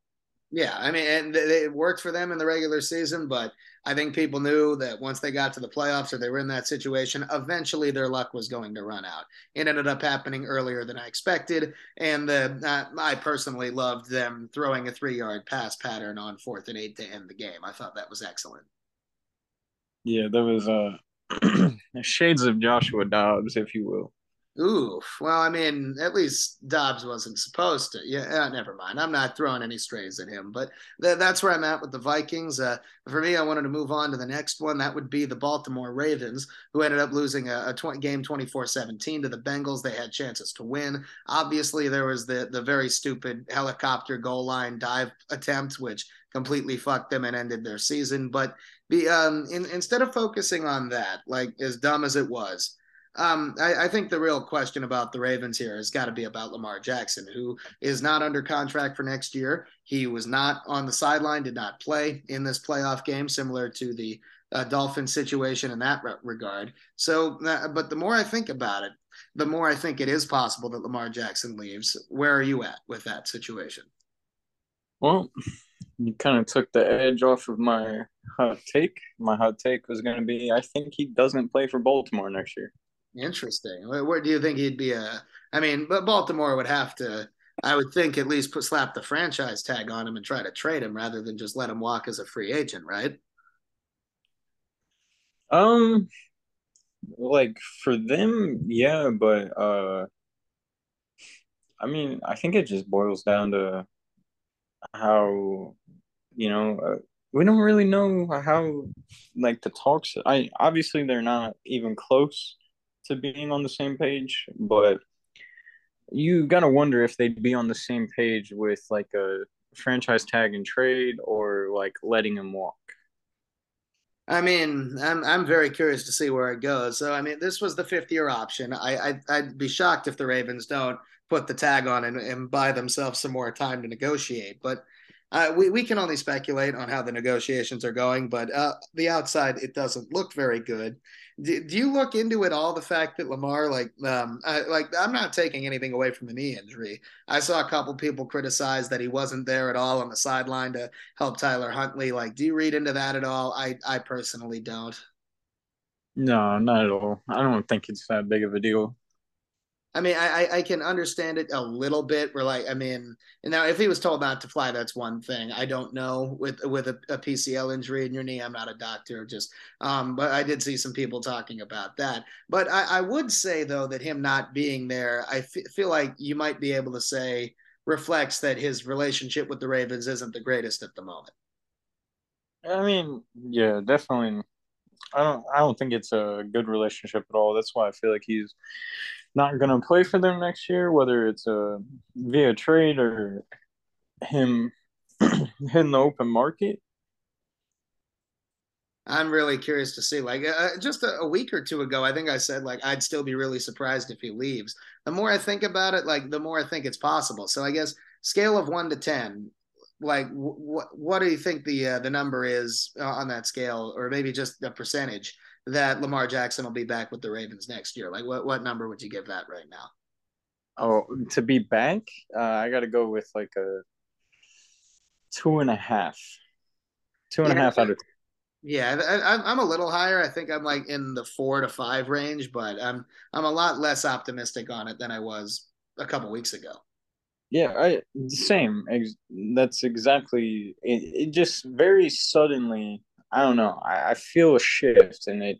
Yeah, 0.49 0.75
I 0.75 0.89
mean, 0.89 1.05
and 1.05 1.35
it 1.35 1.71
worked 1.71 2.01
for 2.01 2.11
them 2.11 2.31
in 2.31 2.39
the 2.39 2.47
regular 2.47 2.81
season, 2.81 3.27
but 3.27 3.51
I 3.85 3.93
think 3.93 4.15
people 4.15 4.39
knew 4.39 4.77
that 4.77 5.01
once 5.01 5.19
they 5.19 5.31
got 5.31 5.53
to 5.53 5.59
the 5.59 5.67
playoffs 5.67 6.13
or 6.13 6.17
they 6.17 6.29
were 6.29 6.39
in 6.39 6.47
that 6.47 6.67
situation, 6.67 7.25
eventually 7.31 7.91
their 7.91 8.07
luck 8.07 8.33
was 8.33 8.47
going 8.47 8.73
to 8.75 8.83
run 8.83 9.03
out. 9.03 9.25
It 9.55 9.67
ended 9.67 9.87
up 9.87 10.01
happening 10.01 10.45
earlier 10.45 10.85
than 10.85 10.97
I 10.97 11.05
expected, 11.05 11.73
and 11.97 12.27
the 12.27 12.61
uh, 12.65 12.85
I 12.97 13.15
personally 13.15 13.71
loved 13.71 14.09
them 14.09 14.49
throwing 14.53 14.87
a 14.87 14.91
three-yard 14.91 15.45
pass 15.45 15.75
pattern 15.75 16.17
on 16.17 16.37
fourth 16.37 16.69
and 16.69 16.77
eight 16.77 16.95
to 16.97 17.05
end 17.05 17.29
the 17.29 17.33
game. 17.33 17.63
I 17.63 17.71
thought 17.71 17.95
that 17.95 18.09
was 18.09 18.21
excellent. 18.21 18.63
Yeah, 20.05 20.27
there 20.31 20.43
was 20.43 20.67
uh, 20.67 20.97
shades 22.01 22.43
of 22.43 22.59
Joshua 22.59 23.05
Dobbs, 23.05 23.57
if 23.57 23.75
you 23.75 23.85
will. 23.85 24.13
Ooh, 24.61 25.01
well, 25.19 25.41
I 25.41 25.49
mean, 25.49 25.95
at 25.99 26.13
least 26.13 26.59
Dobbs 26.67 27.03
wasn't 27.03 27.39
supposed 27.39 27.91
to. 27.93 28.01
Yeah, 28.05 28.43
uh, 28.43 28.49
never 28.49 28.75
mind. 28.75 28.99
I'm 28.99 29.11
not 29.11 29.35
throwing 29.35 29.63
any 29.63 29.79
strays 29.79 30.19
at 30.19 30.27
him, 30.27 30.51
but 30.51 30.69
th- 31.01 31.17
that's 31.17 31.41
where 31.41 31.51
I'm 31.51 31.63
at 31.63 31.81
with 31.81 31.91
the 31.91 31.97
Vikings. 31.97 32.59
Uh, 32.59 32.77
for 33.09 33.19
me, 33.19 33.35
I 33.35 33.41
wanted 33.41 33.63
to 33.63 33.69
move 33.69 33.91
on 33.91 34.11
to 34.11 34.17
the 34.17 34.27
next 34.27 34.61
one. 34.61 34.77
That 34.77 34.93
would 34.93 35.09
be 35.09 35.25
the 35.25 35.35
Baltimore 35.35 35.91
Ravens, 35.91 36.47
who 36.71 36.83
ended 36.83 36.99
up 36.99 37.11
losing 37.11 37.49
a, 37.49 37.73
a 37.75 37.97
game 37.97 38.21
24-17 38.21 39.23
to 39.23 39.29
the 39.29 39.39
Bengals. 39.39 39.81
They 39.81 39.95
had 39.95 40.11
chances 40.11 40.53
to 40.53 40.63
win. 40.63 41.03
Obviously, 41.27 41.87
there 41.87 42.05
was 42.05 42.27
the 42.27 42.47
the 42.51 42.61
very 42.61 42.89
stupid 42.89 43.47
helicopter 43.49 44.17
goal 44.17 44.45
line 44.45 44.77
dive 44.77 45.09
attempt, 45.31 45.79
which 45.79 46.05
completely 46.31 46.77
fucked 46.77 47.09
them 47.09 47.25
and 47.25 47.35
ended 47.35 47.63
their 47.63 47.79
season. 47.79 48.29
But 48.29 48.55
be 48.87 49.09
um, 49.09 49.47
in, 49.51 49.65
instead 49.71 50.03
of 50.03 50.13
focusing 50.13 50.65
on 50.65 50.89
that, 50.89 51.21
like 51.25 51.55
as 51.59 51.77
dumb 51.77 52.03
as 52.03 52.15
it 52.15 52.29
was 52.29 52.75
um, 53.15 53.55
I, 53.59 53.85
I, 53.85 53.87
think 53.87 54.09
the 54.09 54.19
real 54.19 54.41
question 54.41 54.83
about 54.83 55.11
the 55.11 55.19
Ravens 55.19 55.57
here 55.57 55.75
has 55.75 55.91
got 55.91 56.05
to 56.05 56.11
be 56.11 56.23
about 56.23 56.51
Lamar 56.51 56.79
Jackson, 56.79 57.27
who 57.31 57.57
is 57.79 58.01
not 58.01 58.23
under 58.23 58.41
contract 58.41 58.97
for 58.97 59.03
next 59.03 59.35
year. 59.35 59.67
He 59.83 60.07
was 60.07 60.25
not 60.25 60.63
on 60.65 60.85
the 60.85 60.91
sideline, 60.91 61.43
did 61.43 61.53
not 61.53 61.79
play 61.79 62.23
in 62.29 62.43
this 62.43 62.65
playoff 62.65 63.05
game, 63.05 63.29
similar 63.29 63.69
to 63.69 63.93
the 63.93 64.19
uh, 64.51 64.63
Dolphin 64.63 65.05
situation 65.05 65.69
in 65.69 65.79
that 65.79 66.03
re- 66.03 66.13
regard. 66.23 66.73
So, 66.95 67.37
uh, 67.45 67.67
but 67.67 67.89
the 67.89 67.95
more 67.95 68.15
I 68.15 68.23
think 68.23 68.49
about 68.49 68.83
it, 68.83 68.91
the 69.35 69.45
more 69.45 69.69
I 69.69 69.75
think 69.75 70.01
it 70.01 70.09
is 70.09 70.25
possible 70.25 70.69
that 70.69 70.81
Lamar 70.81 71.09
Jackson 71.09 71.55
leaves. 71.55 71.95
Where 72.09 72.35
are 72.35 72.41
you 72.41 72.63
at 72.63 72.79
with 72.87 73.03
that 73.03 73.27
situation? 73.27 73.83
Well, 74.99 75.31
you 75.99 76.13
kind 76.13 76.37
of 76.37 76.47
took 76.47 76.71
the 76.71 76.89
edge 76.89 77.21
off 77.21 77.47
of 77.47 77.59
my 77.59 78.01
hot 78.37 78.57
take. 78.65 78.99
My 79.19 79.35
hot 79.35 79.59
take 79.59 79.87
was 79.87 80.01
going 80.01 80.17
to 80.17 80.25
be 80.25 80.51
I 80.51 80.61
think 80.61 80.93
he 80.95 81.05
doesn't 81.05 81.51
play 81.51 81.67
for 81.67 81.79
Baltimore 81.79 82.31
next 82.31 82.57
year. 82.57 82.73
Interesting. 83.15 83.87
Where, 83.87 84.21
do 84.21 84.29
you 84.29 84.41
think 84.41 84.57
he'd 84.57 84.77
be 84.77 84.93
a? 84.93 85.21
I 85.51 85.59
mean, 85.59 85.85
but 85.87 86.05
Baltimore 86.05 86.55
would 86.55 86.67
have 86.67 86.95
to. 86.95 87.29
I 87.63 87.75
would 87.75 87.93
think 87.93 88.17
at 88.17 88.27
least 88.27 88.51
put 88.51 88.63
slap 88.63 88.95
the 88.95 89.03
franchise 89.03 89.61
tag 89.61 89.91
on 89.91 90.07
him 90.07 90.15
and 90.15 90.25
try 90.25 90.41
to 90.41 90.51
trade 90.51 90.81
him 90.81 90.95
rather 90.95 91.21
than 91.21 91.37
just 91.37 91.55
let 91.55 91.69
him 91.69 91.79
walk 91.79 92.07
as 92.07 92.17
a 92.17 92.25
free 92.25 92.51
agent, 92.51 92.85
right? 92.85 93.19
Um, 95.51 96.09
like 97.15 97.57
for 97.83 97.95
them, 97.95 98.61
yeah, 98.65 99.11
but 99.11 99.55
uh, 99.55 100.07
I 101.79 101.85
mean, 101.85 102.21
I 102.25 102.35
think 102.35 102.55
it 102.55 102.65
just 102.65 102.89
boils 102.89 103.21
down 103.21 103.51
to 103.51 103.85
how 104.95 105.75
you 106.35 106.49
know 106.49 106.79
uh, 106.79 106.95
we 107.31 107.45
don't 107.45 107.59
really 107.59 107.85
know 107.85 108.27
how 108.43 108.85
like 109.35 109.61
the 109.61 109.69
talks. 109.69 110.15
I 110.25 110.49
obviously 110.59 111.05
they're 111.05 111.21
not 111.21 111.55
even 111.65 111.95
close 111.95 112.55
to 113.05 113.15
being 113.15 113.51
on 113.51 113.63
the 113.63 113.69
same 113.69 113.97
page, 113.97 114.45
but 114.57 114.99
you 116.11 116.45
gotta 116.47 116.67
wonder 116.67 117.03
if 117.03 117.17
they'd 117.17 117.41
be 117.41 117.53
on 117.53 117.67
the 117.67 117.75
same 117.75 118.07
page 118.15 118.51
with 118.55 118.81
like 118.89 119.13
a 119.15 119.39
franchise 119.75 120.25
tag 120.25 120.53
and 120.53 120.65
trade 120.65 121.15
or 121.23 121.69
like 121.73 121.95
letting 122.03 122.37
him 122.37 122.53
walk. 122.53 122.75
I 124.27 124.41
mean, 124.41 124.97
I'm 125.01 125.23
I'm 125.23 125.45
very 125.45 125.69
curious 125.69 126.05
to 126.05 126.11
see 126.11 126.29
where 126.29 126.51
it 126.51 126.61
goes. 126.61 126.97
So 126.97 127.13
I 127.13 127.21
mean, 127.21 127.39
this 127.39 127.59
was 127.59 127.75
the 127.75 127.83
fifth 127.83 128.11
year 128.11 128.29
option. 128.29 128.73
I 128.73 128.97
I'd, 128.97 129.21
I'd 129.29 129.57
be 129.57 129.67
shocked 129.67 130.07
if 130.07 130.15
the 130.15 130.25
Ravens 130.25 130.65
don't 130.65 130.99
put 131.29 131.47
the 131.47 131.53
tag 131.53 131.87
on 131.87 132.05
and, 132.05 132.17
and 132.17 132.51
buy 132.51 132.71
themselves 132.71 133.19
some 133.19 133.31
more 133.31 133.51
time 133.51 133.81
to 133.81 133.87
negotiate. 133.87 134.61
But 134.61 134.85
uh, 135.33 135.51
we, 135.57 135.71
we 135.71 135.83
can 135.83 135.97
only 135.97 136.15
speculate 136.15 136.75
on 136.75 136.87
how 136.87 137.01
the 137.01 137.11
negotiations 137.11 137.83
are 137.83 137.91
going, 137.91 138.29
but 138.29 138.53
uh, 138.53 138.73
the 138.93 139.09
outside, 139.09 139.57
it 139.57 139.73
doesn't 139.73 140.13
look 140.13 140.31
very 140.33 140.59
good. 140.59 140.95
Do, 141.41 141.63
do, 141.63 141.75
you 141.75 141.91
look 141.91 142.13
into 142.13 142.43
it 142.43 142.53
all 142.53 142.71
the 142.71 142.83
fact 142.83 143.17
that 143.17 143.27
Lamar, 143.27 143.67
like, 143.67 143.91
um, 144.05 144.39
I, 144.45 144.61
like 144.61 144.93
I'm 144.97 145.11
not 145.11 145.33
taking 145.33 145.65
anything 145.65 145.91
away 145.91 146.11
from 146.11 146.27
the 146.27 146.33
knee 146.33 146.55
injury. 146.55 147.01
I 147.27 147.39
saw 147.39 147.65
a 147.65 147.69
couple 147.69 147.95
people 147.95 148.27
criticize 148.27 148.87
that 148.89 149.01
he 149.01 149.07
wasn't 149.07 149.47
there 149.47 149.71
at 149.71 149.75
all 149.75 149.99
on 149.99 150.09
the 150.09 150.15
sideline 150.15 150.73
to 150.73 150.91
help 151.17 151.39
Tyler 151.39 151.71
Huntley. 151.71 152.11
Like, 152.11 152.35
do 152.35 152.45
you 152.45 152.53
read 152.53 152.75
into 152.75 152.93
that 152.93 153.15
at 153.15 153.23
all? 153.23 153.53
I, 153.53 153.79
I 153.87 153.97
personally 153.97 154.59
don't. 154.59 154.99
No, 156.15 156.59
not 156.59 156.85
at 156.85 156.91
all. 156.91 157.23
I 157.27 157.41
don't 157.41 157.67
think 157.67 157.89
it's 157.89 158.05
that 158.07 158.29
big 158.29 158.43
of 158.43 158.53
a 158.53 158.59
deal. 158.59 158.95
I 159.95 160.01
mean, 160.01 160.15
I, 160.17 160.47
I 160.51 160.61
can 160.63 160.81
understand 160.81 161.37
it 161.37 161.51
a 161.53 161.61
little 161.61 162.01
bit. 162.01 162.33
Where 162.33 162.43
like, 162.43 162.65
I 162.67 162.73
mean, 162.73 163.15
now 163.43 163.65
if 163.65 163.77
he 163.77 163.87
was 163.87 163.99
told 163.99 164.21
not 164.21 164.41
to 164.41 164.47
fly, 164.47 164.71
that's 164.71 164.95
one 164.95 165.21
thing. 165.21 165.51
I 165.51 165.65
don't 165.65 165.93
know 165.93 166.35
with 166.39 166.63
with 166.65 166.87
a, 166.87 166.99
a 167.09 167.17
PCL 167.17 167.73
injury 167.73 168.05
in 168.05 168.13
your 168.13 168.23
knee. 168.23 168.41
I'm 168.41 168.53
not 168.53 168.71
a 168.71 168.75
doctor, 168.75 169.23
just 169.25 169.53
um, 169.81 170.15
but 170.15 170.31
I 170.31 170.41
did 170.41 170.63
see 170.63 170.77
some 170.77 170.93
people 170.93 171.21
talking 171.21 171.61
about 171.61 171.95
that. 171.97 172.25
But 172.49 172.71
I, 172.71 172.97
I 172.97 173.01
would 173.01 173.31
say 173.31 173.63
though 173.63 173.85
that 173.87 174.01
him 174.01 174.21
not 174.21 174.53
being 174.53 174.87
there, 174.87 175.25
I 175.31 175.39
f- 175.39 175.71
feel 175.75 175.89
like 175.89 176.15
you 176.17 176.35
might 176.35 176.59
be 176.59 176.71
able 176.73 176.93
to 176.93 177.01
say 177.01 177.53
reflects 177.85 178.39
that 178.39 178.57
his 178.57 178.87
relationship 178.87 179.47
with 179.47 179.59
the 179.59 179.67
Ravens 179.67 180.07
isn't 180.07 180.33
the 180.33 180.39
greatest 180.39 180.81
at 180.81 180.95
the 180.95 181.01
moment. 181.03 181.33
I 182.67 182.83
mean, 182.83 183.23
yeah, 183.35 183.81
definitely. 183.83 184.41
I 185.13 185.23
don't 185.23 185.45
I 185.53 185.59
don't 185.59 185.77
think 185.77 185.93
it's 185.93 186.11
a 186.11 186.43
good 186.51 186.67
relationship 186.67 187.25
at 187.29 187.35
all. 187.35 187.53
That's 187.53 187.75
why 187.75 187.87
I 187.87 187.91
feel 187.91 188.11
like 188.11 188.23
he's 188.25 188.55
not 189.35 189.57
going 189.57 189.69
to 189.69 189.85
play 189.85 190.03
for 190.03 190.19
them 190.19 190.39
next 190.39 190.69
year, 190.69 190.91
whether 190.91 191.27
it's 191.27 191.47
a 191.47 191.79
via 192.15 192.53
trade 192.53 192.99
or 192.99 193.43
him 194.23 194.71
hitting 195.19 195.91
the 195.91 195.97
open 195.97 196.27
market. 196.27 196.79
I'm 199.05 199.31
really 199.31 199.57
curious 199.57 199.95
to 199.95 200.01
see. 200.01 200.21
Like 200.21 200.43
uh, 200.45 200.69
just 200.79 201.03
a, 201.03 201.17
a, 201.19 201.27
week 201.27 201.53
or 201.53 201.61
two 201.61 201.81
ago, 201.81 202.05
I 202.05 202.13
think 202.13 202.29
I 202.29 202.37
said 202.37 202.63
like 202.63 202.79
I'd 202.85 203.03
still 203.03 203.23
be 203.23 203.35
really 203.35 203.59
surprised 203.59 204.11
if 204.11 204.21
he 204.21 204.31
leaves. 204.31 204.75
The 205.05 205.11
more 205.11 205.29
I 205.29 205.37
think 205.37 205.63
about 205.63 205.93
it, 205.93 206.05
like 206.05 206.29
the 206.29 206.39
more 206.39 206.59
I 206.59 206.67
think 206.67 206.85
it's 206.85 206.97
possible. 206.97 207.47
So 207.47 207.63
I 207.63 207.71
guess 207.71 207.95
scale 208.21 208.57
of 208.57 208.69
one 208.69 208.89
to 208.89 208.95
ten, 208.95 209.51
like 209.99 210.29
what 210.31 210.87
what 210.97 211.19
do 211.19 211.25
you 211.29 211.37
think 211.37 211.65
the 211.65 211.87
uh, 211.87 211.99
the 211.99 212.09
number 212.09 212.45
is 212.45 212.91
uh, 212.97 213.03
on 213.03 213.27
that 213.27 213.45
scale, 213.45 213.93
or 213.97 214.09
maybe 214.09 214.31
just 214.31 214.61
the 214.61 214.71
percentage 214.71 215.35
that 215.67 216.01
Lamar 216.01 216.27
Jackson 216.27 216.65
will 216.65 216.71
be 216.71 216.83
back 216.83 217.11
with 217.11 217.21
the 217.21 217.31
Ravens 217.31 217.69
next 217.69 217.95
year? 217.95 218.11
Like 218.11 218.25
what 218.25 218.45
what 218.45 218.63
number 218.63 218.89
would 218.89 219.01
you 219.01 219.09
give 219.09 219.27
that 219.27 219.45
right 219.49 219.65
now? 219.69 219.89
Oh, 220.77 221.05
to 221.31 221.41
be 221.41 221.59
back, 221.59 222.01
uh, 222.35 222.41
I 222.41 222.69
got 222.69 222.79
to 222.79 222.87
go 222.87 223.07
with 223.07 223.29
like 223.35 223.51
a 223.57 223.81
two 225.31 225.59
and 225.59 225.69
a 225.69 225.75
half, 225.75 226.17
two 227.31 227.43
and 227.43 227.53
yeah, 227.53 227.59
a 227.59 227.63
half 227.63 227.77
out 227.77 227.89
of. 227.91 227.97
10. 227.97 227.97
Yeah, 228.65 229.01
I, 229.05 229.51
am 229.51 229.59
a 229.59 229.65
little 229.65 229.91
higher. 229.91 230.23
I 230.23 230.29
think 230.29 230.49
I'm 230.49 230.63
like 230.63 230.87
in 230.87 231.13
the 231.13 231.25
four 231.25 231.59
to 231.59 231.67
five 231.67 232.07
range, 232.07 232.51
but 232.51 232.81
I'm 232.81 233.05
I'm 233.33 233.43
a 233.43 233.51
lot 233.51 233.77
less 233.77 234.05
optimistic 234.05 234.71
on 234.71 234.87
it 234.87 234.97
than 234.97 235.11
I 235.11 235.19
was 235.19 235.67
a 235.99 236.05
couple 236.05 236.31
weeks 236.31 236.53
ago. 236.53 236.71
Yeah, 237.51 237.73
I 237.77 238.01
same. 238.29 238.85
That's 239.53 239.83
exactly 239.83 240.75
it. 240.81 241.27
It 241.27 241.31
just 241.31 241.65
very 241.65 242.09
suddenly. 242.09 243.01
I 243.33 243.41
don't 243.41 243.55
know. 243.55 243.81
I, 243.83 244.11
I 244.11 244.13
feel 244.13 244.55
a 244.55 244.59
shift, 244.59 245.27
and 245.27 245.41
it 245.41 245.57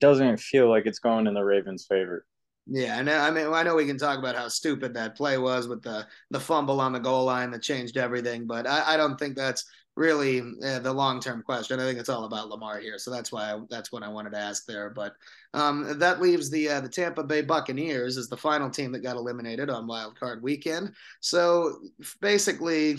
doesn't 0.00 0.38
feel 0.38 0.68
like 0.68 0.86
it's 0.86 1.00
going 1.00 1.26
in 1.26 1.34
the 1.34 1.42
Ravens' 1.42 1.86
favor. 1.88 2.24
Yeah, 2.66 2.98
I 2.98 3.02
know. 3.02 3.18
I 3.18 3.30
mean, 3.30 3.52
I 3.52 3.64
know 3.64 3.74
we 3.74 3.86
can 3.86 3.98
talk 3.98 4.18
about 4.18 4.36
how 4.36 4.46
stupid 4.46 4.94
that 4.94 5.16
play 5.16 5.38
was 5.38 5.66
with 5.66 5.82
the 5.82 6.06
the 6.30 6.38
fumble 6.38 6.80
on 6.80 6.92
the 6.92 7.00
goal 7.00 7.24
line 7.24 7.50
that 7.50 7.62
changed 7.62 7.96
everything, 7.96 8.46
but 8.46 8.66
I, 8.66 8.94
I 8.94 8.96
don't 8.96 9.18
think 9.18 9.34
that's 9.34 9.64
really 9.96 10.40
uh, 10.64 10.78
the 10.78 10.92
long 10.92 11.20
term 11.20 11.42
question. 11.42 11.80
I 11.80 11.84
think 11.84 11.98
it's 11.98 12.08
all 12.08 12.26
about 12.26 12.48
Lamar 12.48 12.78
here, 12.78 12.96
so 12.96 13.10
that's 13.10 13.32
why 13.32 13.54
I, 13.54 13.58
that's 13.70 13.90
what 13.90 14.04
I 14.04 14.08
wanted 14.08 14.30
to 14.30 14.38
ask 14.38 14.66
there. 14.66 14.90
But 14.90 15.14
um, 15.52 15.98
that 15.98 16.20
leaves 16.20 16.48
the 16.48 16.68
uh, 16.68 16.80
the 16.80 16.88
Tampa 16.88 17.24
Bay 17.24 17.42
Buccaneers 17.42 18.16
as 18.16 18.28
the 18.28 18.36
final 18.36 18.70
team 18.70 18.92
that 18.92 19.02
got 19.02 19.16
eliminated 19.16 19.68
on 19.68 19.88
Wild 19.88 20.18
Card 20.18 20.42
Weekend. 20.42 20.92
So 21.20 21.80
basically, 22.20 22.98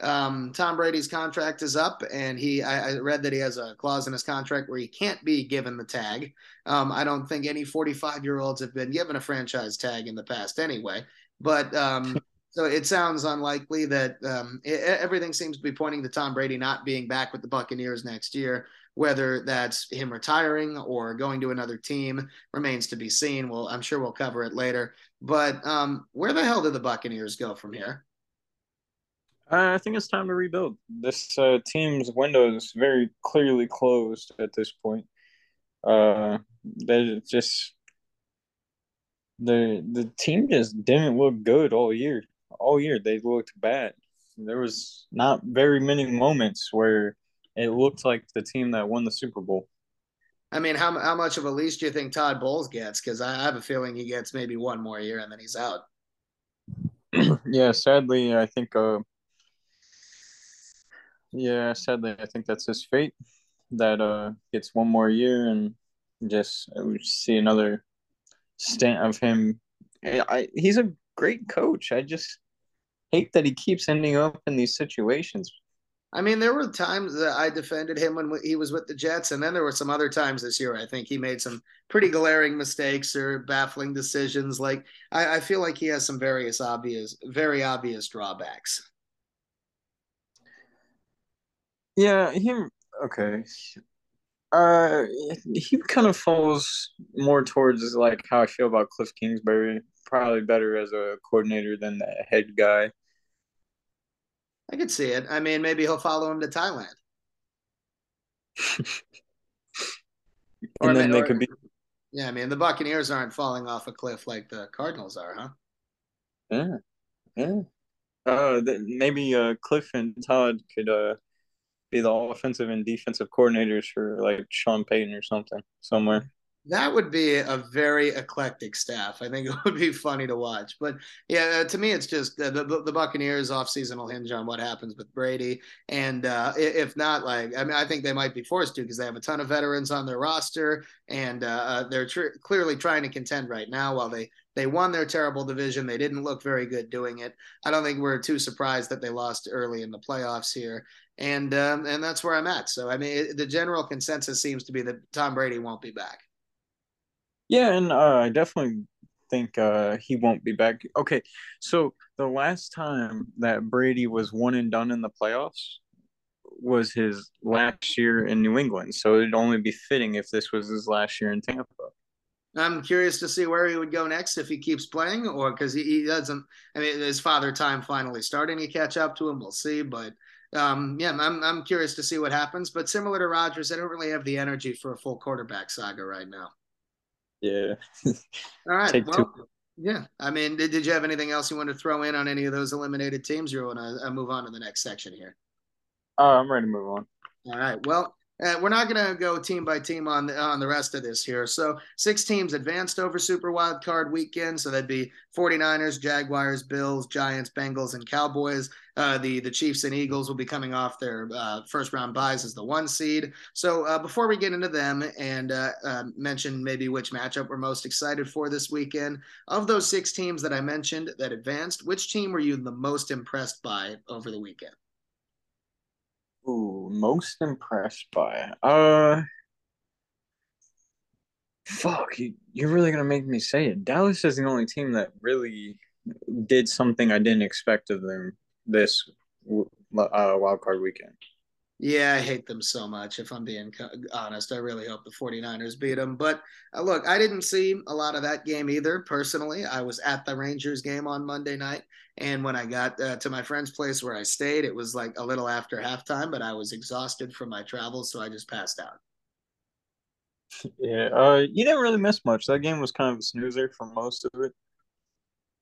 um, 0.00 0.52
Tom 0.52 0.76
Brady's 0.76 1.06
contract 1.06 1.62
is 1.62 1.76
up, 1.76 2.02
and 2.12 2.38
he 2.38 2.62
I, 2.62 2.90
I, 2.90 2.98
read 2.98 3.22
that 3.22 3.32
he 3.32 3.38
has 3.38 3.58
a 3.58 3.74
clause 3.76 4.06
in 4.06 4.12
his 4.12 4.24
contract 4.24 4.68
where 4.68 4.78
he 4.78 4.88
can't 4.88 5.22
be 5.24 5.44
given 5.44 5.76
the 5.76 5.84
tag. 5.84 6.34
Um, 6.66 6.90
I 6.90 7.04
don't 7.04 7.26
think 7.26 7.46
any 7.46 7.64
45 7.64 8.24
year 8.24 8.40
olds 8.40 8.60
have 8.60 8.74
been 8.74 8.90
given 8.90 9.16
a 9.16 9.20
franchise 9.20 9.76
tag 9.76 10.08
in 10.08 10.16
the 10.16 10.24
past 10.24 10.58
anyway. 10.58 11.04
But 11.40 11.74
um, 11.74 12.18
so 12.50 12.64
it 12.64 12.86
sounds 12.86 13.24
unlikely 13.24 13.86
that 13.86 14.16
um, 14.24 14.60
it, 14.64 14.80
everything 14.80 15.32
seems 15.32 15.56
to 15.58 15.62
be 15.62 15.72
pointing 15.72 16.02
to 16.02 16.08
Tom 16.08 16.34
Brady 16.34 16.58
not 16.58 16.84
being 16.84 17.06
back 17.06 17.32
with 17.32 17.42
the 17.42 17.48
Buccaneers 17.48 18.04
next 18.04 18.34
year. 18.34 18.66
Whether 18.96 19.44
that's 19.44 19.90
him 19.90 20.12
retiring 20.12 20.78
or 20.78 21.14
going 21.14 21.40
to 21.40 21.50
another 21.50 21.76
team 21.76 22.28
remains 22.52 22.86
to 22.88 22.96
be 22.96 23.10
seen. 23.10 23.48
Well, 23.48 23.66
I'm 23.68 23.80
sure 23.80 23.98
we'll 23.98 24.12
cover 24.12 24.44
it 24.44 24.54
later. 24.54 24.94
But 25.20 25.64
um, 25.66 26.06
where 26.12 26.32
the 26.32 26.44
hell 26.44 26.62
do 26.62 26.70
the 26.70 26.78
Buccaneers 26.78 27.34
go 27.34 27.56
from 27.56 27.72
here? 27.72 28.04
I 29.50 29.78
think 29.78 29.96
it's 29.96 30.08
time 30.08 30.28
to 30.28 30.34
rebuild. 30.34 30.76
This 30.88 31.38
uh, 31.38 31.58
team's 31.66 32.10
window 32.14 32.54
is 32.54 32.72
very 32.74 33.10
clearly 33.22 33.66
closed 33.66 34.32
at 34.38 34.50
this 34.54 34.72
point. 34.72 35.06
Uh, 35.86 36.38
they 36.64 37.20
just 37.28 37.74
the 39.38 39.84
the 39.92 40.10
team 40.18 40.48
just 40.48 40.82
didn't 40.84 41.18
look 41.18 41.42
good 41.42 41.72
all 41.72 41.92
year 41.92 42.22
all 42.58 42.80
year 42.80 42.98
they 42.98 43.20
looked 43.22 43.52
bad. 43.60 43.94
There 44.36 44.58
was 44.58 45.06
not 45.12 45.40
very 45.44 45.80
many 45.80 46.06
moments 46.10 46.70
where 46.72 47.16
it 47.56 47.68
looked 47.68 48.04
like 48.04 48.24
the 48.34 48.42
team 48.42 48.72
that 48.72 48.88
won 48.88 49.04
the 49.04 49.12
Super 49.12 49.40
Bowl. 49.40 49.68
I 50.50 50.60
mean, 50.60 50.76
how 50.76 50.98
how 50.98 51.14
much 51.14 51.36
of 51.36 51.44
a 51.44 51.50
lease 51.50 51.76
do 51.76 51.86
you 51.86 51.92
think 51.92 52.12
Todd 52.12 52.40
Bowles 52.40 52.68
gets? 52.68 53.00
Because 53.00 53.20
I 53.20 53.34
have 53.34 53.56
a 53.56 53.60
feeling 53.60 53.94
he 53.94 54.06
gets 54.06 54.34
maybe 54.34 54.56
one 54.56 54.80
more 54.80 55.00
year 55.00 55.18
and 55.18 55.30
then 55.30 55.38
he's 55.38 55.56
out. 55.56 55.80
yeah, 57.46 57.72
sadly, 57.72 58.36
I 58.36 58.46
think. 58.46 58.74
Uh, 58.74 59.00
yeah, 61.34 61.72
sadly, 61.72 62.14
I 62.18 62.26
think 62.26 62.46
that's 62.46 62.66
his 62.66 62.86
fate. 62.90 63.12
That 63.72 64.00
uh, 64.00 64.32
gets 64.52 64.74
one 64.74 64.88
more 64.88 65.08
year 65.08 65.48
and 65.48 65.74
just 66.26 66.70
we 66.76 66.98
see 67.00 67.36
another 67.36 67.84
stint 68.56 68.98
of 68.98 69.18
him. 69.18 69.60
I, 70.04 70.48
he's 70.54 70.78
a 70.78 70.92
great 71.16 71.48
coach. 71.48 71.92
I 71.92 72.02
just 72.02 72.38
hate 73.10 73.32
that 73.32 73.44
he 73.44 73.52
keeps 73.52 73.88
ending 73.88 74.16
up 74.16 74.40
in 74.46 74.56
these 74.56 74.76
situations. 74.76 75.52
I 76.12 76.20
mean, 76.20 76.38
there 76.38 76.54
were 76.54 76.68
times 76.68 77.12
that 77.14 77.32
I 77.36 77.50
defended 77.50 77.98
him 77.98 78.14
when 78.14 78.30
he 78.44 78.54
was 78.54 78.70
with 78.70 78.86
the 78.86 78.94
Jets, 78.94 79.32
and 79.32 79.42
then 79.42 79.52
there 79.52 79.64
were 79.64 79.72
some 79.72 79.90
other 79.90 80.08
times 80.08 80.42
this 80.42 80.60
year. 80.60 80.76
I 80.76 80.86
think 80.86 81.08
he 81.08 81.18
made 81.18 81.40
some 81.40 81.60
pretty 81.88 82.08
glaring 82.08 82.56
mistakes 82.56 83.16
or 83.16 83.40
baffling 83.40 83.92
decisions. 83.92 84.60
Like 84.60 84.84
I, 85.10 85.36
I 85.36 85.40
feel 85.40 85.60
like 85.60 85.76
he 85.76 85.86
has 85.86 86.06
some 86.06 86.20
various 86.20 86.60
obvious, 86.60 87.16
very 87.24 87.64
obvious 87.64 88.06
drawbacks. 88.06 88.90
Yeah, 91.96 92.30
him. 92.32 92.70
Okay. 93.04 93.44
Uh, 94.52 95.04
he 95.52 95.78
kind 95.88 96.06
of 96.06 96.16
falls 96.16 96.92
more 97.16 97.42
towards 97.42 97.94
like 97.94 98.22
how 98.30 98.42
I 98.42 98.46
feel 98.46 98.66
about 98.66 98.88
Kliff 98.90 99.10
Kingsbury. 99.18 99.80
Probably 100.06 100.42
better 100.42 100.76
as 100.76 100.92
a 100.92 101.16
coordinator 101.28 101.76
than 101.76 101.98
the 101.98 102.24
head 102.28 102.56
guy. 102.56 102.90
I 104.72 104.76
could 104.76 104.90
see 104.90 105.10
it. 105.10 105.26
I 105.28 105.40
mean, 105.40 105.60
maybe 105.60 105.82
he'll 105.82 105.98
follow 105.98 106.30
him 106.30 106.40
to 106.40 106.46
Thailand. 106.46 106.94
or 110.80 110.88
and 110.90 110.96
then 110.96 111.10
they 111.10 111.22
could 111.22 111.38
be. 111.38 111.48
Yeah, 112.12 112.28
I 112.28 112.30
mean, 112.30 112.48
the 112.48 112.56
Buccaneers 112.56 113.10
aren't 113.10 113.32
falling 113.32 113.66
off 113.66 113.88
a 113.88 113.92
cliff 113.92 114.26
like 114.28 114.48
the 114.48 114.68
Cardinals 114.72 115.16
are, 115.16 115.34
huh? 115.36 115.48
Yeah, 116.50 116.76
yeah. 117.36 117.60
Uh, 118.24 118.60
maybe 118.84 119.34
uh, 119.34 119.54
Cliff 119.60 119.90
and 119.94 120.14
Todd 120.24 120.60
could 120.74 120.88
uh 120.88 121.14
be 121.94 122.00
the 122.00 122.10
offensive 122.10 122.70
and 122.70 122.84
defensive 122.84 123.28
coordinators 123.30 123.86
for 123.86 124.18
like 124.20 124.46
Sean 124.50 124.84
Payton 124.84 125.14
or 125.14 125.22
something 125.22 125.60
somewhere. 125.80 126.28
That 126.66 126.92
would 126.92 127.10
be 127.10 127.36
a 127.36 127.62
very 127.72 128.08
eclectic 128.08 128.74
staff. 128.74 129.20
I 129.20 129.28
think 129.28 129.48
it 129.50 129.54
would 129.64 129.76
be 129.76 129.92
funny 129.92 130.26
to 130.26 130.34
watch. 130.34 130.74
But 130.80 130.96
yeah, 131.28 131.60
uh, 131.60 131.64
to 131.68 131.78
me, 131.78 131.92
it's 131.92 132.06
just 132.06 132.40
uh, 132.40 132.50
the, 132.50 132.64
the 132.64 132.92
Buccaneers 132.92 133.50
offseason 133.50 133.96
will 133.96 134.08
hinge 134.08 134.32
on 134.32 134.44
what 134.44 134.58
happens 134.58 134.96
with 134.96 135.12
Brady. 135.14 135.60
And 135.88 136.26
uh, 136.26 136.52
if 136.56 136.96
not, 136.96 137.24
like, 137.24 137.56
I 137.56 137.62
mean, 137.62 137.74
I 137.74 137.84
think 137.84 138.02
they 138.02 138.12
might 138.12 138.34
be 138.34 138.42
forced 138.42 138.74
to 138.74 138.82
because 138.82 138.96
they 138.96 139.04
have 139.04 139.16
a 139.16 139.20
ton 139.20 139.40
of 139.40 139.48
veterans 139.48 139.92
on 139.92 140.04
their 140.04 140.18
roster 140.18 140.84
and 141.08 141.44
uh, 141.44 141.46
uh, 141.46 141.88
they're 141.88 142.08
tr- 142.08 142.38
clearly 142.42 142.76
trying 142.76 143.02
to 143.04 143.08
contend 143.08 143.48
right 143.48 143.68
now 143.70 143.96
while 143.96 144.08
they 144.08 144.30
they 144.56 144.66
won 144.66 144.92
their 144.92 145.06
terrible 145.06 145.44
division. 145.44 145.86
They 145.86 145.98
didn't 145.98 146.22
look 146.22 146.42
very 146.42 146.66
good 146.66 146.88
doing 146.88 147.18
it. 147.18 147.34
I 147.64 147.70
don't 147.70 147.82
think 147.82 147.98
we're 147.98 148.20
too 148.20 148.38
surprised 148.38 148.88
that 148.90 149.00
they 149.00 149.10
lost 149.10 149.48
early 149.50 149.82
in 149.82 149.90
the 149.90 149.98
playoffs 149.98 150.52
here, 150.52 150.86
and 151.18 151.54
um, 151.54 151.86
and 151.86 152.02
that's 152.02 152.24
where 152.24 152.34
I'm 152.34 152.46
at. 152.46 152.68
So 152.68 152.90
I 152.90 152.96
mean, 152.96 153.16
it, 153.16 153.36
the 153.36 153.46
general 153.46 153.84
consensus 153.84 154.42
seems 154.42 154.64
to 154.64 154.72
be 154.72 154.82
that 154.82 154.96
Tom 155.12 155.34
Brady 155.34 155.58
won't 155.58 155.82
be 155.82 155.90
back. 155.90 156.20
Yeah, 157.48 157.72
and 157.72 157.92
uh, 157.92 158.16
I 158.16 158.30
definitely 158.30 158.84
think 159.30 159.58
uh, 159.58 159.96
he 159.98 160.16
won't 160.16 160.44
be 160.44 160.52
back. 160.52 160.82
Okay, 160.96 161.22
so 161.60 161.94
the 162.16 162.26
last 162.26 162.70
time 162.70 163.26
that 163.38 163.62
Brady 163.62 164.06
was 164.06 164.32
one 164.32 164.54
and 164.54 164.70
done 164.70 164.90
in 164.90 165.00
the 165.00 165.10
playoffs 165.10 165.76
was 166.60 166.92
his 166.92 167.30
last 167.42 167.98
year 167.98 168.26
in 168.26 168.40
New 168.40 168.58
England. 168.58 168.94
So 168.94 169.16
it'd 169.16 169.34
only 169.34 169.58
be 169.58 169.72
fitting 169.72 170.14
if 170.14 170.30
this 170.30 170.52
was 170.52 170.68
his 170.68 170.86
last 170.86 171.20
year 171.20 171.32
in 171.32 171.40
Tampa. 171.40 171.64
I'm 172.56 172.82
curious 172.82 173.18
to 173.18 173.28
see 173.28 173.46
where 173.46 173.66
he 173.66 173.76
would 173.76 173.90
go 173.90 174.06
next 174.06 174.38
if 174.38 174.46
he 174.46 174.58
keeps 174.58 174.86
playing, 174.86 175.26
or 175.26 175.50
because 175.50 175.72
he, 175.72 175.82
he, 175.82 176.06
doesn't. 176.06 176.44
I 176.76 176.78
mean, 176.78 177.00
his 177.00 177.18
father 177.18 177.50
time 177.50 177.82
finally 177.82 178.22
starting 178.22 178.58
to 178.58 178.68
catch 178.68 178.96
up 178.96 179.16
to 179.16 179.28
him. 179.28 179.40
We'll 179.40 179.50
see, 179.50 179.82
but 179.82 180.12
um, 180.54 180.96
yeah, 181.00 181.16
I'm 181.18 181.42
I'm 181.42 181.62
curious 181.62 181.94
to 181.94 182.02
see 182.02 182.18
what 182.18 182.32
happens. 182.32 182.70
But 182.70 182.88
similar 182.88 183.18
to 183.18 183.26
Rodgers, 183.26 183.72
I 183.72 183.76
don't 183.76 183.90
really 183.90 184.10
have 184.10 184.24
the 184.24 184.38
energy 184.38 184.72
for 184.72 184.92
a 184.92 184.98
full 184.98 185.16
quarterback 185.16 185.70
saga 185.70 186.04
right 186.04 186.28
now. 186.28 186.50
Yeah. 187.40 187.74
All 188.06 188.76
right. 188.76 188.90
Take 188.90 189.06
well, 189.06 189.32
two. 189.36 189.48
Yeah. 189.76 190.04
I 190.20 190.30
mean, 190.30 190.56
did, 190.56 190.70
did 190.70 190.86
you 190.86 190.92
have 190.92 191.04
anything 191.04 191.30
else 191.30 191.50
you 191.50 191.56
want 191.56 191.68
to 191.68 191.74
throw 191.74 192.02
in 192.02 192.14
on 192.14 192.28
any 192.28 192.44
of 192.44 192.52
those 192.52 192.72
eliminated 192.72 193.24
teams? 193.24 193.52
Or 193.52 193.58
you 193.58 193.66
want 193.66 193.78
to 193.78 194.06
uh, 194.06 194.10
move 194.10 194.30
on 194.30 194.44
to 194.44 194.50
the 194.50 194.60
next 194.60 194.82
section 194.82 195.12
here? 195.12 195.36
Uh, 196.18 196.38
I'm 196.38 196.50
ready 196.50 196.66
to 196.66 196.72
move 196.72 196.88
on. 196.88 197.06
All 197.46 197.58
right. 197.58 197.84
Well, 197.86 198.14
Uh, 198.42 198.56
we're 198.60 198.68
not 198.68 198.88
going 198.88 199.06
to 199.06 199.14
go 199.14 199.38
team 199.38 199.64
by 199.64 199.78
team 199.78 200.08
on 200.08 200.26
the, 200.26 200.36
on 200.38 200.58
the 200.58 200.66
rest 200.66 200.94
of 200.94 201.04
this 201.04 201.24
here. 201.24 201.46
So 201.46 201.78
six 201.96 202.24
teams 202.24 202.52
advanced 202.52 202.98
over 202.98 203.16
Super 203.16 203.52
Wild 203.52 203.84
Card 203.84 204.10
Weekend. 204.10 204.60
So 204.60 204.70
that'd 204.70 204.88
be 204.88 205.12
49ers, 205.36 206.00
Jaguars, 206.00 206.64
Bills, 206.64 207.06
Giants, 207.06 207.50
Bengals, 207.50 207.94
and 207.94 208.08
Cowboys. 208.08 208.70
Uh, 208.96 209.18
the 209.18 209.40
the 209.40 209.50
Chiefs 209.50 209.82
and 209.82 209.92
Eagles 209.92 210.28
will 210.28 210.36
be 210.36 210.44
coming 210.44 210.72
off 210.72 211.00
their 211.00 211.28
uh, 211.34 211.62
first 211.68 211.92
round 211.92 212.14
buys 212.14 212.44
as 212.44 212.54
the 212.54 212.62
one 212.62 212.86
seed. 212.86 213.32
So 213.52 213.84
uh, 213.86 213.98
before 213.98 214.28
we 214.28 214.36
get 214.36 214.52
into 214.52 214.68
them 214.68 215.04
and 215.18 215.50
uh, 215.50 215.72
uh, 215.84 216.04
mention 216.16 216.62
maybe 216.62 216.88
which 216.88 217.10
matchup 217.10 217.48
we're 217.48 217.56
most 217.56 217.86
excited 217.86 218.28
for 218.28 218.48
this 218.48 218.70
weekend, 218.70 219.18
of 219.48 219.66
those 219.66 219.88
six 219.88 220.12
teams 220.12 220.42
that 220.42 220.52
I 220.52 220.60
mentioned 220.60 221.10
that 221.18 221.32
advanced, 221.32 221.86
which 221.86 222.12
team 222.12 222.30
were 222.30 222.38
you 222.38 222.56
the 222.56 222.70
most 222.70 223.10
impressed 223.10 223.62
by 223.64 223.96
over 224.08 224.30
the 224.30 224.40
weekend? 224.40 224.74
Ooh, 226.48 226.88
most 226.92 227.36
impressed 227.40 228.06
by. 228.12 228.52
Uh 228.62 229.22
fuck, 231.66 232.18
you, 232.18 232.34
you're 232.52 232.70
really 232.70 232.90
gonna 232.90 233.04
make 233.04 233.26
me 233.26 233.38
say 233.38 233.66
it. 233.66 233.84
Dallas 233.84 234.24
is 234.24 234.36
the 234.36 234.44
only 234.44 234.66
team 234.66 234.92
that 234.92 235.10
really 235.20 235.76
did 236.46 236.68
something 236.68 237.10
I 237.12 237.18
didn't 237.18 237.42
expect 237.42 237.90
of 237.90 238.02
them 238.02 238.36
this 238.66 239.08
uh, 239.50 240.36
wild 240.38 240.60
card 240.60 240.80
weekend. 240.80 241.14
Yeah, 241.84 242.14
I 242.14 242.20
hate 242.22 242.46
them 242.46 242.62
so 242.62 242.88
much. 242.88 243.18
If 243.18 243.30
I'm 243.30 243.44
being 243.44 243.70
honest, 244.10 244.52
I 244.52 244.56
really 244.56 244.88
hope 244.88 245.04
the 245.04 245.10
49ers 245.10 245.78
beat 245.78 245.96
them. 245.96 246.16
But 246.16 246.42
uh, 246.74 246.80
look, 246.80 247.06
I 247.06 247.18
didn't 247.18 247.42
see 247.42 247.78
a 247.88 247.94
lot 247.94 248.14
of 248.14 248.22
that 248.22 248.46
game 248.46 248.70
either. 248.70 249.00
Personally, 249.00 249.66
I 249.66 249.82
was 249.82 249.98
at 249.98 250.24
the 250.24 250.34
Rangers 250.34 250.80
game 250.80 251.06
on 251.06 251.26
Monday 251.26 251.58
night. 251.58 251.82
And 252.16 252.42
when 252.42 252.56
I 252.56 252.64
got 252.64 252.98
uh, 252.98 253.16
to 253.16 253.28
my 253.28 253.42
friend's 253.42 253.70
place 253.70 254.02
where 254.02 254.16
I 254.16 254.22
stayed, 254.22 254.64
it 254.64 254.74
was 254.74 254.94
like 254.94 255.18
a 255.18 255.26
little 255.26 255.46
after 255.46 255.76
halftime, 255.76 256.30
but 256.30 256.40
I 256.40 256.54
was 256.54 256.72
exhausted 256.72 257.34
from 257.34 257.50
my 257.50 257.62
travels. 257.62 258.10
So 258.10 258.18
I 258.18 258.30
just 258.30 258.48
passed 258.48 258.80
out. 258.80 258.98
Yeah, 260.78 261.08
uh, 261.08 261.44
you 261.50 261.66
didn't 261.66 261.82
really 261.82 261.98
miss 261.98 262.24
much. 262.24 262.46
That 262.46 262.60
game 262.60 262.80
was 262.80 262.92
kind 262.92 263.12
of 263.12 263.18
a 263.18 263.22
snoozer 263.22 263.72
for 263.76 263.86
most 263.88 264.24
of 264.24 264.40
it. 264.40 264.52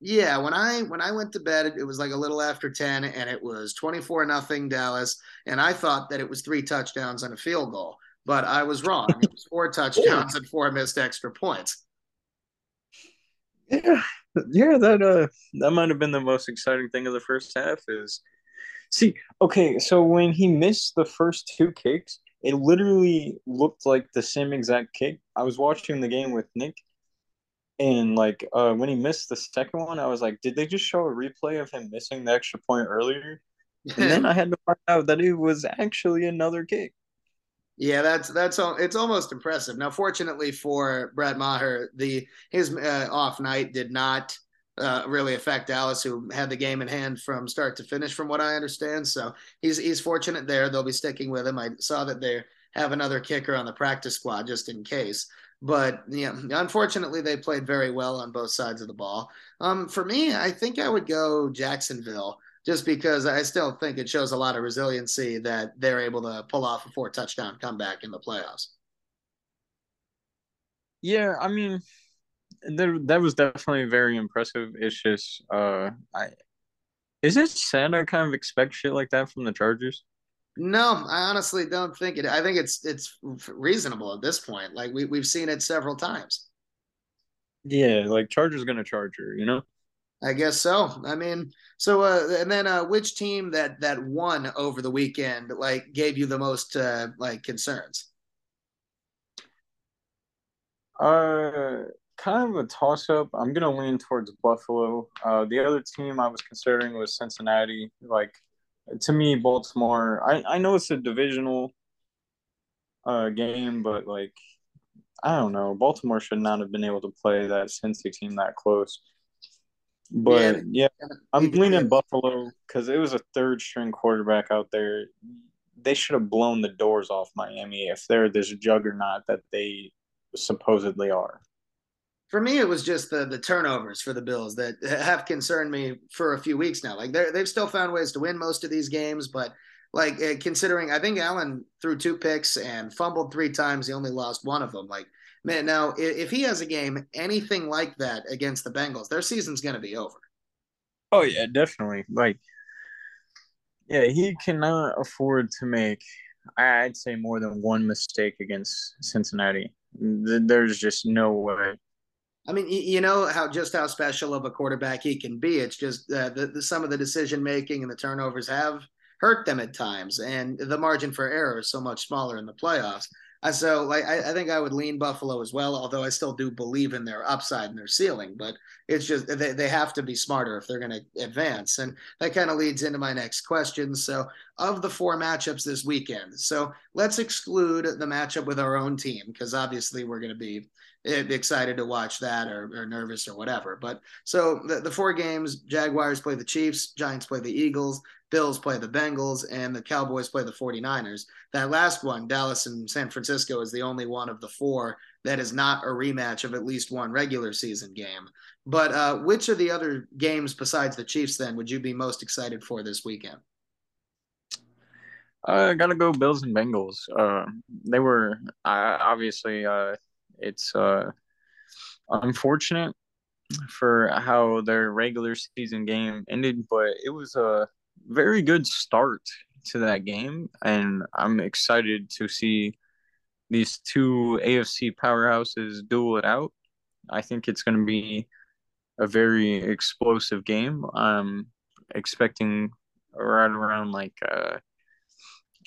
Yeah, 0.04 0.36
when 0.38 0.52
I 0.52 0.82
when 0.82 1.00
I 1.00 1.12
went 1.12 1.32
to 1.32 1.40
bed, 1.40 1.74
it 1.78 1.84
was 1.84 2.00
like 2.00 2.10
a 2.10 2.16
little 2.16 2.42
after 2.42 2.68
ten, 2.68 3.04
and 3.04 3.30
it 3.30 3.40
was 3.40 3.72
twenty 3.72 4.00
four 4.00 4.26
nothing 4.26 4.68
Dallas, 4.68 5.22
and 5.46 5.60
I 5.60 5.72
thought 5.72 6.10
that 6.10 6.18
it 6.18 6.28
was 6.28 6.42
three 6.42 6.60
touchdowns 6.60 7.22
and 7.22 7.32
a 7.32 7.36
field 7.36 7.70
goal, 7.70 7.96
but 8.26 8.44
I 8.44 8.64
was 8.64 8.82
wrong. 8.82 9.08
It 9.22 9.30
was 9.30 9.46
four 9.48 9.70
touchdowns 9.72 10.34
and 10.34 10.44
four 10.48 10.72
missed 10.72 10.98
extra 10.98 11.30
points. 11.30 11.84
Yeah, 13.68 14.02
yeah, 14.50 14.76
that 14.76 15.02
uh, 15.02 15.28
that 15.60 15.70
might 15.70 15.88
have 15.88 16.00
been 16.00 16.10
the 16.10 16.20
most 16.20 16.48
exciting 16.48 16.88
thing 16.88 17.06
of 17.06 17.12
the 17.12 17.20
first 17.20 17.52
half. 17.54 17.78
Is 17.86 18.22
see, 18.90 19.14
okay, 19.40 19.78
so 19.78 20.02
when 20.02 20.32
he 20.32 20.48
missed 20.48 20.96
the 20.96 21.04
first 21.04 21.52
two 21.56 21.70
kicks, 21.70 22.18
it 22.42 22.56
literally 22.56 23.38
looked 23.46 23.86
like 23.86 24.08
the 24.14 24.22
same 24.22 24.52
exact 24.52 24.94
kick. 24.94 25.20
I 25.36 25.44
was 25.44 25.58
watching 25.58 26.00
the 26.00 26.08
game 26.08 26.32
with 26.32 26.46
Nick, 26.56 26.76
and 27.78 28.16
like 28.16 28.46
uh, 28.52 28.72
when 28.74 28.88
he 28.88 28.94
missed 28.94 29.28
the 29.28 29.36
second 29.36 29.80
one, 29.80 29.98
I 29.98 30.06
was 30.06 30.22
like, 30.22 30.40
did 30.40 30.56
they 30.56 30.66
just 30.66 30.84
show 30.84 31.00
a 31.00 31.14
replay 31.14 31.60
of 31.60 31.70
him 31.70 31.88
missing 31.90 32.24
the 32.24 32.32
extra 32.32 32.60
point 32.60 32.88
earlier? 32.88 33.40
And 33.96 34.10
then 34.10 34.26
I 34.26 34.32
had 34.32 34.50
to 34.50 34.58
find 34.66 34.78
out 34.88 35.06
that 35.06 35.20
it 35.20 35.34
was 35.34 35.64
actually 35.64 36.26
another 36.26 36.64
kick. 36.64 36.92
Yeah, 37.78 38.02
that's 38.02 38.28
that's 38.28 38.58
all. 38.58 38.76
It's 38.76 38.96
almost 38.96 39.32
impressive. 39.32 39.78
Now, 39.78 39.90
fortunately 39.90 40.52
for 40.52 41.12
Brett 41.14 41.38
Maher, 41.38 41.90
the 41.96 42.26
his 42.50 42.74
uh, 42.76 43.08
off 43.10 43.40
night 43.40 43.72
did 43.72 43.90
not 43.90 44.36
uh, 44.78 45.04
really 45.06 45.34
affect 45.34 45.68
Dallas, 45.68 46.02
who 46.02 46.28
had 46.32 46.50
the 46.50 46.56
game 46.56 46.82
in 46.82 46.88
hand 46.88 47.20
from 47.20 47.48
start 47.48 47.76
to 47.76 47.84
finish, 47.84 48.14
from 48.14 48.28
what 48.28 48.40
I 48.40 48.54
understand. 48.54 49.08
So 49.08 49.34
he's 49.62 49.78
he's 49.78 50.00
fortunate 50.00 50.46
there. 50.46 50.68
They'll 50.68 50.82
be 50.82 50.92
sticking 50.92 51.30
with 51.30 51.46
him. 51.46 51.58
I 51.58 51.70
saw 51.78 52.04
that 52.04 52.20
they 52.20 52.44
have 52.74 52.92
another 52.92 53.20
kicker 53.20 53.54
on 53.54 53.66
the 53.66 53.72
practice 53.72 54.14
squad 54.14 54.46
just 54.46 54.68
in 54.68 54.84
case. 54.84 55.26
But 55.62 56.02
yeah, 56.08 56.34
unfortunately, 56.50 57.20
they 57.20 57.36
played 57.36 57.66
very 57.66 57.92
well 57.92 58.20
on 58.20 58.32
both 58.32 58.50
sides 58.50 58.82
of 58.82 58.88
the 58.88 58.94
ball. 58.94 59.30
Um, 59.60 59.88
for 59.88 60.04
me, 60.04 60.34
I 60.34 60.50
think 60.50 60.80
I 60.80 60.88
would 60.88 61.06
go 61.06 61.48
Jacksonville 61.50 62.38
just 62.66 62.84
because 62.84 63.26
I 63.26 63.42
still 63.44 63.72
think 63.72 63.96
it 63.96 64.08
shows 64.08 64.32
a 64.32 64.36
lot 64.36 64.56
of 64.56 64.62
resiliency 64.64 65.38
that 65.38 65.72
they're 65.78 66.00
able 66.00 66.22
to 66.22 66.44
pull 66.48 66.64
off 66.64 66.84
a 66.86 66.88
four 66.90 67.10
touchdown 67.10 67.58
comeback 67.60 68.02
in 68.02 68.10
the 68.10 68.18
playoffs. 68.18 68.68
Yeah, 71.00 71.34
I 71.40 71.46
mean, 71.46 71.80
that 72.62 73.02
that 73.06 73.20
was 73.20 73.34
definitely 73.34 73.84
very 73.84 74.16
impressive. 74.16 74.70
It's 74.78 75.00
just, 75.00 75.44
uh, 75.52 75.90
I 76.14 76.30
is 77.22 77.36
it 77.36 77.50
sad 77.50 77.94
I 77.94 78.04
kind 78.04 78.26
of 78.26 78.34
expect 78.34 78.74
shit 78.74 78.92
like 78.92 79.10
that 79.10 79.30
from 79.30 79.44
the 79.44 79.52
Chargers? 79.52 80.04
No, 80.56 81.04
I 81.08 81.22
honestly 81.30 81.66
don't 81.66 81.96
think 81.96 82.18
it. 82.18 82.26
I 82.26 82.42
think 82.42 82.58
it's 82.58 82.84
it's 82.84 83.18
reasonable 83.48 84.12
at 84.14 84.20
this 84.20 84.38
point. 84.38 84.74
Like 84.74 84.92
we 84.92 85.06
we've 85.06 85.26
seen 85.26 85.48
it 85.48 85.62
several 85.62 85.96
times. 85.96 86.48
Yeah, 87.64 88.04
like 88.06 88.28
Chargers 88.28 88.64
gonna 88.64 88.84
charge 88.84 89.16
her, 89.18 89.34
you 89.34 89.46
know. 89.46 89.62
I 90.22 90.32
guess 90.34 90.60
so. 90.60 91.02
I 91.04 91.16
mean, 91.16 91.52
so 91.78 92.02
uh, 92.02 92.36
and 92.38 92.50
then 92.50 92.66
uh, 92.66 92.84
which 92.84 93.16
team 93.16 93.50
that 93.52 93.80
that 93.80 94.02
won 94.02 94.52
over 94.56 94.80
the 94.80 94.90
weekend 94.90 95.50
like 95.50 95.92
gave 95.92 96.16
you 96.16 96.26
the 96.26 96.38
most 96.38 96.76
uh, 96.76 97.08
like 97.18 97.42
concerns? 97.42 98.10
Uh, 101.00 101.84
kind 102.16 102.50
of 102.50 102.56
a 102.56 102.66
toss 102.68 103.10
up. 103.10 103.28
I'm 103.34 103.52
gonna 103.52 103.70
lean 103.70 103.98
towards 103.98 104.30
Buffalo. 104.42 105.08
Uh, 105.24 105.44
the 105.46 105.58
other 105.60 105.82
team 105.82 106.20
I 106.20 106.28
was 106.28 106.42
considering 106.42 106.94
was 106.94 107.16
Cincinnati. 107.16 107.90
Like 108.00 108.34
to 109.00 109.12
me, 109.12 109.36
Baltimore. 109.36 110.22
I 110.24 110.42
I 110.46 110.58
know 110.58 110.74
it's 110.74 110.90
a 110.90 110.96
divisional 110.96 111.72
uh 113.04 113.30
game, 113.30 113.82
but 113.82 114.06
like 114.06 114.34
I 115.22 115.36
don't 115.36 115.52
know. 115.52 115.74
Baltimore 115.74 116.20
should 116.20 116.40
not 116.40 116.60
have 116.60 116.72
been 116.72 116.84
able 116.84 117.00
to 117.02 117.12
play 117.22 117.46
that 117.46 117.68
Cincy 117.68 118.10
team 118.10 118.36
that 118.36 118.56
close. 118.56 119.00
But 120.10 120.62
yeah, 120.70 120.88
yeah 121.00 121.08
I'm 121.32 121.50
leaning 121.52 121.88
Buffalo 121.88 122.50
because 122.66 122.88
it 122.88 122.98
was 122.98 123.14
a 123.14 123.20
third 123.34 123.60
string 123.62 123.92
quarterback 123.92 124.50
out 124.50 124.68
there. 124.70 125.06
They 125.80 125.94
should 125.94 126.14
have 126.14 126.28
blown 126.28 126.60
the 126.60 126.68
doors 126.68 127.08
off 127.08 127.30
Miami 127.34 127.88
if 127.88 128.06
they're 128.08 128.28
this 128.28 128.50
juggernaut 128.50 129.22
that 129.28 129.40
they 129.52 129.92
supposedly 130.34 131.10
are 131.10 131.40
for 132.32 132.40
me, 132.40 132.58
it 132.58 132.66
was 132.66 132.82
just 132.82 133.10
the 133.10 133.26
the 133.26 133.38
turnovers 133.38 134.00
for 134.00 134.14
the 134.14 134.22
Bills 134.22 134.56
that 134.56 134.82
have 134.88 135.26
concerned 135.26 135.70
me 135.70 135.98
for 136.10 136.32
a 136.32 136.40
few 136.40 136.56
weeks 136.56 136.82
now. 136.82 136.96
Like 136.96 137.12
they 137.12 137.26
they've 137.30 137.48
still 137.48 137.68
found 137.68 137.92
ways 137.92 138.10
to 138.12 138.20
win 138.20 138.38
most 138.38 138.64
of 138.64 138.70
these 138.70 138.88
games, 138.88 139.28
but 139.28 139.52
like 139.92 140.20
uh, 140.22 140.34
considering, 140.40 140.90
I 140.90 140.98
think 140.98 141.18
Allen 141.18 141.66
threw 141.82 141.96
two 141.96 142.16
picks 142.16 142.56
and 142.56 142.92
fumbled 142.92 143.30
three 143.30 143.50
times. 143.50 143.86
He 143.86 143.92
only 143.92 144.10
lost 144.10 144.46
one 144.46 144.62
of 144.62 144.72
them. 144.72 144.88
Like 144.88 145.06
man, 145.44 145.66
now 145.66 145.90
if, 145.90 146.16
if 146.16 146.30
he 146.30 146.40
has 146.42 146.62
a 146.62 146.66
game 146.66 147.06
anything 147.14 147.68
like 147.68 147.94
that 147.98 148.24
against 148.30 148.64
the 148.64 148.72
Bengals, 148.72 149.08
their 149.08 149.22
season's 149.22 149.60
going 149.60 149.74
to 149.74 149.80
be 149.80 149.96
over. 149.96 150.16
Oh 151.12 151.22
yeah, 151.22 151.44
definitely. 151.52 152.04
Like, 152.10 152.38
yeah, 153.88 154.06
he 154.06 154.34
cannot 154.42 154.98
afford 154.98 155.50
to 155.60 155.66
make. 155.66 156.00
I'd 156.56 156.96
say 156.96 157.14
more 157.14 157.40
than 157.40 157.60
one 157.60 157.86
mistake 157.86 158.36
against 158.40 158.94
Cincinnati. 159.02 159.70
There's 159.94 160.78
just 160.78 161.04
no 161.04 161.32
way. 161.32 161.74
I 162.46 162.52
mean, 162.52 162.66
you 162.68 163.00
know 163.00 163.26
how 163.26 163.48
just 163.48 163.72
how 163.72 163.86
special 163.86 164.34
of 164.34 164.44
a 164.44 164.50
quarterback 164.50 165.02
he 165.02 165.16
can 165.16 165.38
be. 165.38 165.58
It's 165.58 165.76
just 165.76 166.12
uh, 166.12 166.30
the, 166.30 166.48
the, 166.48 166.62
some 166.62 166.82
of 166.82 166.90
the 166.90 166.98
decision 166.98 167.42
making 167.42 167.82
and 167.82 167.90
the 167.90 167.96
turnovers 167.96 168.48
have 168.48 168.82
hurt 169.20 169.46
them 169.46 169.60
at 169.60 169.74
times, 169.74 170.18
and 170.18 170.58
the 170.58 170.78
margin 170.78 171.12
for 171.12 171.30
error 171.30 171.60
is 171.60 171.70
so 171.70 171.80
much 171.80 172.08
smaller 172.08 172.38
in 172.38 172.46
the 172.46 172.52
playoffs. 172.54 173.06
Uh, 173.44 173.50
so, 173.50 173.82
like, 173.82 174.04
I, 174.04 174.30
I, 174.30 174.32
think 174.32 174.50
I 174.50 174.60
would 174.60 174.72
lean 174.72 174.98
Buffalo 174.98 175.40
as 175.40 175.52
well, 175.52 175.74
although 175.74 176.04
I 176.04 176.10
still 176.10 176.32
do 176.32 176.48
believe 176.48 176.94
in 176.94 177.04
their 177.04 177.28
upside 177.28 177.70
and 177.70 177.78
their 177.78 177.88
ceiling. 177.88 178.34
But 178.36 178.54
it's 178.88 179.06
just 179.06 179.26
they, 179.26 179.52
they 179.52 179.68
have 179.68 179.92
to 179.94 180.02
be 180.02 180.14
smarter 180.14 180.56
if 180.56 180.66
they're 180.66 180.78
going 180.78 180.92
to 180.92 181.24
advance, 181.24 181.78
and 181.78 181.96
that 182.20 182.34
kind 182.34 182.50
of 182.50 182.56
leads 182.56 182.82
into 182.82 182.98
my 182.98 183.12
next 183.12 183.42
question. 183.42 183.94
So, 183.94 184.26
of 184.58 184.82
the 184.82 184.90
four 184.90 185.16
matchups 185.16 185.64
this 185.64 185.84
weekend, 185.84 186.38
so 186.38 186.72
let's 186.94 187.18
exclude 187.18 187.84
the 187.84 188.06
matchup 188.06 188.46
with 188.46 188.60
our 188.60 188.76
own 188.76 188.96
team 188.96 189.24
because 189.28 189.54
obviously 189.54 190.04
we're 190.04 190.20
going 190.20 190.32
to 190.32 190.38
be 190.38 190.66
excited 191.04 191.76
to 191.76 191.84
watch 191.84 192.18
that 192.20 192.48
or, 192.48 192.70
or 192.74 192.86
nervous 192.86 193.26
or 193.26 193.36
whatever. 193.36 193.78
But 193.80 194.00
so 194.24 194.60
the, 194.66 194.80
the 194.80 194.90
four 194.90 195.12
games 195.12 195.56
Jaguars 195.56 196.20
play 196.20 196.34
the 196.34 196.44
Chiefs, 196.44 196.92
Giants 196.92 197.26
play 197.26 197.40
the 197.40 197.52
Eagles, 197.52 198.00
Bills 198.30 198.58
play 198.58 198.78
the 198.78 198.88
Bengals, 198.88 199.44
and 199.50 199.76
the 199.76 199.82
Cowboys 199.82 200.28
play 200.28 200.42
the 200.42 200.52
49ers. 200.52 201.26
That 201.52 201.70
last 201.70 202.02
one, 202.02 202.26
Dallas 202.26 202.66
and 202.66 202.88
San 202.88 203.10
Francisco, 203.10 203.60
is 203.60 203.70
the 203.70 203.82
only 203.82 204.06
one 204.06 204.28
of 204.28 204.40
the 204.40 204.48
four 204.48 204.96
that 205.24 205.38
is 205.38 205.52
not 205.52 205.84
a 205.84 205.88
rematch 205.88 206.44
of 206.44 206.54
at 206.54 206.64
least 206.64 206.90
one 206.90 207.12
regular 207.12 207.52
season 207.52 207.92
game. 207.92 208.28
But 208.64 208.92
uh, 208.92 209.18
which 209.18 209.48
of 209.48 209.58
the 209.58 209.70
other 209.70 210.08
games 210.16 210.54
besides 210.54 210.96
the 210.96 211.04
Chiefs 211.04 211.36
then 211.36 211.56
would 211.56 211.70
you 211.70 211.80
be 211.80 211.92
most 211.92 212.22
excited 212.22 212.64
for 212.64 212.82
this 212.82 213.04
weekend? 213.04 213.36
I 215.44 215.74
gotta 215.74 215.96
go 215.96 216.12
Bills 216.12 216.42
and 216.44 216.54
Bengals. 216.54 217.00
Uh, 217.14 217.46
they 217.84 217.98
were 217.98 218.38
obviously 218.64 219.66
uh, 219.66 219.96
it's 220.38 220.74
uh, 220.74 221.10
unfortunate 222.08 222.94
for 223.68 224.08
how 224.08 224.60
their 224.62 224.90
regular 224.92 225.34
season 225.34 225.84
game 225.84 226.24
ended, 226.28 226.66
but 226.68 226.88
it 227.04 227.10
was 227.10 227.34
a 227.36 227.68
very 228.08 228.42
good 228.42 228.66
start 228.66 229.22
to 229.64 229.78
that 229.80 230.04
game, 230.04 230.48
and 230.64 231.02
I'm 231.14 231.40
excited 231.40 232.10
to 232.18 232.28
see 232.28 232.78
these 233.50 233.78
two 233.78 234.40
AFC 234.42 234.92
powerhouses 234.92 235.86
duel 235.86 236.16
it 236.16 236.24
out. 236.24 236.52
I 237.10 237.20
think 237.22 237.48
it's 237.48 237.62
going 237.62 237.78
to 237.78 237.84
be 237.84 238.26
a 238.98 239.06
very 239.06 239.54
explosive 239.54 240.44
game. 240.44 240.84
I'm 240.94 241.46
expecting 241.94 242.70
right 243.14 243.50
around 243.50 243.92
like 243.92 244.14
uh, 244.26 244.58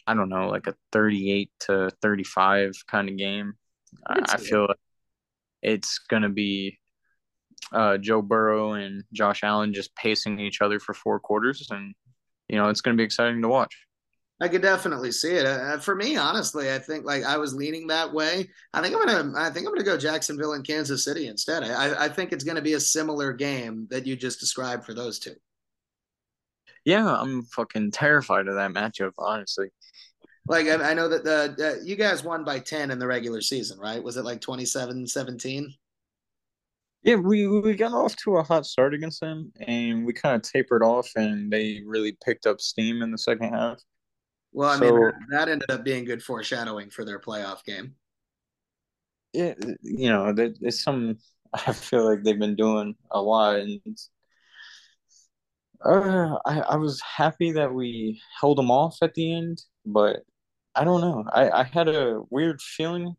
I 0.08 0.14
don't 0.14 0.30
know, 0.30 0.50
like 0.50 0.68
a 0.68 0.76
38 0.92 1.52
to 1.62 1.92
35 2.02 2.74
kind 2.88 3.10
of 3.10 3.18
game. 3.18 3.54
I, 4.06 4.22
I 4.28 4.38
feel 4.38 4.68
like 4.68 4.78
it's 5.62 6.00
going 6.00 6.24
to 6.24 6.30
be 6.30 6.80
uh, 7.72 7.98
Joe 7.98 8.22
Burrow 8.22 8.74
and 8.74 9.04
Josh 9.14 9.44
Allen 9.44 9.74
just 9.74 9.96
pacing 9.96 10.40
each 10.40 10.62
other 10.62 10.80
for 10.80 10.94
four 10.94 11.20
quarters, 11.20 11.68
and 11.72 11.94
you 12.50 12.58
know 12.58 12.70
it's 12.70 12.82
going 12.82 12.96
to 12.96 13.02
be 13.02 13.06
exciting 13.06 13.42
to 13.42 13.48
watch. 13.48 13.76
I 14.42 14.50
could 14.50 14.62
definitely 14.62 15.14
see 15.14 15.32
it. 15.32 15.46
Uh, 15.46 15.80
for 15.80 15.96
me, 15.96 16.18
honestly, 16.18 16.72
I 16.72 16.78
think 16.78 17.06
like 17.06 17.24
I 17.24 17.38
was 17.38 17.56
leaning 17.56 17.88
that 17.88 18.14
way. 18.14 18.50
I 18.74 18.82
think 18.82 18.94
I'm 18.94 19.06
gonna. 19.06 19.34
I 19.38 19.50
think 19.50 19.66
I'm 19.66 19.74
gonna 19.74 19.86
go 19.86 19.98
Jacksonville 19.98 20.54
and 20.54 20.68
Kansas 20.68 21.06
City 21.06 21.28
instead. 21.28 21.64
I, 21.64 22.06
I 22.06 22.10
think 22.10 22.34
it's 22.34 22.44
gonna 22.44 22.62
be 22.62 22.74
a 22.74 22.80
similar 22.80 23.32
game 23.32 23.88
that 23.92 24.06
you 24.06 24.18
just 24.18 24.42
described 24.42 24.84
for 24.84 24.94
those 24.94 25.20
two. 25.20 25.36
Yeah, 26.84 27.08
I'm 27.08 27.44
fucking 27.44 27.92
terrified 27.92 28.48
of 28.48 28.56
that 28.56 28.72
matchup, 28.72 29.14
honestly. 29.18 29.70
Like 30.48 30.68
I, 30.68 30.92
I 30.92 30.94
know 30.94 31.10
that 31.10 31.24
the 31.24 31.80
uh, 31.80 31.84
you 31.84 31.96
guys 31.96 32.24
won 32.24 32.44
by 32.44 32.60
ten 32.60 32.92
in 32.92 33.00
the 33.00 33.08
regular 33.08 33.42
season, 33.42 33.80
right? 33.80 34.04
Was 34.04 34.18
it 34.18 34.26
like 34.26 34.42
27-17? 34.42 35.74
Yeah, 37.04 37.16
we 37.16 37.48
we 37.48 37.76
got 37.76 37.94
off 37.94 38.16
to 38.18 38.38
a 38.38 38.44
hot 38.44 38.66
start 38.66 38.94
against 38.94 39.22
them, 39.22 39.52
and 39.60 40.06
we 40.06 40.14
kind 40.14 40.36
of 40.36 40.42
tapered 40.42 40.84
off, 40.84 41.10
and 41.16 41.52
they 41.52 41.82
really 41.86 42.18
picked 42.26 42.48
up 42.48 42.60
steam 42.60 43.02
in 43.02 43.12
the 43.12 43.18
second 43.18 43.54
half. 43.54 43.80
Well, 44.52 44.70
I 44.70 44.80
so, 44.80 44.96
mean 44.96 45.12
that 45.30 45.50
ended 45.50 45.70
up 45.70 45.84
being 45.84 46.06
good 46.06 46.24
foreshadowing 46.24 46.90
for 46.90 47.06
their 47.06 47.20
playoff 47.20 47.64
game. 47.64 47.94
Yeah, 49.34 49.54
you 49.82 50.10
know, 50.10 50.34
it's 50.38 50.84
some. 50.84 51.18
I 51.54 51.74
feel 51.74 52.10
like 52.10 52.24
they've 52.24 52.40
been 52.40 52.56
doing 52.56 52.96
a 53.12 53.22
lot, 53.22 53.60
and 53.60 53.98
uh, 55.84 56.38
I 56.46 56.60
I 56.62 56.76
was 56.78 57.02
happy 57.02 57.52
that 57.52 57.74
we 57.74 58.20
held 58.40 58.58
them 58.58 58.72
off 58.72 58.98
at 59.02 59.14
the 59.14 59.32
end, 59.32 59.62
but 59.86 60.24
I 60.76 60.84
don't 60.84 61.02
know. 61.02 61.26
I, 61.32 61.50
I 61.50 61.64
had 61.64 61.88
a 61.88 62.22
weird 62.30 62.62
feeling 62.62 63.16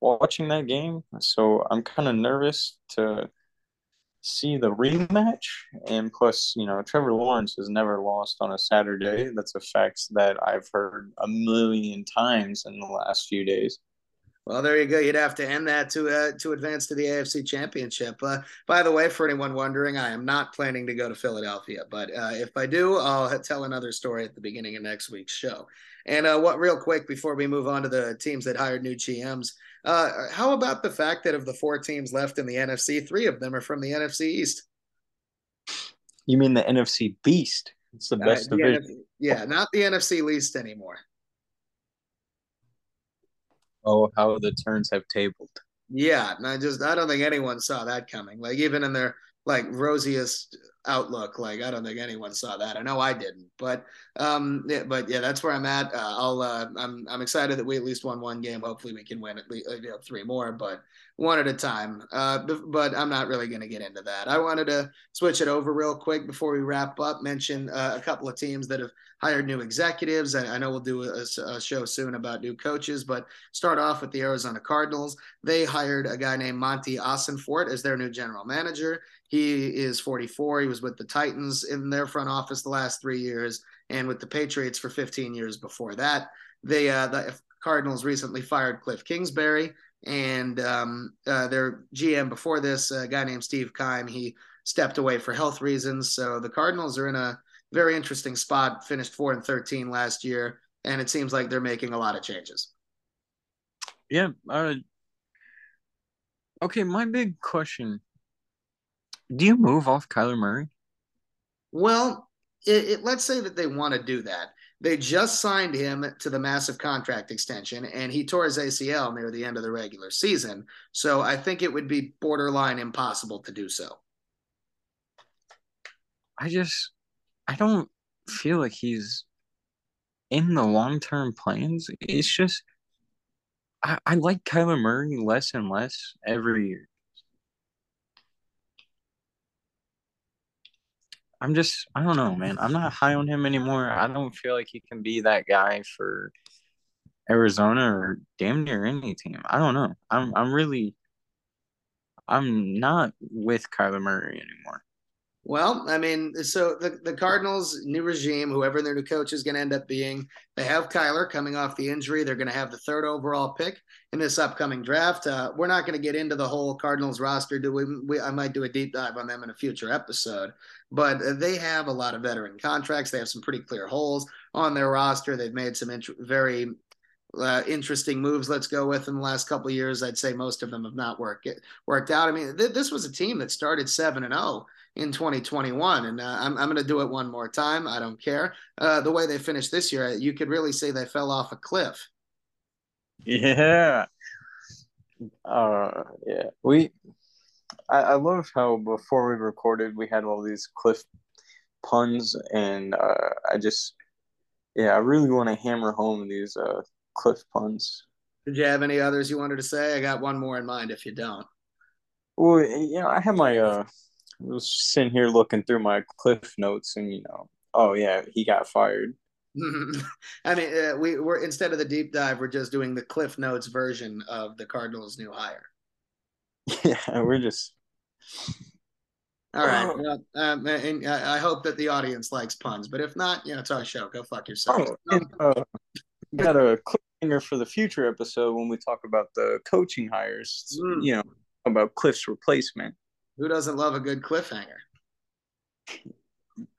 watching 0.00 0.48
that 0.48 0.66
game, 0.66 1.02
so 1.20 1.66
I'm 1.70 1.82
kind 1.82 2.08
of 2.08 2.14
nervous 2.16 2.78
to 2.90 3.30
see 4.22 4.56
the 4.56 4.72
rematch. 4.72 5.46
And 5.88 6.12
plus, 6.12 6.54
you 6.56 6.66
know, 6.66 6.82
Trevor 6.82 7.12
Lawrence 7.12 7.54
has 7.58 7.68
never 7.68 8.00
lost 8.00 8.36
on 8.40 8.52
a 8.52 8.58
Saturday. 8.58 9.30
That's 9.34 9.54
a 9.54 9.60
fact 9.60 10.02
that 10.12 10.36
I've 10.46 10.68
heard 10.72 11.12
a 11.18 11.28
million 11.28 12.04
times 12.04 12.64
in 12.66 12.78
the 12.80 12.86
last 12.86 13.28
few 13.28 13.44
days. 13.44 13.78
Well, 14.46 14.62
there 14.62 14.80
you 14.80 14.86
go. 14.86 15.00
You'd 15.00 15.16
have 15.16 15.34
to 15.36 15.48
end 15.48 15.66
that 15.66 15.90
to 15.90 16.08
uh, 16.08 16.32
to 16.38 16.52
advance 16.52 16.86
to 16.86 16.94
the 16.94 17.04
AFC 17.04 17.44
Championship. 17.44 18.22
Uh, 18.22 18.38
by 18.68 18.84
the 18.84 18.92
way, 18.92 19.08
for 19.08 19.26
anyone 19.26 19.54
wondering, 19.54 19.98
I 19.98 20.10
am 20.10 20.24
not 20.24 20.54
planning 20.54 20.86
to 20.86 20.94
go 20.94 21.08
to 21.08 21.16
Philadelphia, 21.16 21.82
but 21.90 22.10
uh, 22.14 22.30
if 22.32 22.56
I 22.56 22.66
do, 22.66 22.96
I'll 22.96 23.36
tell 23.40 23.64
another 23.64 23.90
story 23.90 24.24
at 24.24 24.36
the 24.36 24.40
beginning 24.40 24.76
of 24.76 24.82
next 24.82 25.10
week's 25.10 25.32
show. 25.32 25.66
And 26.06 26.26
uh, 26.26 26.38
what, 26.38 26.60
real 26.60 26.76
quick, 26.76 27.08
before 27.08 27.34
we 27.34 27.48
move 27.48 27.66
on 27.66 27.82
to 27.82 27.88
the 27.88 28.14
teams 28.20 28.44
that 28.44 28.56
hired 28.56 28.84
new 28.84 28.94
GMs, 28.94 29.54
uh, 29.84 30.28
how 30.30 30.52
about 30.52 30.84
the 30.84 30.90
fact 30.90 31.24
that 31.24 31.34
of 31.34 31.44
the 31.44 31.54
four 31.54 31.78
teams 31.78 32.12
left 32.12 32.38
in 32.38 32.46
the 32.46 32.54
NFC, 32.54 33.06
three 33.06 33.26
of 33.26 33.40
them 33.40 33.52
are 33.52 33.60
from 33.60 33.80
the 33.80 33.90
NFC 33.90 34.26
East? 34.26 34.62
You 36.26 36.38
mean 36.38 36.54
the 36.54 36.62
NFC 36.62 37.16
Beast? 37.24 37.72
It's 37.94 38.10
the 38.10 38.16
uh, 38.16 38.24
best 38.24 38.50
the 38.50 38.58
division. 38.58 39.04
Yeah, 39.18 39.44
not 39.44 39.66
the 39.72 39.82
NFC 39.82 40.22
least 40.22 40.54
anymore. 40.54 40.98
Oh, 43.86 44.10
how 44.16 44.38
the 44.38 44.52
turns 44.52 44.90
have 44.92 45.04
tabled. 45.12 45.50
Yeah, 45.88 46.34
and 46.36 46.46
I 46.46 46.56
just 46.56 46.82
I 46.82 46.94
don't 46.94 47.08
think 47.08 47.22
anyone 47.22 47.60
saw 47.60 47.84
that 47.84 48.10
coming. 48.10 48.40
Like 48.40 48.58
even 48.58 48.82
in 48.82 48.92
their 48.92 49.14
like 49.44 49.66
rosiest 49.70 50.56
outlook. 50.86 51.38
Like 51.38 51.62
I 51.62 51.70
don't 51.70 51.84
think 51.84 51.98
anyone 51.98 52.34
saw 52.34 52.56
that. 52.56 52.76
I 52.76 52.82
know 52.82 53.00
I 53.00 53.12
didn't, 53.12 53.46
but 53.58 53.84
um, 54.18 54.64
yeah, 54.68 54.84
but 54.84 55.08
yeah, 55.08 55.20
that's 55.20 55.42
where 55.42 55.52
I'm 55.52 55.66
at. 55.66 55.92
Uh, 55.94 56.14
I'll 56.16 56.42
uh, 56.42 56.66
I'm 56.76 57.06
I'm 57.08 57.22
excited 57.22 57.58
that 57.58 57.64
we 57.64 57.76
at 57.76 57.84
least 57.84 58.04
won 58.04 58.20
one 58.20 58.40
game. 58.40 58.60
Hopefully, 58.60 58.94
we 58.94 59.04
can 59.04 59.20
win 59.20 59.38
at 59.38 59.50
least 59.50 59.68
you 59.70 59.90
know, 59.90 59.98
three 60.02 60.22
more, 60.22 60.52
but 60.52 60.82
one 61.16 61.38
at 61.38 61.46
a 61.46 61.52
time. 61.52 62.02
Uh, 62.12 62.38
but 62.66 62.96
I'm 62.96 63.08
not 63.08 63.28
really 63.28 63.48
going 63.48 63.62
to 63.62 63.68
get 63.68 63.82
into 63.82 64.02
that. 64.02 64.28
I 64.28 64.38
wanted 64.38 64.66
to 64.68 64.90
switch 65.12 65.40
it 65.40 65.48
over 65.48 65.72
real 65.72 65.94
quick 65.94 66.26
before 66.26 66.52
we 66.52 66.60
wrap 66.60 67.00
up. 67.00 67.22
Mention 67.22 67.70
uh, 67.70 67.94
a 67.96 68.00
couple 68.00 68.28
of 68.28 68.36
teams 68.36 68.68
that 68.68 68.80
have 68.80 68.90
hired 69.18 69.46
new 69.46 69.60
executives. 69.60 70.34
I, 70.34 70.54
I 70.54 70.58
know 70.58 70.70
we'll 70.70 70.80
do 70.80 71.02
a, 71.04 71.24
a, 71.46 71.60
show 71.60 71.84
soon 71.84 72.14
about 72.16 72.42
new 72.42 72.54
coaches, 72.54 73.02
but 73.02 73.26
start 73.52 73.78
off 73.78 74.02
with 74.02 74.10
the 74.12 74.20
Arizona 74.20 74.60
Cardinals. 74.60 75.16
They 75.42 75.64
hired 75.64 76.06
a 76.06 76.18
guy 76.18 76.36
named 76.36 76.58
Monti 76.58 76.98
Ossenfort 76.98 77.70
as 77.70 77.82
their 77.82 77.96
new 77.96 78.10
general 78.10 78.44
manager. 78.44 79.02
He 79.28 79.66
is 79.66 80.00
44. 80.00 80.62
He 80.62 80.66
was 80.68 80.82
with 80.82 80.96
the 80.96 81.04
Titans 81.04 81.64
in 81.64 81.90
their 81.90 82.06
front 82.06 82.28
office 82.28 82.62
the 82.62 82.68
last 82.68 83.00
three 83.00 83.20
years, 83.20 83.62
and 83.90 84.06
with 84.06 84.20
the 84.20 84.26
Patriots 84.26 84.78
for 84.78 84.88
15 84.88 85.34
years 85.34 85.56
before 85.56 85.94
that. 85.96 86.28
They 86.62 86.90
uh, 86.90 87.08
the 87.08 87.38
Cardinals 87.62 88.04
recently 88.04 88.40
fired 88.40 88.82
Kliff 88.82 89.04
Kingsbury, 89.04 89.72
and 90.06 90.60
um, 90.60 91.14
uh, 91.26 91.48
their 91.48 91.84
GM 91.94 92.28
before 92.28 92.60
this, 92.60 92.90
a 92.90 93.08
guy 93.08 93.24
named 93.24 93.44
Steve 93.44 93.72
Keim, 93.74 94.06
he 94.06 94.36
stepped 94.64 94.98
away 94.98 95.18
for 95.18 95.32
health 95.32 95.60
reasons. 95.60 96.10
So 96.10 96.40
the 96.40 96.48
Cardinals 96.48 96.98
are 96.98 97.08
in 97.08 97.16
a 97.16 97.38
very 97.72 97.96
interesting 97.96 98.36
spot. 98.36 98.86
Finished 98.86 99.14
four 99.14 99.32
and 99.32 99.44
13 99.44 99.90
last 99.90 100.24
year, 100.24 100.60
and 100.84 101.00
it 101.00 101.10
seems 101.10 101.32
like 101.32 101.50
they're 101.50 101.60
making 101.60 101.92
a 101.92 101.98
lot 101.98 102.16
of 102.16 102.22
changes. 102.22 102.72
Yeah. 104.08 104.28
Uh, 104.48 104.74
okay, 106.62 106.84
my 106.84 107.04
big 107.04 107.40
question 107.40 108.00
do 109.34 109.44
you 109.44 109.56
move 109.56 109.88
off 109.88 110.08
Kyler 110.08 110.38
Murray? 110.38 110.68
Well, 111.72 112.28
it, 112.66 112.84
it, 112.84 113.04
let's 113.04 113.24
say 113.24 113.40
that 113.40 113.56
they 113.56 113.66
want 113.66 113.94
to 113.94 114.02
do 114.02 114.22
that. 114.22 114.48
They 114.80 114.96
just 114.96 115.40
signed 115.40 115.74
him 115.74 116.04
to 116.20 116.28
the 116.28 116.38
massive 116.38 116.76
contract 116.76 117.30
extension, 117.30 117.86
and 117.86 118.12
he 118.12 118.26
tore 118.26 118.44
his 118.44 118.58
ACL 118.58 119.14
near 119.14 119.30
the 119.30 119.44
end 119.44 119.56
of 119.56 119.62
the 119.62 119.70
regular 119.70 120.10
season. 120.10 120.66
So 120.92 121.22
I 121.22 121.36
think 121.36 121.62
it 121.62 121.72
would 121.72 121.88
be 121.88 122.14
borderline 122.20 122.78
impossible 122.78 123.40
to 123.44 123.52
do 123.52 123.68
so. 123.68 123.88
I 126.38 126.50
just, 126.50 126.90
I 127.48 127.54
don't 127.54 127.88
feel 128.28 128.58
like 128.58 128.72
he's 128.72 129.24
in 130.30 130.54
the 130.54 130.64
long 130.64 131.00
term 131.00 131.32
plans. 131.32 131.88
It's 132.00 132.30
just, 132.30 132.62
I, 133.82 133.98
I 134.04 134.14
like 134.16 134.44
Kyler 134.44 134.78
Murray 134.78 135.16
less 135.16 135.54
and 135.54 135.70
less 135.70 136.12
every 136.26 136.68
year. 136.68 136.88
I'm 141.40 141.54
just 141.54 141.86
I 141.94 142.02
don't 142.02 142.16
know, 142.16 142.34
man. 142.34 142.56
I'm 142.58 142.72
not 142.72 142.92
high 142.92 143.14
on 143.14 143.28
him 143.28 143.44
anymore. 143.46 143.90
I 143.90 144.06
don't 144.06 144.34
feel 144.34 144.54
like 144.54 144.68
he 144.70 144.80
can 144.80 145.02
be 145.02 145.20
that 145.20 145.44
guy 145.46 145.82
for 145.96 146.32
Arizona 147.28 147.94
or 147.94 148.18
damn 148.38 148.64
near 148.64 148.84
any 148.84 149.14
team. 149.14 149.42
I 149.44 149.58
don't 149.58 149.74
know. 149.74 149.94
I'm 150.10 150.32
I'm 150.34 150.52
really 150.52 150.94
I'm 152.26 152.80
not 152.80 153.12
with 153.20 153.70
Kyler 153.70 154.00
Murray 154.00 154.40
anymore. 154.40 154.82
Well, 155.48 155.84
I 155.88 155.96
mean, 155.96 156.34
so 156.42 156.74
the, 156.74 156.98
the 157.04 157.12
Cardinals' 157.12 157.82
new 157.84 158.02
regime, 158.02 158.50
whoever 158.50 158.82
their 158.82 158.96
new 158.96 159.04
coach 159.04 159.32
is 159.32 159.44
going 159.44 159.54
to 159.54 159.60
end 159.60 159.72
up 159.72 159.86
being, 159.86 160.26
they 160.56 160.64
have 160.64 160.88
Kyler 160.88 161.30
coming 161.30 161.54
off 161.54 161.76
the 161.76 161.88
injury. 161.88 162.24
They're 162.24 162.34
going 162.34 162.48
to 162.48 162.52
have 162.52 162.72
the 162.72 162.78
third 162.78 163.04
overall 163.04 163.50
pick 163.50 163.80
in 164.12 164.18
this 164.18 164.40
upcoming 164.40 164.82
draft. 164.82 165.28
Uh, 165.28 165.52
we're 165.56 165.68
not 165.68 165.86
going 165.86 165.96
to 165.96 166.02
get 166.02 166.16
into 166.16 166.34
the 166.34 166.48
whole 166.48 166.74
Cardinals 166.74 167.20
roster. 167.20 167.60
Do 167.60 167.72
we, 167.72 167.84
we? 168.06 168.20
I 168.20 168.32
might 168.32 168.54
do 168.54 168.64
a 168.64 168.68
deep 168.68 168.92
dive 168.92 169.16
on 169.16 169.28
them 169.28 169.44
in 169.44 169.50
a 169.50 169.54
future 169.54 169.92
episode. 169.92 170.50
But 170.90 171.38
they 171.38 171.56
have 171.58 171.86
a 171.86 171.92
lot 171.92 172.16
of 172.16 172.22
veteran 172.22 172.58
contracts. 172.58 173.12
They 173.12 173.18
have 173.18 173.28
some 173.28 173.42
pretty 173.42 173.60
clear 173.60 173.86
holes 173.86 174.28
on 174.52 174.74
their 174.74 174.90
roster. 174.90 175.36
They've 175.36 175.54
made 175.54 175.76
some 175.76 175.90
int- 175.90 176.08
very 176.18 176.72
uh, 177.38 177.62
interesting 177.68 178.20
moves. 178.20 178.48
Let's 178.48 178.66
go 178.66 178.88
with 178.88 179.06
in 179.06 179.14
the 179.14 179.20
last 179.20 179.48
couple 179.48 179.70
years. 179.70 180.02
I'd 180.02 180.18
say 180.18 180.32
most 180.32 180.64
of 180.64 180.72
them 180.72 180.84
have 180.84 180.96
not 180.96 181.20
worked 181.20 181.46
worked 181.86 182.10
out. 182.10 182.28
I 182.28 182.32
mean, 182.32 182.56
th- 182.56 182.72
this 182.72 182.90
was 182.90 183.04
a 183.04 183.12
team 183.12 183.38
that 183.38 183.52
started 183.52 183.88
seven 183.88 184.24
and 184.24 184.34
zero 184.34 184.44
oh 184.44 184.66
in 184.96 185.12
2021. 185.12 186.06
And 186.06 186.20
uh, 186.20 186.36
I'm, 186.40 186.56
I'm 186.58 186.66
going 186.66 186.76
to 186.76 186.84
do 186.84 187.00
it 187.00 187.10
one 187.10 187.30
more 187.30 187.48
time. 187.48 187.86
I 187.86 187.98
don't 187.98 188.20
care. 188.20 188.54
Uh, 188.78 189.00
the 189.00 189.12
way 189.12 189.26
they 189.26 189.38
finished 189.38 189.70
this 189.70 189.92
year, 189.92 190.10
you 190.10 190.32
could 190.32 190.48
really 190.48 190.72
say 190.72 190.90
they 190.90 191.04
fell 191.04 191.30
off 191.30 191.52
a 191.52 191.56
cliff. 191.56 192.08
Yeah. 193.24 194.06
Uh, 195.44 196.02
yeah. 196.26 196.44
We, 196.62 196.90
I, 197.88 198.00
I 198.00 198.14
love 198.14 198.50
how 198.54 198.76
before 198.76 199.30
we 199.30 199.36
recorded, 199.36 199.96
we 199.96 200.08
had 200.08 200.24
all 200.24 200.42
these 200.42 200.68
cliff 200.74 201.02
puns. 201.84 202.36
And 202.52 202.94
uh, 202.94 203.30
I 203.52 203.58
just, 203.58 203.94
yeah, 204.74 204.94
I 204.94 204.98
really 204.98 205.30
want 205.30 205.48
to 205.48 205.54
hammer 205.54 205.92
home 205.92 206.28
these 206.28 206.56
uh, 206.56 206.82
cliff 207.14 207.42
puns. 207.52 208.04
Did 208.46 208.56
you 208.56 208.64
have 208.64 208.82
any 208.82 209.00
others 209.00 209.28
you 209.28 209.38
wanted 209.38 209.56
to 209.56 209.62
say? 209.62 209.96
I 209.96 210.00
got 210.00 210.20
one 210.20 210.38
more 210.38 210.56
in 210.58 210.66
mind 210.66 210.90
if 210.90 211.04
you 211.04 211.12
don't. 211.12 211.46
Well, 212.36 212.60
you 212.60 213.00
know, 213.00 213.08
I 213.08 213.20
have 213.20 213.34
my 213.34 213.58
uh 213.58 213.84
I 214.40 214.54
was 214.54 214.70
sitting 214.70 215.12
here 215.12 215.28
looking 215.28 215.62
through 215.62 215.80
my 215.80 216.02
cliff 216.18 216.54
notes 216.58 216.96
and 216.96 217.12
you 217.12 217.22
know, 217.28 217.48
oh 217.74 217.94
yeah, 217.94 218.22
he 218.32 218.44
got 218.44 218.68
fired. 218.68 219.14
I 220.44 220.54
mean, 220.54 220.68
uh, 220.74 220.96
we 220.98 221.18
we're 221.18 221.42
instead 221.42 221.72
of 221.72 221.78
the 221.78 221.84
deep 221.84 222.12
dive, 222.12 222.38
we're 222.38 222.48
just 222.48 222.72
doing 222.72 222.94
the 222.94 223.02
Cliff 223.02 223.38
Notes 223.38 223.68
version 223.68 224.22
of 224.28 224.56
the 224.56 224.66
Cardinals' 224.66 225.18
new 225.18 225.32
hire. 225.32 225.64
Yeah, 226.84 227.20
we're 227.20 227.38
just. 227.38 227.72
All 229.54 229.66
right. 229.66 229.86
Oh. 229.86 229.96
Well, 229.96 230.24
um, 230.34 230.66
and 230.66 231.06
I 231.06 231.38
hope 231.38 231.62
that 231.62 231.76
the 231.78 231.88
audience 231.88 232.32
likes 232.32 232.56
puns, 232.56 232.88
but 232.88 233.00
if 233.00 233.16
not, 233.16 233.46
you 233.46 233.54
know, 233.54 233.60
it's 233.60 233.70
our 233.70 233.84
show. 233.84 234.08
Go 234.08 234.24
fuck 234.24 234.48
yourself. 234.48 234.88
Oh, 234.88 234.96
and, 235.14 235.26
uh, 235.40 235.64
got 236.34 236.56
a 236.56 236.78
cliffhanger 236.86 237.42
for 237.42 237.56
the 237.56 237.64
future 237.64 238.08
episode 238.08 238.54
when 238.54 238.68
we 238.68 238.76
talk 238.76 239.00
about 239.06 239.28
the 239.34 239.60
coaching 239.64 240.08
hires. 240.08 240.78
Mm. 240.82 241.04
You 241.04 241.16
know, 241.16 241.22
about 241.66 241.94
Kliff's 241.94 242.28
replacement. 242.28 242.94
Who 243.38 243.48
doesn't 243.48 243.76
love 243.76 243.94
a 243.94 244.00
good 244.00 244.22
cliffhanger? 244.22 244.78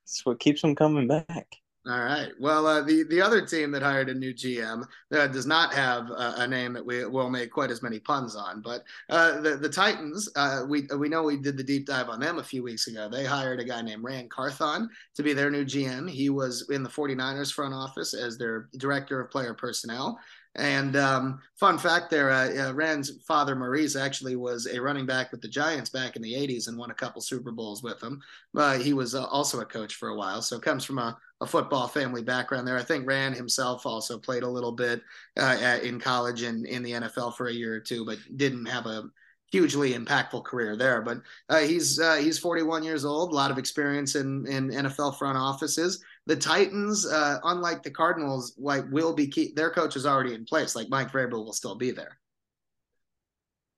It's 0.04 0.26
what 0.26 0.40
keeps 0.40 0.62
them 0.62 0.76
coming 0.76 1.08
back. 1.08 1.58
All 1.90 2.04
right. 2.04 2.32
Well, 2.38 2.68
uh, 2.68 2.82
the 2.82 3.04
the 3.04 3.22
other 3.22 3.46
team 3.46 3.72
that 3.72 3.82
hired 3.82 4.10
a 4.10 4.14
new 4.14 4.34
GM 4.34 4.84
uh, 5.14 5.28
does 5.28 5.46
not 5.46 5.74
have 5.74 6.10
a, 6.10 6.34
a, 6.40 6.48
name 6.48 6.74
that 6.74 6.86
we 6.86 7.06
will 7.06 7.30
make 7.30 7.50
quite 7.50 7.72
as 7.72 7.82
many 7.82 7.98
puns 7.98 8.36
on, 8.36 8.62
but 8.62 8.84
uh, 9.10 9.40
the 9.40 9.56
the 9.56 9.70
Titans. 9.70 10.28
Uh, 10.36 10.66
we 10.68 10.86
we 10.98 11.08
know 11.08 11.24
we 11.24 11.38
did 11.38 11.56
the 11.56 11.64
deep 11.64 11.86
dive 11.86 12.10
on 12.10 12.20
them 12.20 12.40
a 12.40 12.44
few 12.44 12.62
weeks 12.62 12.88
ago. 12.88 13.08
They 13.10 13.24
hired 13.24 13.62
a 13.62 13.64
guy 13.64 13.82
named 13.82 14.04
Ran 14.04 14.28
Carthon 14.28 14.90
to 15.16 15.24
be 15.24 15.32
their 15.32 15.50
new 15.50 15.64
GM. 15.64 16.10
He 16.10 16.30
was 16.30 16.70
in 16.70 16.84
the 16.84 16.90
49ers 16.90 17.54
front 17.54 17.74
office 17.74 18.14
as 18.14 18.38
their 18.38 18.68
director 18.78 19.22
of 19.22 19.32
player 19.32 19.54
personnel. 19.54 20.20
And 20.58 20.96
um, 20.96 21.40
fun 21.56 21.78
fact 21.78 22.10
there, 22.10 22.32
uh, 22.32 22.70
uh, 22.70 22.74
Ran's 22.74 23.12
father, 23.28 23.56
Maurice, 23.56 23.96
actually 23.96 24.36
was 24.36 24.68
a 24.68 24.82
running 24.82 25.06
back 25.06 25.32
with 25.32 25.42
the 25.42 25.48
Giants 25.48 25.92
back 25.92 26.16
in 26.16 26.22
the 26.22 26.34
80s 26.34 26.68
and 26.68 26.78
won 26.78 26.90
a 26.90 26.96
couple 26.96 27.22
Super 27.22 27.52
Bowls 27.52 27.84
with 27.84 28.00
them. 28.00 28.22
But 28.54 28.82
he 28.82 28.94
was 28.94 29.14
uh, 29.14 29.26
also 29.26 29.60
a 29.62 29.66
coach 29.66 29.96
for 29.96 30.10
a 30.10 30.16
while. 30.16 30.42
So 30.42 30.60
comes 30.60 30.84
from 30.84 30.98
a, 30.98 31.16
a, 31.42 31.46
football 31.46 31.88
family 31.88 32.24
background 32.24 32.68
there. 32.68 32.78
I 32.78 32.84
think 32.84 33.08
Ran 33.08 33.34
himself 33.34 33.86
also 33.86 34.18
played 34.18 34.42
a 34.42 34.50
little 34.50 34.72
bit 34.72 35.04
uh, 35.40 35.78
in 35.84 36.00
college 36.00 36.42
and 36.42 36.66
in 36.66 36.82
the 36.82 36.94
NFL 36.94 37.36
for 37.36 37.48
a 37.48 37.54
year 37.54 37.76
or 37.76 37.80
two, 37.80 38.04
but 38.04 38.18
didn't 38.36 38.66
have 38.66 38.88
a 38.88 39.04
hugely 39.52 39.94
impactful 39.94 40.44
career 40.44 40.76
there. 40.76 41.02
But 41.02 41.22
uh, 41.50 41.60
he's 41.60 42.00
uh, 42.00 42.16
he's 42.16 42.40
41 42.40 42.84
years 42.84 43.06
old, 43.06 43.32
a 43.32 43.36
lot 43.36 43.52
of 43.52 43.58
experience 43.58 44.16
in 44.16 44.46
in 44.48 44.70
NFL 44.70 45.18
front 45.18 45.38
offices. 45.38 46.04
The 46.28 46.36
Titans, 46.36 47.08
uh, 47.08 47.40
unlike 47.46 47.84
the 47.84 47.90
Cardinals, 47.90 48.54
like 48.58 48.84
will 48.92 49.14
be 49.14 49.54
their 49.56 49.72
coach 49.72 49.96
is 49.96 50.06
already 50.06 50.34
in 50.34 50.44
place. 50.44 50.76
Like 50.76 50.90
Mike 50.90 51.12
Vrabel 51.12 51.44
will 51.46 51.54
still 51.54 51.76
be 51.76 51.92
there. 51.92 52.20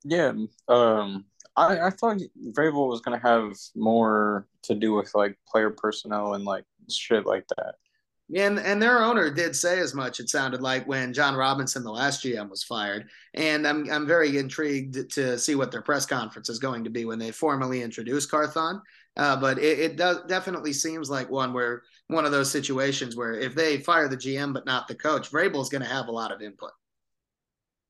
Yeah, 0.03 0.33
um, 0.67 1.25
I 1.55 1.79
I 1.79 1.89
thought 1.91 2.17
Vrabel 2.51 2.89
was 2.89 3.01
gonna 3.01 3.19
have 3.19 3.53
more 3.75 4.47
to 4.63 4.73
do 4.73 4.93
with 4.93 5.13
like 5.13 5.37
player 5.47 5.69
personnel 5.69 6.33
and 6.33 6.43
like 6.43 6.65
shit 6.89 7.27
like 7.27 7.45
that. 7.57 7.75
And 8.35 8.59
and 8.59 8.81
their 8.81 9.03
owner 9.03 9.29
did 9.31 9.55
say 9.55 9.79
as 9.79 9.93
much. 9.93 10.19
It 10.19 10.29
sounded 10.29 10.61
like 10.61 10.87
when 10.87 11.13
Jon 11.13 11.35
Robinson, 11.35 11.83
the 11.83 11.91
last 11.91 12.23
GM, 12.23 12.49
was 12.49 12.63
fired. 12.63 13.09
And 13.33 13.67
I'm 13.67 13.87
I'm 13.91 14.07
very 14.07 14.37
intrigued 14.37 15.11
to 15.11 15.37
see 15.37 15.55
what 15.55 15.71
their 15.71 15.81
press 15.81 16.05
conference 16.05 16.49
is 16.49 16.59
going 16.59 16.83
to 16.83 16.89
be 16.89 17.05
when 17.05 17.19
they 17.19 17.31
formally 17.31 17.81
introduce 17.83 18.25
Carthon. 18.25 18.81
Uh, 19.17 19.35
but 19.35 19.57
it, 19.57 19.79
it 19.79 19.97
does 19.97 20.21
definitely 20.27 20.73
seems 20.73 21.09
like 21.09 21.29
one 21.29 21.53
where 21.53 21.81
one 22.09 22.25
of 22.25 22.31
those 22.31 22.51
situations 22.51 23.15
where 23.15 23.33
if 23.33 23.55
they 23.55 23.77
fire 23.77 24.07
the 24.07 24.17
GM 24.17 24.53
but 24.53 24.65
not 24.65 24.87
the 24.87 24.95
coach, 24.95 25.31
Vrabel 25.31 25.61
is 25.61 25.69
going 25.69 25.81
to 25.81 25.87
have 25.87 26.07
a 26.07 26.11
lot 26.11 26.31
of 26.31 26.41
input. 26.41 26.71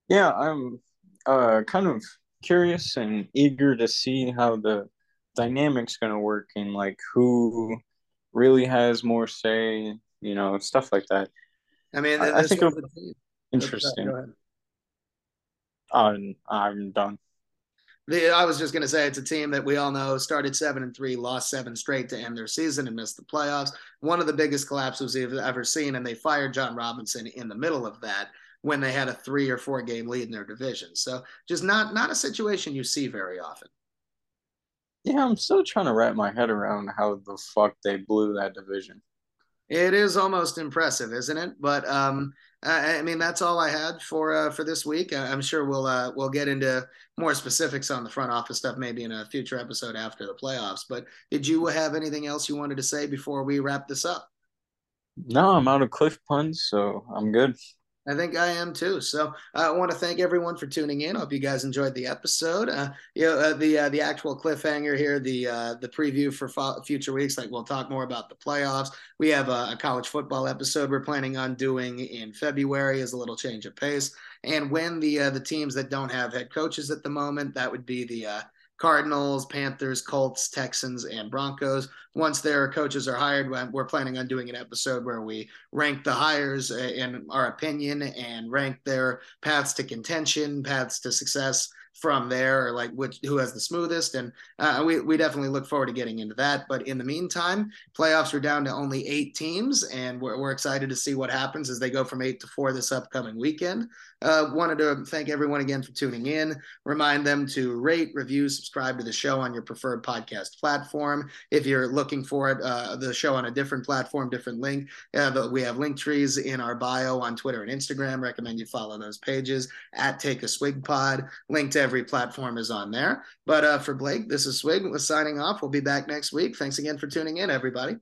Yeah, 0.07 0.31
I'm 0.31 0.79
uh, 1.25 1.63
kind 1.65 1.87
of 1.87 2.03
curious 2.43 2.95
and 2.97 3.27
eager 3.33 3.75
to 3.75 3.87
see 3.87 4.31
how 4.31 4.55
the 4.55 4.87
dynamics 5.35 5.97
going 5.97 6.11
to 6.11 6.19
work 6.19 6.49
and 6.55 6.73
like 6.73 6.99
who 7.13 7.77
really 8.33 8.65
has 8.65 9.03
more 9.03 9.27
say 9.27 9.95
you 10.21 10.35
know, 10.35 10.57
stuff 10.59 10.91
like 10.91 11.05
that. 11.07 11.29
I 11.93 12.01
mean, 12.01 12.21
I, 12.21 12.39
I 12.39 12.43
think 12.43 12.61
it'll 12.61 12.75
be 12.75 13.13
interesting. 13.51 14.11
I'm, 15.91 16.35
I'm 16.47 16.91
done. 16.91 17.17
I 18.11 18.45
was 18.45 18.57
just 18.57 18.73
going 18.73 18.81
to 18.81 18.87
say 18.87 19.05
it's 19.05 19.17
a 19.17 19.23
team 19.23 19.51
that 19.51 19.63
we 19.63 19.77
all 19.77 19.91
know 19.91 20.17
started 20.17 20.55
seven 20.55 20.81
and 20.81 20.95
three, 20.95 21.15
lost 21.15 21.49
seven 21.49 21.75
straight 21.75 22.09
to 22.09 22.17
end 22.17 22.35
their 22.35 22.47
season 22.47 22.87
and 22.87 22.95
missed 22.95 23.17
the 23.17 23.23
playoffs. 23.23 23.71
One 23.99 24.19
of 24.19 24.27
the 24.27 24.33
biggest 24.33 24.67
collapses 24.67 25.13
we've 25.13 25.33
ever 25.33 25.63
seen, 25.63 25.95
and 25.95 26.05
they 26.05 26.15
fired 26.15 26.53
Jon 26.53 26.75
Robinson 26.75 27.27
in 27.27 27.47
the 27.47 27.55
middle 27.55 27.85
of 27.85 28.01
that 28.01 28.29
when 28.61 28.81
they 28.81 28.91
had 28.91 29.07
a 29.07 29.13
three 29.13 29.49
or 29.49 29.57
four 29.57 29.81
game 29.81 30.07
lead 30.07 30.23
in 30.23 30.31
their 30.31 30.45
division. 30.45 30.95
So 30.95 31.23
just 31.47 31.63
not 31.63 31.93
not 31.93 32.09
a 32.09 32.15
situation 32.15 32.73
you 32.73 32.83
see 32.83 33.07
very 33.07 33.39
often. 33.39 33.69
Yeah, 35.03 35.25
I'm 35.25 35.37
still 35.37 35.63
trying 35.63 35.85
to 35.85 35.93
wrap 35.93 36.15
my 36.15 36.31
head 36.31 36.49
around 36.49 36.89
how 36.97 37.21
the 37.25 37.37
fuck 37.37 37.75
they 37.83 37.97
blew 37.97 38.33
that 38.33 38.53
division. 38.53 39.01
It 39.69 39.93
is 39.93 40.17
almost 40.17 40.57
impressive, 40.57 41.13
isn't 41.13 41.37
it? 41.37 41.53
But 41.59 41.87
um, 41.87 42.33
I, 42.63 42.97
I, 42.97 43.01
mean, 43.03 43.19
that's 43.19 43.41
all 43.41 43.59
I 43.59 43.69
had 43.69 44.01
for 44.01 44.33
uh, 44.33 44.51
for 44.51 44.63
this 44.63 44.85
week. 44.85 45.13
I'm 45.13 45.41
sure 45.41 45.65
we'll 45.65 45.85
uh, 45.85 46.11
we'll 46.15 46.29
get 46.29 46.47
into 46.47 46.87
more 47.17 47.35
specifics 47.35 47.91
on 47.91 48.03
the 48.03 48.09
front 48.09 48.31
office 48.31 48.57
stuff 48.57 48.77
maybe 48.77 49.03
in 49.03 49.11
a 49.11 49.25
future 49.25 49.59
episode 49.59 49.95
after 49.95 50.25
the 50.25 50.33
playoffs. 50.33 50.85
But 50.89 51.05
did 51.29 51.47
you 51.47 51.67
have 51.67 51.95
anything 51.95 52.25
else 52.25 52.49
you 52.49 52.55
wanted 52.55 52.77
to 52.77 52.83
say 52.83 53.05
before 53.05 53.43
we 53.43 53.59
wrap 53.59 53.87
this 53.87 54.05
up? 54.05 54.27
No, 55.27 55.51
I'm 55.51 55.67
out 55.67 55.81
of 55.81 55.91
cliff 55.91 56.17
puns, 56.27 56.65
so 56.67 57.05
I'm 57.13 57.31
good. 57.31 57.55
I 58.09 58.15
think 58.15 58.35
I 58.35 58.47
am 58.47 58.73
too. 58.73 59.01
So 59.01 59.27
uh, 59.53 59.67
I 59.67 59.69
want 59.69 59.91
to 59.91 59.97
thank 59.97 60.19
everyone 60.19 60.57
for 60.57 60.65
tuning 60.65 61.01
in. 61.01 61.15
Hope 61.15 61.31
you 61.31 61.39
guys 61.39 61.63
enjoyed 61.63 61.93
the 61.93 62.07
episode. 62.07 62.67
Uh, 62.67 62.89
you 63.13 63.25
know, 63.25 63.37
uh, 63.37 63.53
the 63.53 63.77
uh, 63.77 63.89
the 63.89 64.01
actual 64.01 64.39
cliffhanger 64.39 64.97
here, 64.97 65.19
the 65.19 65.47
uh, 65.47 65.73
the 65.75 65.87
preview 65.87 66.33
for 66.33 66.47
fo- 66.47 66.81
future 66.81 67.13
weeks. 67.13 67.37
Like 67.37 67.51
we'll 67.51 67.63
talk 67.63 67.89
more 67.89 68.03
about 68.03 68.27
the 68.27 68.35
playoffs. 68.35 68.89
We 69.19 69.29
have 69.29 69.49
a, 69.49 69.69
a, 69.71 69.77
college 69.79 70.07
football 70.07 70.47
episode 70.47 70.89
we're 70.89 71.01
planning 71.01 71.37
on 71.37 71.53
doing 71.53 71.99
in 71.99 72.33
February 72.33 73.01
as 73.01 73.13
a 73.13 73.17
little 73.17 73.35
change 73.35 73.67
of 73.67 73.75
pace. 73.75 74.15
And 74.43 74.71
when 74.71 74.99
the 74.99 75.19
uh, 75.19 75.29
the 75.29 75.39
teams 75.39 75.75
that 75.75 75.91
don't 75.91 76.11
have 76.11 76.33
head 76.33 76.51
coaches 76.51 76.89
at 76.89 77.03
the 77.03 77.09
moment, 77.09 77.53
that 77.53 77.71
would 77.71 77.85
be 77.85 78.05
the 78.05 78.43
Cardinals, 78.79 79.45
Panthers, 79.47 80.01
Colts, 80.01 80.49
Texans, 80.49 81.05
and 81.05 81.29
Broncos. 81.29 81.89
Once 82.15 82.41
their 82.41 82.71
coaches 82.71 83.07
are 83.07 83.15
hired, 83.15 83.51
we're 83.71 83.85
planning 83.85 84.17
on 84.17 84.27
doing 84.27 84.49
an 84.49 84.55
episode 84.55 85.05
where 85.05 85.21
we 85.21 85.49
rank 85.71 86.03
the 86.03 86.13
hires 86.13 86.71
in 86.71 87.25
our 87.29 87.47
opinion 87.47 88.01
and 88.01 88.51
rank 88.51 88.77
their 88.85 89.21
paths 89.41 89.73
to 89.73 89.83
contention, 89.83 90.63
paths 90.63 90.99
to 91.01 91.11
success 91.11 91.69
from 91.93 92.29
there, 92.29 92.67
or 92.67 92.71
like 92.71 92.91
which 92.91 93.19
who 93.23 93.37
has 93.37 93.53
the 93.53 93.59
smoothest. 93.59 94.15
And 94.15 94.31
uh, 94.57 94.83
we 94.85 95.01
we 95.01 95.17
definitely 95.17 95.49
look 95.49 95.67
forward 95.67 95.87
to 95.87 95.93
getting 95.93 96.19
into 96.19 96.35
that. 96.35 96.65
But 96.69 96.87
in 96.87 96.97
the 96.97 97.03
meantime, 97.03 97.71
playoffs 97.93 98.33
are 98.33 98.39
down 98.39 98.63
to 98.65 98.71
only 98.71 99.05
eight 99.07 99.35
teams, 99.35 99.83
and 99.83 100.21
we're, 100.21 100.39
we're 100.39 100.51
excited 100.51 100.89
to 100.89 100.95
see 100.95 101.15
what 101.15 101.29
happens 101.29 101.69
as 101.69 101.79
they 101.79 101.89
go 101.89 102.05
from 102.05 102.21
eight 102.21 102.39
to 102.39 102.47
four 102.47 102.71
this 102.71 102.91
upcoming 102.91 103.37
weekend. 103.37 103.89
Uh, 104.21 104.49
wanted 104.53 104.77
to 104.77 105.05
thank 105.05 105.29
everyone 105.29 105.61
again 105.61 105.81
for 105.81 105.91
tuning 105.91 106.25
in. 106.25 106.55
Remind 106.85 107.25
them 107.25 107.47
to 107.47 107.79
rate, 107.79 108.11
review, 108.13 108.49
subscribe 108.49 108.97
to 108.97 109.03
the 109.03 109.13
show 109.13 109.39
on 109.39 109.53
your 109.53 109.63
preferred 109.63 110.03
podcast 110.03 110.59
platform. 110.59 111.29
If 111.51 111.65
you're 111.65 111.87
looking 111.87 112.23
for 112.23 112.51
it, 112.51 112.57
uh, 112.61 112.95
the 112.97 113.13
show 113.13 113.35
on 113.35 113.45
a 113.45 113.51
different 113.51 113.85
platform, 113.85 114.29
different 114.29 114.59
link, 114.59 114.89
uh, 115.15 115.47
we 115.51 115.61
have 115.61 115.77
link 115.77 115.97
trees 115.97 116.37
in 116.37 116.59
our 116.59 116.75
bio 116.75 117.19
on 117.19 117.35
Twitter 117.35 117.63
and 117.63 117.71
Instagram. 117.71 118.21
Recommend 118.21 118.59
you 118.59 118.65
follow 118.65 118.97
those 118.97 119.17
pages 119.17 119.69
at 119.93 120.19
Take 120.19 120.43
a 120.43 120.47
Swig 120.47 120.83
Pod. 120.83 121.25
Link 121.47 121.71
to 121.71 121.81
every 121.81 122.03
platform 122.03 122.57
is 122.57 122.71
on 122.71 122.91
there. 122.91 123.23
But 123.45 123.63
uh, 123.63 123.79
for 123.79 123.93
Blake, 123.93 124.29
this 124.29 124.45
is 124.45 124.59
Swig 124.59 124.85
with 124.85 125.01
signing 125.01 125.39
off. 125.39 125.61
We'll 125.61 125.71
be 125.71 125.79
back 125.79 126.07
next 126.07 126.33
week. 126.33 126.57
Thanks 126.57 126.77
again 126.77 126.97
for 126.97 127.07
tuning 127.07 127.37
in, 127.37 127.49
everybody. 127.49 127.95